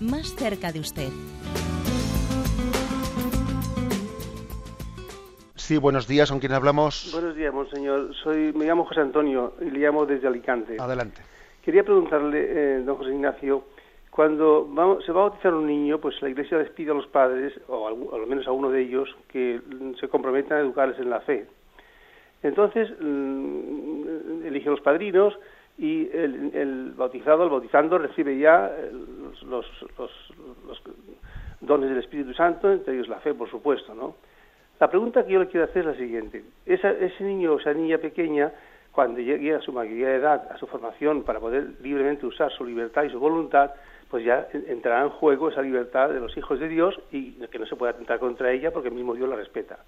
más 0.00 0.34
cerca 0.34 0.72
de 0.72 0.80
usted. 0.80 1.08
Sí, 5.54 5.78
buenos 5.78 6.06
días, 6.06 6.30
¿con 6.30 6.40
quién 6.40 6.52
hablamos? 6.52 7.10
Buenos 7.12 7.34
días, 7.34 7.54
monseñor. 7.54 8.14
Soy, 8.22 8.52
me 8.52 8.66
llamo 8.66 8.84
José 8.84 9.00
Antonio 9.00 9.54
y 9.60 9.70
le 9.70 9.78
llamo 9.78 10.04
desde 10.04 10.28
Alicante. 10.28 10.76
Adelante. 10.78 11.22
Quería 11.64 11.82
preguntarle, 11.82 12.44
eh, 12.48 12.82
don 12.84 12.96
José 12.96 13.10
Ignacio, 13.10 13.64
cuando 14.10 14.68
se 15.04 15.12
va 15.12 15.22
a 15.22 15.28
bautizar 15.28 15.54
un 15.54 15.66
niño, 15.66 15.98
pues 15.98 16.20
la 16.20 16.28
Iglesia 16.28 16.58
les 16.58 16.70
pide 16.70 16.90
a 16.90 16.94
los 16.94 17.06
padres, 17.06 17.52
o 17.68 17.88
al 17.88 18.26
menos 18.26 18.46
a 18.46 18.52
uno 18.52 18.70
de 18.70 18.82
ellos, 18.82 19.08
que 19.28 19.60
se 19.98 20.08
comprometan 20.08 20.58
a 20.58 20.60
educarles 20.60 20.98
en 20.98 21.08
la 21.08 21.20
fe. 21.20 21.46
Entonces, 22.42 22.90
mm, 23.00 24.44
elige 24.44 24.68
los 24.68 24.82
padrinos 24.82 25.34
y 25.76 26.08
el, 26.12 26.92
bautizado, 26.96 27.44
el 27.44 27.50
bautizando, 27.50 27.98
recibe 27.98 28.38
ya 28.38 28.66
eh, 28.66 28.92
los, 29.46 29.66
los, 29.98 30.82
dones 31.60 31.88
del 31.88 31.98
Espíritu 31.98 32.32
Santo, 32.34 32.70
entre 32.70 32.94
ellos 32.94 33.08
la 33.08 33.20
fe, 33.20 33.34
por 33.34 33.50
supuesto, 33.50 33.94
¿no? 33.94 34.14
La 34.78 34.88
pregunta 34.88 35.24
que 35.24 35.32
yo 35.32 35.40
le 35.40 35.48
quiero 35.48 35.64
hacer 35.64 35.80
es 35.80 35.86
la 35.86 35.94
siguiente. 35.94 36.44
ese 36.66 37.24
niño 37.24 37.54
o 37.54 37.58
esa 37.58 37.72
niña 37.72 37.98
pequeña, 37.98 38.52
cuando 38.92 39.20
llegue 39.20 39.54
a 39.54 39.60
su 39.60 39.72
mayoría 39.72 40.08
de 40.08 40.16
edad, 40.16 40.48
a 40.52 40.58
su 40.58 40.66
formación, 40.66 41.22
para 41.22 41.40
poder 41.40 41.80
libremente 41.80 42.26
usar 42.26 42.52
su 42.52 42.64
libertad 42.64 43.04
y 43.04 43.10
su 43.10 43.18
voluntad, 43.18 43.72
pues 44.10 44.24
ya 44.24 44.46
entrará 44.52 45.02
en 45.02 45.10
juego 45.10 45.48
esa 45.48 45.62
libertad 45.62 46.10
de 46.10 46.20
los 46.20 46.36
hijos 46.36 46.60
de 46.60 46.68
Dios 46.68 47.00
y 47.10 47.32
que 47.48 47.58
no 47.58 47.66
se 47.66 47.74
pueda 47.74 47.92
atentar 47.92 48.18
contra 48.18 48.52
ella 48.52 48.72
porque 48.72 48.88
el 48.88 48.94
mismo 48.94 49.14
Dios 49.14 49.28
la 49.28 49.36
respeta. 49.36 49.78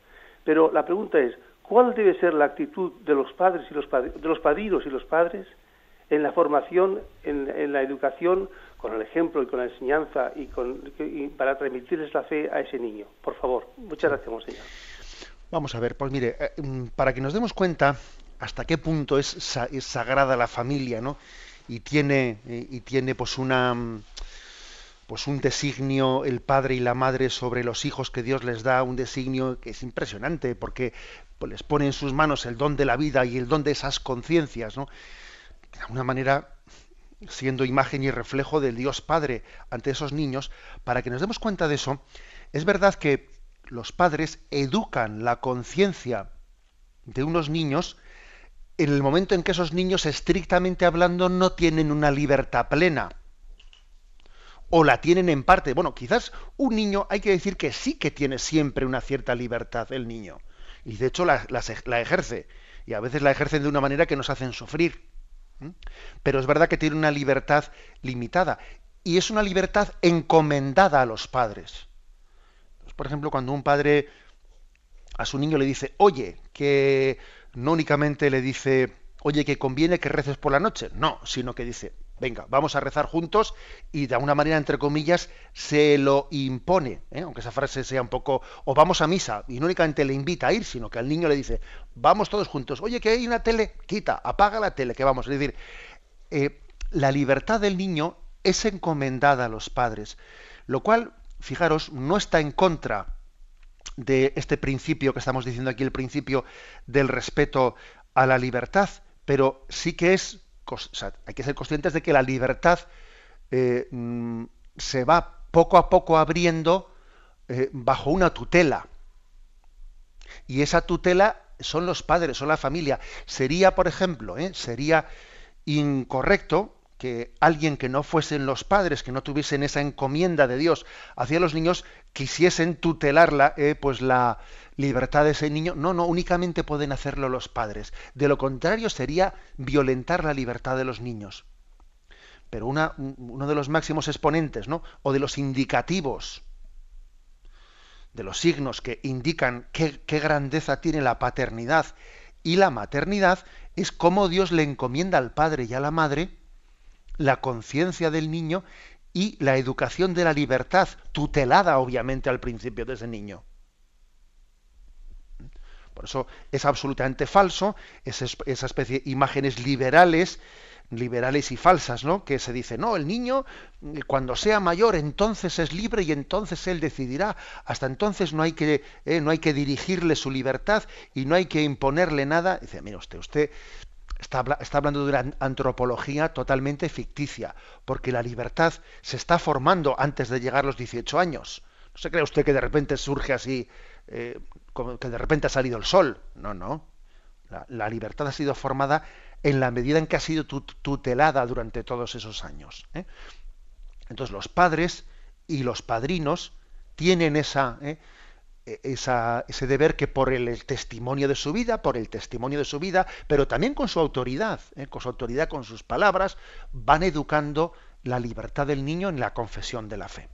Pero 0.43 0.73
la 0.73 0.85
pregunta 0.85 1.19
es, 1.19 1.37
¿cuál 1.63 1.95
debe 1.95 2.19
ser 2.19 2.35
la 2.35 2.47
actitud 2.47 2.93
de 3.05 3.15
los 3.15 3.33
padres 3.35 3.67
y 3.71 3.75
los 3.75 3.89
de 3.91 4.29
los 4.29 4.41
padrinos 4.41 4.85
y 4.87 4.91
los 4.91 5.05
padres 5.05 5.47
en 6.11 6.23
la 6.23 6.33
formación, 6.33 7.01
en, 7.25 7.73
la 7.73 7.83
educación, 7.83 8.49
con 8.77 8.95
el 8.95 9.03
ejemplo 9.03 9.43
y 9.43 9.47
con 9.47 9.59
la 9.59 9.67
enseñanza 9.67 10.33
y, 10.37 10.47
con, 10.47 10.93
para 11.37 11.59
transmitirles 11.59 12.15
la 12.15 12.23
fe 12.23 12.49
a 12.53 12.61
ese 12.61 12.79
niño. 12.79 13.07
Por 13.23 13.35
favor, 13.37 13.69
muchas 13.77 14.11
gracias, 14.11 14.31
monseñor. 14.31 14.63
Vamos 15.51 15.75
a 15.75 15.81
ver, 15.81 15.97
pues 15.97 16.13
mire, 16.13 16.37
eh, 16.39 16.61
mm, 16.61 16.87
para 16.95 17.13
que 17.13 17.21
nos 17.21 17.33
demos 17.33 17.53
cuenta 17.53 17.97
hasta 18.39 18.65
qué 18.65 18.79
punto 18.79 19.19
es, 19.19 19.27
sagrada 19.81 20.37
la 20.37 20.47
familia, 20.47 21.01
¿no? 21.01 21.17
Y 21.69 21.81
tiene, 21.81 22.39
eh, 22.47 22.67
y 22.71 22.81
tiene 22.81 23.15
pues 23.15 23.39
una 23.39 23.75
mm, 23.75 24.03
pues 25.07 25.27
un 25.29 25.41
designio 25.41 26.25
el 26.25 26.41
padre 26.41 26.75
y 26.75 26.81
la 26.81 26.95
madre 26.95 27.31
sobre 27.31 27.63
los 27.63 27.85
hijos 27.85 28.11
que 28.11 28.23
Dios 28.23 28.43
les 28.45 28.63
da, 28.63 28.83
un 28.83 28.97
designio 28.97 29.61
que 29.61 29.71
es 29.71 29.83
impresionante 29.83 30.55
porque 30.55 30.93
pues, 31.39 31.51
les 31.51 31.63
pone 31.63 31.87
en 31.87 31.93
sus 31.93 32.13
manos 32.13 32.45
el 32.45 32.57
don 32.57 32.77
de 32.77 32.85
la 32.85 32.97
vida 32.97 33.25
y 33.25 33.39
el 33.39 33.47
don 33.47 33.63
de 33.63 33.71
esas 33.71 34.01
conciencias, 34.01 34.77
¿no? 34.77 34.89
De 35.73 35.81
alguna 35.81 36.05
manera 36.05 36.57
siendo 37.29 37.65
imagen 37.65 38.03
y 38.03 38.11
reflejo 38.11 38.61
del 38.61 38.77
Dios 38.77 39.01
Padre 39.01 39.43
ante 39.71 39.91
esos 39.91 40.13
niños, 40.13 40.51
para 40.85 41.03
que 41.03 41.11
nos 41.11 41.21
demos 41.21 41.39
cuenta 41.39 41.69
de 41.69 41.77
eso, 41.77 42.03
es 42.53 42.65
verdad 42.65 42.95
que 42.95 43.31
los 43.65 43.93
padres 43.93 44.39
educan 44.51 45.25
la 45.25 45.41
conciencia 45.41 46.31
de 47.05 47.25
unos 47.25 47.49
niños 47.49 47.97
en 48.79 48.93
el 48.93 49.03
momento 49.03 49.35
en 49.35 49.43
que 49.43 49.53
esos 49.53 49.73
niños, 49.73 50.05
estrictamente 50.05 50.85
hablando, 50.85 51.29
no 51.29 51.53
tienen 51.53 51.91
una 51.91 52.11
libertad 52.11 52.69
plena. 52.69 53.09
O 54.69 54.85
la 54.85 55.01
tienen 55.01 55.31
en 55.31 55.45
parte. 55.45 55.73
Bueno, 55.73 55.95
quizás 55.95 56.33
un 56.57 56.77
niño, 56.77 57.07
hay 57.09 57.21
que 57.21 57.31
decir 57.31 57.57
que 57.57 57.73
sí 57.73 57.95
que 57.95 58.11
tiene 58.11 58.39
siempre 58.39 58.85
una 58.85 59.01
cierta 59.01 59.35
libertad 59.35 59.91
el 59.93 60.07
niño. 60.07 60.39
Y 60.85 60.97
de 60.97 61.07
hecho 61.07 61.25
la, 61.25 61.47
la 61.49 62.01
ejerce. 62.01 62.49
Y 62.85 62.93
a 62.93 63.01
veces 63.01 63.23
la 63.23 63.31
ejercen 63.31 63.63
de 63.63 63.69
una 63.69 63.81
manera 63.81 64.07
que 64.07 64.17
nos 64.17 64.29
hacen 64.29 64.53
sufrir. 64.53 65.09
Pero 66.23 66.41
es 66.41 66.47
verdad 66.47 66.69
que 66.69 66.77
tiene 66.77 66.97
una 66.97 67.11
libertad 67.11 67.65
limitada 68.03 68.59
y 69.03 69.19
es 69.19 69.31
una 69.31 69.43
libertad 69.43 69.93
encomendada 70.03 71.03
a 71.03 71.07
los 71.07 71.29
padres. 71.29 71.87
por 72.97 73.07
ejemplo, 73.07 73.31
cuando 73.31 73.53
un 73.53 73.63
padre 73.63 74.09
a 75.19 75.25
su 75.25 75.39
niño 75.39 75.59
le 75.59 75.65
dice, 75.65 75.95
oye, 75.99 76.37
que 76.53 77.19
no 77.55 77.73
únicamente 77.73 78.31
le 78.31 78.41
dice, 78.41 78.93
oye, 79.23 79.45
que 79.45 79.59
conviene 79.59 80.01
que 80.01 80.09
reces 80.09 80.37
por 80.37 80.53
la 80.53 80.61
noche, 80.61 80.91
no, 80.95 81.21
sino 81.25 81.55
que 81.55 81.65
dice, 81.65 81.93
venga, 82.21 82.47
vamos 82.49 82.77
a 82.77 82.81
rezar 82.81 83.07
juntos 83.07 83.55
y 83.93 84.07
de 84.07 84.15
alguna 84.15 84.35
manera, 84.35 84.57
entre 84.57 84.79
comillas, 84.79 85.31
se 85.53 85.99
lo 85.99 86.29
impone, 86.31 87.03
¿eh? 87.11 87.21
aunque 87.21 87.41
esa 87.41 87.51
frase 87.51 87.85
sea 87.85 88.03
un 88.03 88.09
poco, 88.09 88.43
o 88.65 88.75
vamos 88.75 89.01
a 89.01 89.07
misa, 89.07 89.45
y 89.49 89.61
no 89.61 89.67
únicamente 89.67 90.05
le 90.05 90.15
invita 90.15 90.49
a 90.49 90.53
ir, 90.53 90.65
sino 90.65 90.91
que 90.91 90.99
al 90.99 91.09
niño 91.09 91.29
le 91.29 91.37
dice, 91.37 91.61
vamos 91.95 92.31
todos 92.31 92.49
juntos, 92.49 92.81
oye, 92.81 93.01
que 93.01 93.11
hay 93.11 93.27
una 93.27 93.43
tele, 93.43 93.75
quita, 93.87 94.21
apaga 94.23 94.61
la 94.61 94.75
tele, 94.75 94.95
que 94.95 95.05
vamos. 95.05 95.27
Es 95.27 95.39
decir, 95.39 95.55
eh, 96.31 96.61
la 96.91 97.13
libertad 97.13 97.61
del 97.61 97.77
niño 97.77 98.17
es 98.43 98.65
encomendada 98.65 99.47
a 99.47 99.49
los 99.49 99.71
padres, 99.71 100.17
lo 100.67 100.83
cual, 100.83 101.15
fijaros, 101.41 101.93
no 101.93 102.17
está 102.17 102.41
en 102.41 102.53
contra 102.53 103.17
de 103.97 104.33
este 104.37 104.57
principio 104.57 105.13
que 105.13 105.19
estamos 105.19 105.45
diciendo 105.45 105.71
aquí, 105.71 105.83
el 105.83 105.93
principio 105.93 106.45
del 106.87 107.09
respeto 107.09 107.75
a 108.15 108.27
la 108.27 108.39
libertad, 108.39 108.89
pero 109.25 109.67
sí 109.69 109.95
que 109.95 110.15
es, 110.15 110.46
hay 111.27 111.35
que 111.35 111.43
ser 111.43 111.55
conscientes 111.55 111.93
de 111.93 112.03
que 112.03 112.13
la 112.13 112.23
libertad 112.23 112.81
eh, 113.51 113.89
mm, 113.91 114.45
se 114.77 115.05
va 115.05 115.41
poco 115.51 115.79
a 115.79 115.89
poco 115.89 116.19
abriendo 116.19 116.91
eh, 117.49 117.71
bajo 117.73 118.11
una 118.11 118.31
tutela. 118.31 118.87
Y 120.47 120.63
esa 120.63 120.83
tutela 120.83 121.43
son 121.61 121.87
los 121.87 122.03
padres, 122.03 122.37
son 122.37 122.49
la 122.49 122.57
familia. 122.57 123.01
Sería, 123.27 123.75
por 123.75 123.89
ejemplo, 123.89 124.37
¿eh? 124.37 124.53
sería 124.55 125.07
incorrecto 125.65 126.76
que 126.99 127.35
alguien 127.41 127.77
que 127.77 127.89
no 127.89 128.03
fuesen 128.03 128.47
los 128.47 128.65
padres, 128.65 129.03
que 129.03 129.13
no 129.13 129.23
tuviesen 129.23 129.63
esa 129.63 129.81
encomienda 129.81 130.47
de 130.47 130.57
Dios 130.57 130.87
hacia 131.15 131.41
los 131.41 131.55
niños, 131.55 131.85
quisiesen 132.13 132.77
tutelarla, 132.77 133.55
eh, 133.57 133.75
pues 133.75 134.01
la 134.01 134.39
libertad 134.77 135.25
de 135.25 135.33
ese 135.33 135.51
niño. 135.51 135.75
No, 135.75 135.93
no, 135.93 136.07
únicamente 136.07 136.65
pueden 136.65 136.93
hacerlo 136.93 137.29
los 137.29 137.49
padres. 137.49 137.93
De 138.15 138.29
lo 138.29 138.39
contrario 138.39 138.89
sería 138.89 139.35
violentar 139.57 140.25
la 140.25 140.35
libertad 140.35 140.77
de 140.77 140.85
los 140.85 141.01
niños. 141.01 141.45
Pero 142.49 142.67
una, 142.67 142.95
uno 142.97 143.47
de 143.47 143.55
los 143.55 143.69
máximos 143.69 144.09
exponentes, 144.09 144.69
¿no? 144.69 144.83
O 145.03 145.13
de 145.13 145.19
los 145.19 145.37
indicativos, 145.37 146.45
de 148.15 148.23
los 148.23 148.39
signos 148.39 148.81
que 148.81 149.01
indican 149.03 149.69
qué, 149.73 150.01
qué 150.07 150.21
grandeza 150.21 150.81
tiene 150.81 151.03
la 151.03 151.19
paternidad 151.19 151.87
y 152.43 152.57
la 152.57 152.71
maternidad, 152.71 153.41
es 153.75 153.93
cómo 153.93 154.29
Dios 154.29 154.53
le 154.53 154.63
encomienda 154.63 155.19
al 155.19 155.35
padre 155.35 155.65
y 155.65 155.75
a 155.75 155.81
la 155.81 155.91
madre 155.91 156.39
la 157.17 157.41
conciencia 157.41 158.11
del 158.11 158.31
niño 158.31 158.65
y 159.13 159.43
la 159.43 159.57
educación 159.57 160.13
de 160.13 160.25
la 160.25 160.33
libertad, 160.33 160.89
tutelada 161.13 161.79
obviamente 161.79 162.29
al 162.29 162.41
principio 162.41 162.85
de 162.85 162.95
ese 162.95 163.07
niño. 163.07 163.45
Por 165.97 166.05
eso 166.05 166.27
es 166.53 166.67
absolutamente 166.67 167.27
falso 167.27 167.75
esa, 168.05 168.27
especie 168.67 169.01
de 169.01 169.11
imágenes 169.11 169.65
liberales, 169.65 170.41
liberales 170.91 171.51
y 171.51 171.57
falsas, 171.57 172.05
¿no? 172.05 172.27
Que 172.27 172.39
se 172.39 172.53
dice, 172.53 172.77
no, 172.77 172.97
el 172.97 173.07
niño 173.07 173.47
cuando 174.07 174.37
sea 174.37 174.61
mayor 174.61 174.95
entonces 174.95 175.59
es 175.59 175.73
libre 175.73 176.03
y 176.03 176.13
entonces 176.13 176.67
él 176.67 176.81
decidirá. 176.81 177.39
Hasta 177.65 177.87
entonces 177.87 178.35
no 178.35 178.43
hay 178.43 178.53
que, 178.53 178.85
eh, 179.07 179.23
no 179.23 179.31
hay 179.31 179.39
que 179.39 179.55
dirigirle 179.55 180.17
su 180.17 180.31
libertad 180.31 180.85
y 181.15 181.25
no 181.25 181.35
hay 181.35 181.47
que 181.47 181.63
imponerle 181.63 182.27
nada. 182.27 182.59
Dice, 182.59 182.83
mire 182.83 182.99
usted, 182.99 183.19
usted 183.19 183.51
Está, 184.19 184.39
hablando 184.73 185.05
de 185.05 185.11
una 185.11 185.37
antropología 185.41 186.33
totalmente 186.33 186.89
ficticia, 186.89 187.55
porque 187.85 188.13
la 188.13 188.23
libertad 188.23 188.73
se 189.03 189.17
está 189.17 189.39
formando 189.39 189.95
antes 189.99 190.29
de 190.29 190.41
llegar 190.41 190.65
a 190.65 190.69
los 190.69 190.77
18 190.77 191.19
años. 191.19 191.63
No 191.93 191.99
se 191.99 192.11
cree 192.11 192.23
usted 192.23 192.45
que 192.45 192.53
de 192.53 192.61
repente 192.61 192.97
surge 192.97 193.33
así, 193.33 193.69
eh, 194.07 194.41
como 194.73 194.99
que 194.99 195.11
de 195.11 195.19
repente 195.19 195.49
ha 195.49 195.51
salido 195.51 195.77
el 195.77 195.85
sol. 195.85 196.19
No, 196.35 196.55
no. 196.55 196.87
La, 197.69 197.89
libertad 197.89 198.27
ha 198.27 198.33
sido 198.33 198.55
formada 198.55 199.05
en 199.43 199.61
la 199.61 199.71
medida 199.71 199.99
en 199.99 200.07
que 200.07 200.17
ha 200.17 200.21
sido 200.21 200.45
tutelada 200.47 201.47
durante 201.47 201.85
todos 201.85 202.15
esos 202.15 202.45
años. 202.45 202.87
¿eh? 202.95 203.05
Entonces 204.09 204.33
los 204.33 204.49
padres 204.49 205.05
y 205.47 205.63
los 205.63 205.83
padrinos 205.83 206.53
tienen 206.97 207.37
esa, 207.37 207.79
¿eh? 207.83 207.99
E, 208.67 208.81
ese 208.83 209.67
deber 209.69 209.95
que 209.95 210.09
por 210.09 210.33
el, 210.33 210.65
testimonio 210.67 211.29
de 211.29 211.37
su 211.37 211.53
vida, 211.53 211.83
por 211.83 211.97
el 211.97 212.09
testimonio 212.09 212.59
de 212.59 212.65
su 212.65 212.81
vida, 212.81 213.07
pero 213.29 213.47
también 213.47 213.75
con 213.75 213.87
su 213.87 214.01
autoridad, 214.01 214.61
¿eh? 214.75 214.89
con 214.89 215.01
su 215.01 215.09
autoridad, 215.09 215.49
con 215.49 215.63
sus 215.63 215.85
palabras, 215.85 216.37
van 216.73 217.05
educando 217.05 217.73
la 218.03 218.19
libertad 218.19 218.67
del 218.67 218.85
niño 218.85 219.09
en 219.09 219.21
la 219.21 219.35
confesión 219.35 219.89
de 219.89 219.97
la 219.97 220.09
fe. 220.09 220.29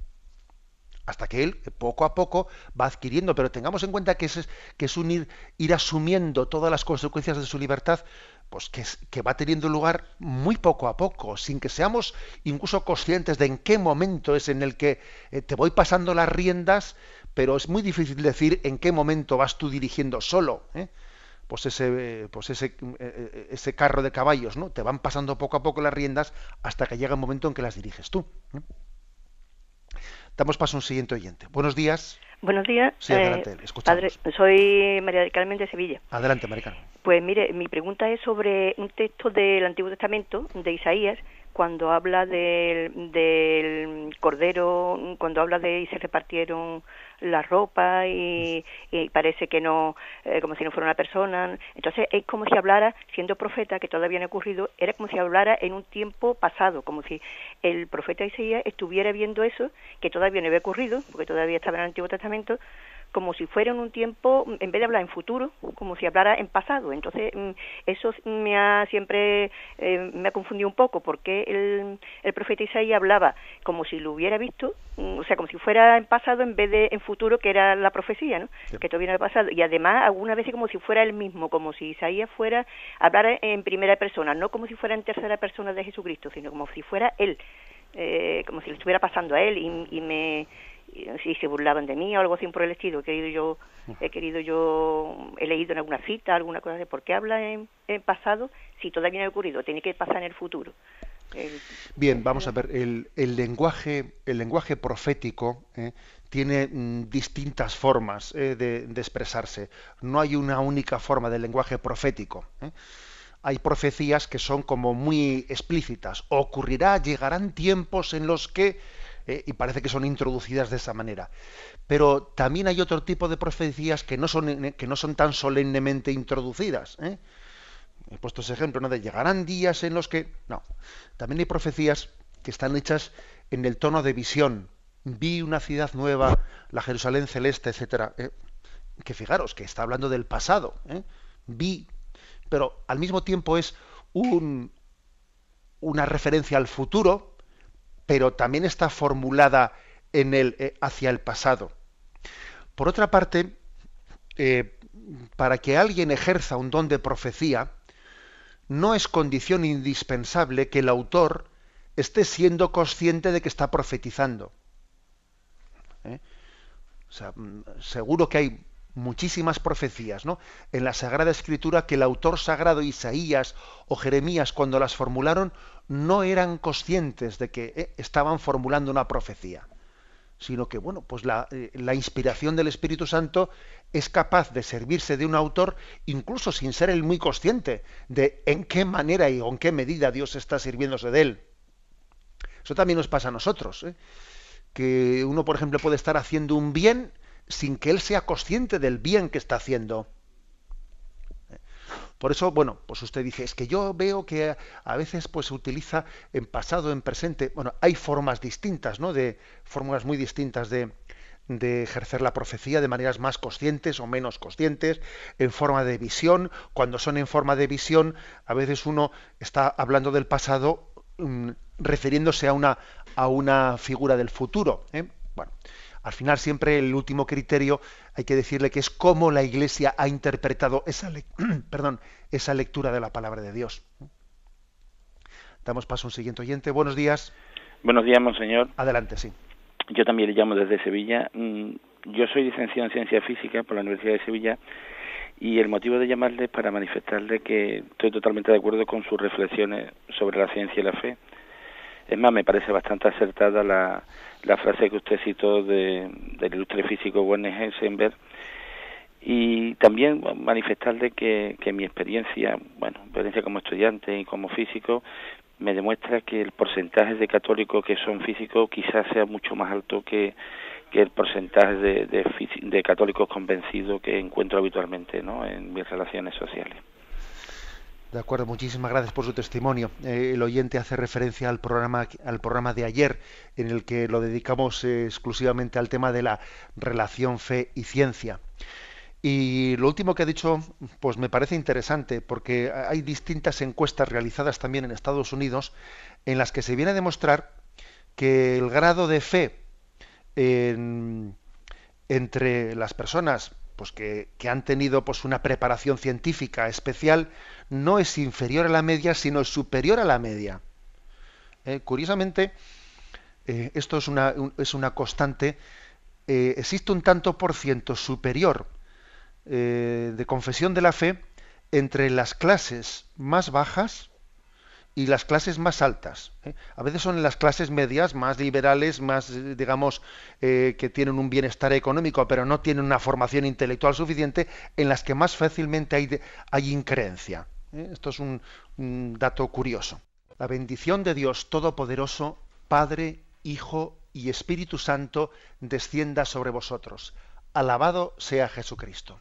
Hasta 1.05 1.27
que 1.27 1.43
él, 1.43 1.57
poco 1.57 2.05
a 2.05 2.15
poco, 2.15 2.47
va 2.81 2.87
adquiriendo, 2.87 3.35
pero 3.35 3.51
tengamos 3.51 3.83
en 3.83 3.93
cuenta 3.93 4.15
que 4.15 4.27
es, 4.27 4.49
que 4.77 4.87
es 4.87 4.97
un 4.97 5.11
ir, 5.59 5.75
asumiendo 5.75 6.49
todas 6.49 6.71
las 6.71 6.85
consecuencias 6.85 7.37
de 7.37 7.45
su 7.45 7.59
libertad, 7.59 8.01
pues 8.49 8.69
que, 8.69 8.85
que, 9.11 9.21
va 9.21 9.37
teniendo 9.37 9.69
lugar 9.69 10.05
muy 10.19 10.57
poco 10.57 10.87
a 10.87 10.97
poco, 10.97 11.37
sin 11.37 11.59
que 11.59 11.69
seamos 11.69 12.15
incluso 12.45 12.85
conscientes 12.85 13.37
de 13.37 13.47
en 13.47 13.59
qué 13.59 13.79
momento 13.79 14.37
es 14.37 14.49
en 14.49 14.63
el 14.63 14.77
que 14.77 15.01
eh, 15.33 15.43
te 15.43 15.55
voy 15.57 15.73
pasando 15.73 16.15
las 16.15 16.29
riendas 16.29 16.95
pero 17.35 17.57
es 17.57 17.69
muy 17.69 17.83
difícil 17.83 18.23
decir 18.23 18.61
en 18.65 18.79
qué 18.79 18.93
momento 18.93 19.37
vas 19.37 19.59
tú 19.59 19.71
dirigiendo 19.71 20.21
solo. 20.21 20.65
¿eh? 20.75 20.89
Pues 21.47 21.67
ese, 21.67 22.29
pues 22.31 22.51
ese, 22.51 22.67
eh, 22.67 22.73
eh, 22.99 23.49
ese 23.51 23.75
carro 23.75 24.03
de 24.03 24.11
caballos, 24.11 24.57
¿no? 24.57 24.71
Te 24.71 24.83
van 24.83 24.99
pasando 24.99 25.39
poco 25.39 25.57
a 25.57 25.63
poco 25.63 25.81
las 25.83 25.93
riendas 25.93 26.33
hasta 26.63 26.87
que 26.87 26.97
llega 26.97 27.15
un 27.15 27.21
momento 27.21 27.49
en 27.49 27.55
que 27.55 27.63
las 27.63 27.75
diriges 27.75 28.11
tú. 28.11 28.25
Damos 30.37 30.57
paso 30.57 30.77
a 30.77 30.79
un 30.79 30.83
siguiente 30.83 31.15
oyente. 31.15 31.47
Buenos 31.51 31.75
días. 31.75 32.19
Buenos 32.41 32.67
días. 32.67 32.95
Sí, 32.99 33.13
adelante, 33.13 33.57
padre, 33.85 34.11
soy 34.37 35.01
María 35.03 35.21
del 35.21 35.31
Carmen 35.31 35.59
de 35.59 35.69
Sevilla. 35.69 36.01
Adelante, 36.11 36.49
María 36.49 36.65
Carmen. 36.65 36.83
Pues 37.03 37.23
mire, 37.23 37.53
mi 37.53 37.69
pregunta 37.69 38.09
es 38.09 38.21
sobre 38.23 38.75
un 38.79 38.89
texto 38.89 39.31
del 39.31 39.65
Antiguo 39.65 39.91
Testamento, 39.91 40.49
de 40.55 40.73
Isaías, 40.73 41.19
cuando 41.53 41.93
habla 41.93 42.27
del, 42.27 43.13
del 43.13 44.17
cordero, 44.21 45.17
cuando 45.19 45.41
habla 45.41 45.59
de 45.59 45.81
y 45.81 45.87
se 45.87 45.99
repartieron 45.99 46.83
la 47.21 47.43
ropa 47.43 48.07
y, 48.07 48.65
parece 49.13 49.49
que 49.49 49.61
no, 49.61 49.97
eh, 50.25 50.41
como 50.41 50.55
si 50.57 50.65
no 50.65 50.71
fuera 50.71 50.87
una 50.87 50.95
persona. 50.95 51.59
Entonces 51.75 52.09
es 52.11 52.25
como 52.25 52.45
si 52.45 52.57
hablara, 52.57 52.95
siendo 53.15 53.37
profeta, 53.37 53.79
que 53.79 53.89
todavía 53.89 54.19
no 54.19 54.25
ha 54.25 54.27
ocurrido, 54.27 54.71
era 54.79 54.93
como 54.93 55.09
si 55.09 55.19
hablara 55.19 55.57
en 55.61 55.73
un 55.73 55.85
tiempo 55.85 56.35
pasado, 56.35 56.83
como 56.83 57.03
si 57.03 57.21
el 57.63 57.87
profeta 57.87 58.25
Isaías 58.25 58.63
estuviera 58.65 59.13
viendo 59.13 59.43
eso, 59.43 59.71
que 60.01 60.11
todavía 60.11 60.41
no 60.41 60.49
había 60.49 60.59
ocurrido, 60.59 61.03
porque 61.11 61.27
todavía 61.27 61.57
estaba 61.57 61.79
en 61.79 61.83
el 61.85 61.89
Antiguo 61.89 62.09
Testamento, 62.09 62.59
como 63.13 63.35
si 63.35 63.47
fuera 63.47 63.71
en 63.71 63.79
un 63.79 63.91
tiempo, 63.91 64.47
en 64.59 64.71
vez 64.71 64.81
de 64.81 64.85
hablar 64.87 65.03
en 65.03 65.09
futuro, 65.09 65.53
como 65.75 65.97
si 65.97 66.07
hablara 66.07 66.35
en 66.35 66.49
pasado. 66.49 66.93
Entonces, 66.93 67.33
mm, 67.35 67.51
eso 67.87 68.15
me 68.25 68.57
ha 68.57 68.87
siempre, 68.91 69.51
eh, 69.79 70.11
me 70.15 70.29
ha 70.29 70.33
confundido 70.33 70.69
un 70.69 70.75
poco, 70.75 71.01
porque 71.01 71.45
el, 71.47 71.99
el 72.23 72.33
profeta 72.33 72.65
Isaías 72.65 72.97
hablaba 72.97 73.35
como 73.65 73.85
si 73.85 74.01
lo 74.01 74.13
hubiera 74.13 74.39
visto, 74.39 74.75
mm, 74.97 75.19
o 75.19 75.25
sea, 75.25 75.37
como 75.37 75.49
si 75.49 75.59
fuera 75.59 75.99
en 75.99 76.07
pasado 76.07 76.43
en 76.43 76.57
vez 76.57 76.71
de 76.71 76.89
en 76.91 77.01
futuro, 77.01 77.39
que 77.39 77.51
era 77.51 77.77
la 77.77 77.91
profecía, 77.91 78.39
¿no? 78.39 78.49
Que 78.81 78.89
no 78.89 78.97
había 78.97 79.19
pasado. 79.19 79.49
Y 79.51 79.61
además, 79.61 80.05
algunas 80.05 80.37
veces 80.37 80.53
como 80.53 80.69
si 80.69 80.79
fuera 80.79 81.03
él 81.03 81.13
mismo, 81.13 81.51
como 81.51 81.73
si 81.75 81.91
Isaías 81.91 82.31
fuera, 82.31 82.67
hablar 82.99 83.39
en 83.43 83.63
primera 83.63 83.97
persona, 83.97 84.35
no 84.35 84.49
como 84.49 84.67
si 84.67 84.75
fuera 84.75 84.95
en 84.95 85.03
tercera 85.03 85.37
persona 85.37 85.75
de 85.75 85.85
Jesucristo, 85.85 86.31
sino 86.33 86.51
como 86.51 86.67
si 86.69 86.81
fuera 86.83 87.13
él, 87.19 87.37
eh, 87.95 88.43
como 88.47 88.63
si 88.63 88.69
le 88.69 88.75
estuviera 88.75 88.99
pasando 88.99 89.35
a 89.35 89.43
él 89.43 89.59
y, 89.59 89.97
y 89.97 90.01
me 90.01 90.47
si 91.23 91.35
se 91.37 91.47
burlaban 91.47 91.87
de 91.87 91.97
mí 91.97 92.17
o 92.17 92.21
algo 92.21 92.35
así 92.35 92.47
por 92.49 92.63
el 92.63 92.73
estilo. 92.73 93.01
He 93.01 93.03
querido 93.03 93.29
yo, 93.29 93.59
he 94.01 94.11
querido 94.11 94.41
yo, 94.41 95.33
he 95.39 95.47
leído 95.47 95.73
en 95.73 95.79
alguna 95.79 95.99
cita, 95.99 96.35
alguna 96.35 96.61
cosa 96.61 96.77
de 96.77 96.87
por 96.87 97.03
qué 97.03 97.15
habla 97.15 97.43
en, 97.43 97.69
pasado 98.05 98.51
si 98.81 98.91
todavía 98.91 99.21
no 99.21 99.27
ha 99.27 99.31
ocurrido, 99.31 99.63
tiene 99.63 99.83
que 99.83 99.95
pasar 99.95 100.19
en 100.19 100.25
el 100.25 100.35
futuro. 100.35 100.73
Bien, 101.97 102.23
vamos 102.23 102.47
a 102.47 102.51
ver, 102.51 102.69
el, 102.73 103.09
el, 103.17 103.37
lenguaje, 103.37 104.13
el 104.27 104.37
lenguaje 104.37 104.77
profético 104.77 105.65
eh, 105.77 105.93
tiene 106.33 106.67
mm, 106.67 107.11
distintas 107.11 107.77
formas 107.77 108.35
eh, 108.35 108.57
de, 108.57 109.01
expresarse. 109.01 109.69
No 110.01 110.19
hay 110.19 110.35
una 110.35 110.61
única 110.61 110.99
forma 110.99 111.29
del 111.29 111.43
lenguaje 111.43 111.79
profético. 111.79 112.47
Eh. 112.63 112.71
Hay 113.43 113.59
profecías 113.59 114.29
que 114.29 114.39
son 114.39 114.63
como 114.63 114.95
muy 114.95 115.45
explícitas. 115.51 116.25
Ocurrirá, 116.29 116.97
llegarán 117.03 117.53
tiempos 117.53 118.15
en 118.15 118.27
los 118.27 118.49
que 118.49 118.81
eh, 119.27 119.45
y 119.47 119.53
parece 119.53 119.83
que 119.83 119.89
son 119.89 120.05
introducidas 120.05 120.71
de 120.71 120.77
esa 120.77 120.95
manera. 120.95 121.31
Pero 121.87 122.23
también 122.23 122.67
hay 122.67 122.81
otro 122.81 123.03
tipo 123.03 123.29
de 123.29 123.37
profecías 123.37 124.05
que 124.05 124.17
no 124.17 124.29
son, 124.29 124.73
que 124.73 124.87
no 124.87 124.97
son 124.97 125.15
tan 125.15 125.33
solemnemente 125.33 126.13
introducidas. 126.13 126.97
¿eh? 127.01 127.19
He 128.11 128.19
puesto 128.19 128.41
ese 128.41 128.53
ejemplo, 128.53 128.81
¿no? 128.81 128.89
De 128.89 129.01
llegarán 129.01 129.47
días 129.47 129.85
en 129.85 129.95
los 129.95 130.09
que. 130.09 130.33
No. 130.49 130.63
También 131.17 131.39
hay 131.41 131.45
profecías 131.47 132.09
que 132.43 132.51
están 132.51 132.77
hechas 132.77 133.13
en 133.51 133.65
el 133.65 133.77
tono 133.77 134.03
de 134.03 134.13
visión. 134.13 134.69
Vi 135.05 135.43
una 135.43 135.61
ciudad 135.61 135.91
nueva, 135.95 136.45
la 136.71 136.83
Jerusalén 136.83 137.27
celeste, 137.27 137.71
etcétera. 137.71 138.15
¿eh? 138.19 138.31
Que 139.05 139.15
fijaros, 139.15 139.55
que 139.55 139.65
está 139.65 139.83
hablando 139.83 140.09
del 140.09 140.27
pasado. 140.27 140.75
Vi. 141.47 141.89
Pero 142.49 142.85
al 142.87 142.99
mismo 142.99 143.23
tiempo 143.23 143.57
es 143.57 143.75
un, 144.13 144.71
una 145.81 146.07
referencia 146.07 146.59
al 146.59 146.69
futuro, 146.69 147.32
pero 148.07 148.33
también 148.33 148.65
está 148.65 148.89
formulada 148.91 149.73
en 150.13 150.35
eh, 150.35 150.75
hacia 150.81 151.11
el 151.11 151.21
pasado. 151.21 151.73
Por 152.75 152.89
otra 152.89 153.11
parte, 153.11 153.57
eh, 154.37 154.79
para 155.37 155.59
que 155.59 155.77
alguien 155.77 156.11
ejerza 156.11 156.57
un 156.57 156.71
don 156.71 156.89
de 156.89 156.99
profecía, 156.99 157.73
no 158.69 158.95
es 158.95 159.09
condición 159.09 159.65
indispensable 159.65 160.69
que 160.69 160.81
el 160.81 160.89
autor 160.89 161.51
esté 161.97 162.25
siendo 162.25 162.73
consciente 162.73 163.33
de 163.33 163.43
que 163.43 163.49
está 163.49 163.71
profetizando. 163.71 164.53
¿Eh? 166.05 166.21
O 167.09 167.13
sea, 167.13 167.33
mm, 167.37 167.65
seguro 167.81 168.29
que 168.29 168.39
hay 168.39 168.65
muchísimas 168.95 169.59
profecías 169.59 170.25
¿no? 170.25 170.39
en 170.73 170.85
la 170.85 170.93
Sagrada 170.93 171.31
Escritura 171.31 171.87
que 171.87 171.95
el 171.95 172.03
autor 172.03 172.39
sagrado 172.39 172.83
Isaías 172.83 173.55
o 173.89 173.97
Jeremías 173.97 174.53
cuando 174.53 174.79
las 174.79 174.95
formularon 174.95 175.53
no 175.89 176.23
eran 176.23 176.59
conscientes 176.59 177.39
de 177.39 177.51
que 177.51 177.73
eh, 177.77 177.95
estaban 177.97 178.39
formulando 178.39 178.91
una 178.91 179.09
profecía, 179.09 179.67
sino 180.39 180.69
que 180.69 180.79
bueno, 180.79 181.03
pues 181.03 181.25
la, 181.25 181.49
eh, 181.51 181.71
la, 181.75 181.95
inspiración 181.95 182.57
del 182.57 182.69
Espíritu 182.69 183.07
Santo 183.07 183.51
es 183.93 184.09
capaz 184.09 184.53
de 184.53 184.63
servirse 184.63 185.17
de 185.17 185.27
un 185.27 185.35
autor 185.35 185.77
incluso 186.07 186.53
sin 186.53 186.73
ser 186.73 186.91
él 186.91 187.03
muy 187.03 187.19
consciente 187.19 187.83
de 188.09 188.43
en 188.47 188.65
qué 188.65 188.85
manera 188.85 189.29
y 189.31 189.41
en 189.41 189.59
qué 189.59 189.73
medida 189.73 190.11
Dios 190.11 190.37
está 190.37 190.59
sirviéndose 190.59 191.11
de 191.11 191.21
él. 191.21 191.41
Eso 192.65 192.75
también 192.75 192.97
nos 192.97 193.09
pasa 193.09 193.29
a 193.29 193.33
nosotros, 193.33 193.83
¿eh? 193.83 193.95
que 194.73 195.25
uno, 195.25 195.45
por 195.45 195.57
ejemplo, 195.57 195.79
puede 195.79 195.97
estar 195.97 196.17
haciendo 196.17 196.55
un 196.55 196.73
bien 196.73 197.13
sin 197.53 197.77
que 197.77 197.91
él 197.91 198.01
sea 198.01 198.23
consciente 198.23 198.79
del 198.79 198.99
bien 198.99 199.29
que 199.29 199.39
está 199.39 199.57
haciendo. 199.57 200.07
Por 202.23 202.31
eso, 202.31 202.53
bueno, 202.53 202.79
pues 202.87 203.03
usted 203.03 203.25
dice, 203.25 203.43
es 203.43 203.57
que 203.57 203.67
yo 203.67 203.95
veo 203.95 204.25
que 204.25 204.57
a 204.85 204.97
veces 204.97 205.27
pues 205.27 205.47
se 205.47 205.55
utiliza 205.55 206.05
en 206.33 206.47
pasado, 206.47 206.93
en 206.93 207.03
presente. 207.03 207.51
Bueno, 207.53 207.75
hay 207.81 207.97
formas 207.97 208.41
distintas, 208.41 209.01
¿no? 209.01 209.13
De 209.13 209.41
fórmulas 209.65 210.05
muy 210.05 210.17
distintas 210.17 210.71
de, 210.71 210.93
ejercer 211.49 212.23
la 212.23 212.33
profecía 212.33 212.81
de 212.81 212.87
maneras 212.87 213.19
más 213.19 213.39
conscientes 213.39 213.99
o 213.99 214.07
menos 214.07 214.39
conscientes, 214.39 215.01
en 215.41 215.51
forma 215.51 215.83
de 215.83 215.99
visión. 215.99 216.53
Cuando 216.75 217.01
son 217.01 217.17
en 217.17 217.27
forma 217.27 217.57
de 217.57 217.67
visión, 217.67 218.15
a 218.47 218.55
veces 218.55 218.87
uno 218.87 219.11
está 219.41 219.67
hablando 219.67 220.13
del 220.13 220.29
pasado 220.29 220.93
mm, 221.19 221.51
refiriéndose 221.79 222.47
a 222.47 222.53
una, 222.53 222.79
a 223.17 223.27
una 223.27 223.79
figura 223.79 224.17
del 224.17 224.31
futuro. 224.31 224.87
¿eh? 224.93 225.09
Bueno, 225.35 225.51
al 226.03 226.13
final 226.13 226.39
siempre 226.39 226.79
el 226.79 226.95
último 226.95 227.27
criterio 227.27 227.81
hay 228.17 228.25
que 228.25 228.35
decirle 228.35 228.71
que 228.71 228.81
es 228.81 228.91
cómo 228.91 229.31
la 229.31 229.43
Iglesia 229.43 229.95
ha 229.97 230.09
interpretado 230.09 230.83
esa, 230.87 231.11
perdón, 231.71 232.01
esa 232.31 232.55
lectura 232.55 232.93
de 232.93 233.01
la 233.01 233.13
palabra 233.13 233.43
de 233.43 233.53
Dios. 233.53 233.87
Damos 235.65 235.87
paso 235.87 236.07
a 236.07 236.09
un 236.09 236.13
siguiente 236.13 236.43
oyente. 236.43 236.71
Buenos 236.73 236.97
días. 236.97 237.33
Buenos 237.85 238.05
días, 238.05 238.21
monseñor. 238.21 238.69
Adelante, 238.77 239.17
sí. 239.17 239.33
Yo 239.91 240.05
también 240.05 240.31
le 240.31 240.35
llamo 240.35 240.57
desde 240.57 240.83
Sevilla. 240.83 241.31
Mm, 241.35 241.75
yo 242.07 242.27
soy 242.33 242.45
licenciado 242.45 242.85
en 242.85 242.91
Ciencia 242.91 243.21
Física 243.23 243.63
por 243.63 243.77
la 243.77 243.83
Universidad 243.83 244.15
de 244.15 244.25
Sevilla 244.25 244.59
y 245.39 245.61
el 245.61 245.69
motivo 245.69 245.99
de 245.99 246.07
llamarle 246.07 246.45
es 246.45 246.51
para 246.51 246.71
manifestarle 246.71 247.41
que 247.41 247.79
estoy 247.79 248.11
totalmente 248.11 248.51
de 248.51 248.59
acuerdo 248.59 248.87
con 248.87 249.05
sus 249.05 249.21
reflexiones 249.21 249.93
sobre 250.19 250.39
la 250.39 250.49
ciencia 250.53 250.81
y 250.81 250.85
la 250.85 250.93
fe. 250.93 251.17
Es 252.09 252.19
más, 252.19 252.33
me 252.33 252.45
parece 252.45 252.73
bastante 252.73 253.09
acertada 253.09 253.63
la, 253.63 254.03
la 254.45 254.57
frase 254.57 254.91
que 254.91 254.97
usted 254.97 255.21
citó 255.25 255.63
de, 255.63 256.11
del 256.39 256.55
ilustre 256.55 256.83
físico 256.85 257.23
Werner 257.23 257.53
Heisenberg 257.53 258.15
y 259.21 259.75
también 259.77 260.23
manifestarle 260.37 261.13
que, 261.13 261.57
que 261.61 261.73
mi 261.73 261.85
experiencia, 261.85 262.59
bueno, 262.79 262.99
experiencia 263.05 263.43
como 263.43 263.59
estudiante 263.59 264.19
y 264.19 264.25
como 264.25 264.49
físico, 264.49 265.03
me 265.61 265.75
demuestra 265.75 266.23
que 266.23 266.41
el 266.41 266.51
porcentaje 266.51 267.15
de 267.15 267.29
católicos 267.29 267.85
que 267.85 267.97
son 267.97 268.21
físicos 268.21 268.69
quizás 268.69 269.07
sea 269.13 269.25
mucho 269.25 269.55
más 269.55 269.71
alto 269.71 270.03
que, 270.03 270.35
que 270.91 271.01
el 271.03 271.11
porcentaje 271.11 271.75
de, 271.75 272.07
de, 272.07 272.25
de 272.63 272.83
católicos 272.83 273.29
convencidos 273.29 274.03
que 274.03 274.19
encuentro 274.19 274.59
habitualmente 274.59 275.23
¿no? 275.23 275.45
en 275.47 275.73
mis 275.73 275.89
relaciones 275.89 276.35
sociales. 276.35 276.77
De 278.13 278.19
acuerdo, 278.19 278.45
muchísimas 278.45 278.91
gracias 278.91 279.15
por 279.15 279.25
su 279.25 279.33
testimonio. 279.33 279.91
Eh, 280.05 280.33
el 280.35 280.43
oyente 280.43 280.77
hace 280.77 280.97
referencia 280.97 281.49
al 281.49 281.61
programa, 281.61 282.07
al 282.27 282.41
programa 282.43 282.75
de 282.75 282.85
ayer, 282.85 283.19
en 283.57 283.71
el 283.71 283.87
que 283.87 284.07
lo 284.07 284.21
dedicamos 284.21 284.85
eh, 284.85 285.07
exclusivamente 285.07 285.79
al 285.79 285.89
tema 285.89 286.13
de 286.13 286.21
la 286.21 286.39
relación 286.77 287.39
fe 287.39 287.71
y 287.75 287.85
ciencia. 287.85 288.39
Y 289.23 289.77
lo 289.79 289.89
último 289.89 290.15
que 290.15 290.25
ha 290.25 290.27
dicho, 290.27 290.63
pues 291.01 291.17
me 291.17 291.31
parece 291.31 291.55
interesante, 291.55 292.21
porque 292.21 292.71
hay 292.71 293.01
distintas 293.01 293.63
encuestas 293.63 294.11
realizadas 294.11 294.59
también 294.59 294.85
en 294.85 294.91
Estados 294.91 295.33
Unidos 295.33 295.73
en 296.27 296.37
las 296.37 296.53
que 296.53 296.61
se 296.61 296.77
viene 296.77 296.91
a 296.91 296.95
demostrar 296.95 297.55
que 298.15 298.59
el 298.59 298.69
grado 298.69 299.09
de 299.09 299.23
fe 299.23 299.57
entre 302.09 302.75
las 302.75 302.93
personas 302.93 303.53
pues 303.83 303.91
que, 303.91 304.49
han 304.49 304.65
tenido 304.65 305.05
pues 305.05 305.25
una 305.25 305.43
preparación 305.43 305.99
científica 305.99 306.69
especial 306.69 307.31
no 307.69 307.99
es 307.99 308.17
inferior 308.17 308.67
a 308.67 308.69
la 308.69 308.81
media, 308.81 309.13
sino 309.13 309.43
superior 309.43 309.99
a 309.99 310.05
la 310.05 310.21
media. 310.21 310.61
Eh, 311.65 311.81
curiosamente, 311.81 312.53
eh, 313.49 313.73
esto 313.75 313.99
es 313.99 314.07
una, 314.07 314.37
es 314.57 314.75
una 314.75 314.95
constante, 314.95 315.59
eh, 316.29 316.55
existe 316.59 316.93
un 316.93 317.03
tanto 317.03 317.37
por 317.37 317.55
ciento 317.55 317.97
superior 317.97 318.69
de 319.45 320.25
confesión 320.29 320.75
de 320.75 320.81
la 320.81 320.93
fe 320.93 321.19
entre 321.73 322.09
las 322.09 322.35
clases 322.35 323.07
más 323.17 323.51
bajas 323.51 324.12
y 324.95 325.07
las 325.07 325.25
clases 325.25 325.59
más 325.59 325.83
altas. 325.83 326.33
A 326.77 326.83
veces 326.83 327.03
son 327.03 327.23
las 327.23 327.37
clases 327.37 327.71
medias, 327.71 328.15
más 328.15 328.39
liberales, 328.39 329.01
más, 329.01 329.33
digamos, 329.57 330.03
que 330.41 330.93
tienen 330.93 331.19
un 331.19 331.31
bienestar 331.31 331.73
económico, 331.73 332.29
pero 332.29 332.45
no 332.45 332.61
tienen 332.61 332.85
una 332.85 332.99
formación 332.99 333.45
intelectual 333.47 333.95
suficiente, 333.95 334.49
en 334.77 334.89
las 334.89 335.03
que 335.03 335.15
más 335.15 335.37
fácilmente 335.37 335.97
hay, 335.97 336.21
hay 336.51 336.73
increencia. 336.73 337.47
¿eh? 337.73 337.89
Esto 337.93 338.11
es 338.11 338.19
un, 338.19 338.43
un 338.77 339.17
dato 339.19 339.49
curioso. 339.49 340.01
La 340.39 340.47
bendición 340.47 341.05
de 341.05 341.15
Dios 341.15 341.51
Todopoderoso, 341.51 342.39
Padre, 342.69 343.21
Hijo 343.43 343.99
y 344.13 344.29
Espíritu 344.29 344.79
Santo, 344.79 345.31
descienda 345.61 346.25
sobre 346.25 346.51
vosotros. 346.51 347.15
Alabado 347.55 348.15
sea 348.19 348.49
Jesucristo. 348.49 349.21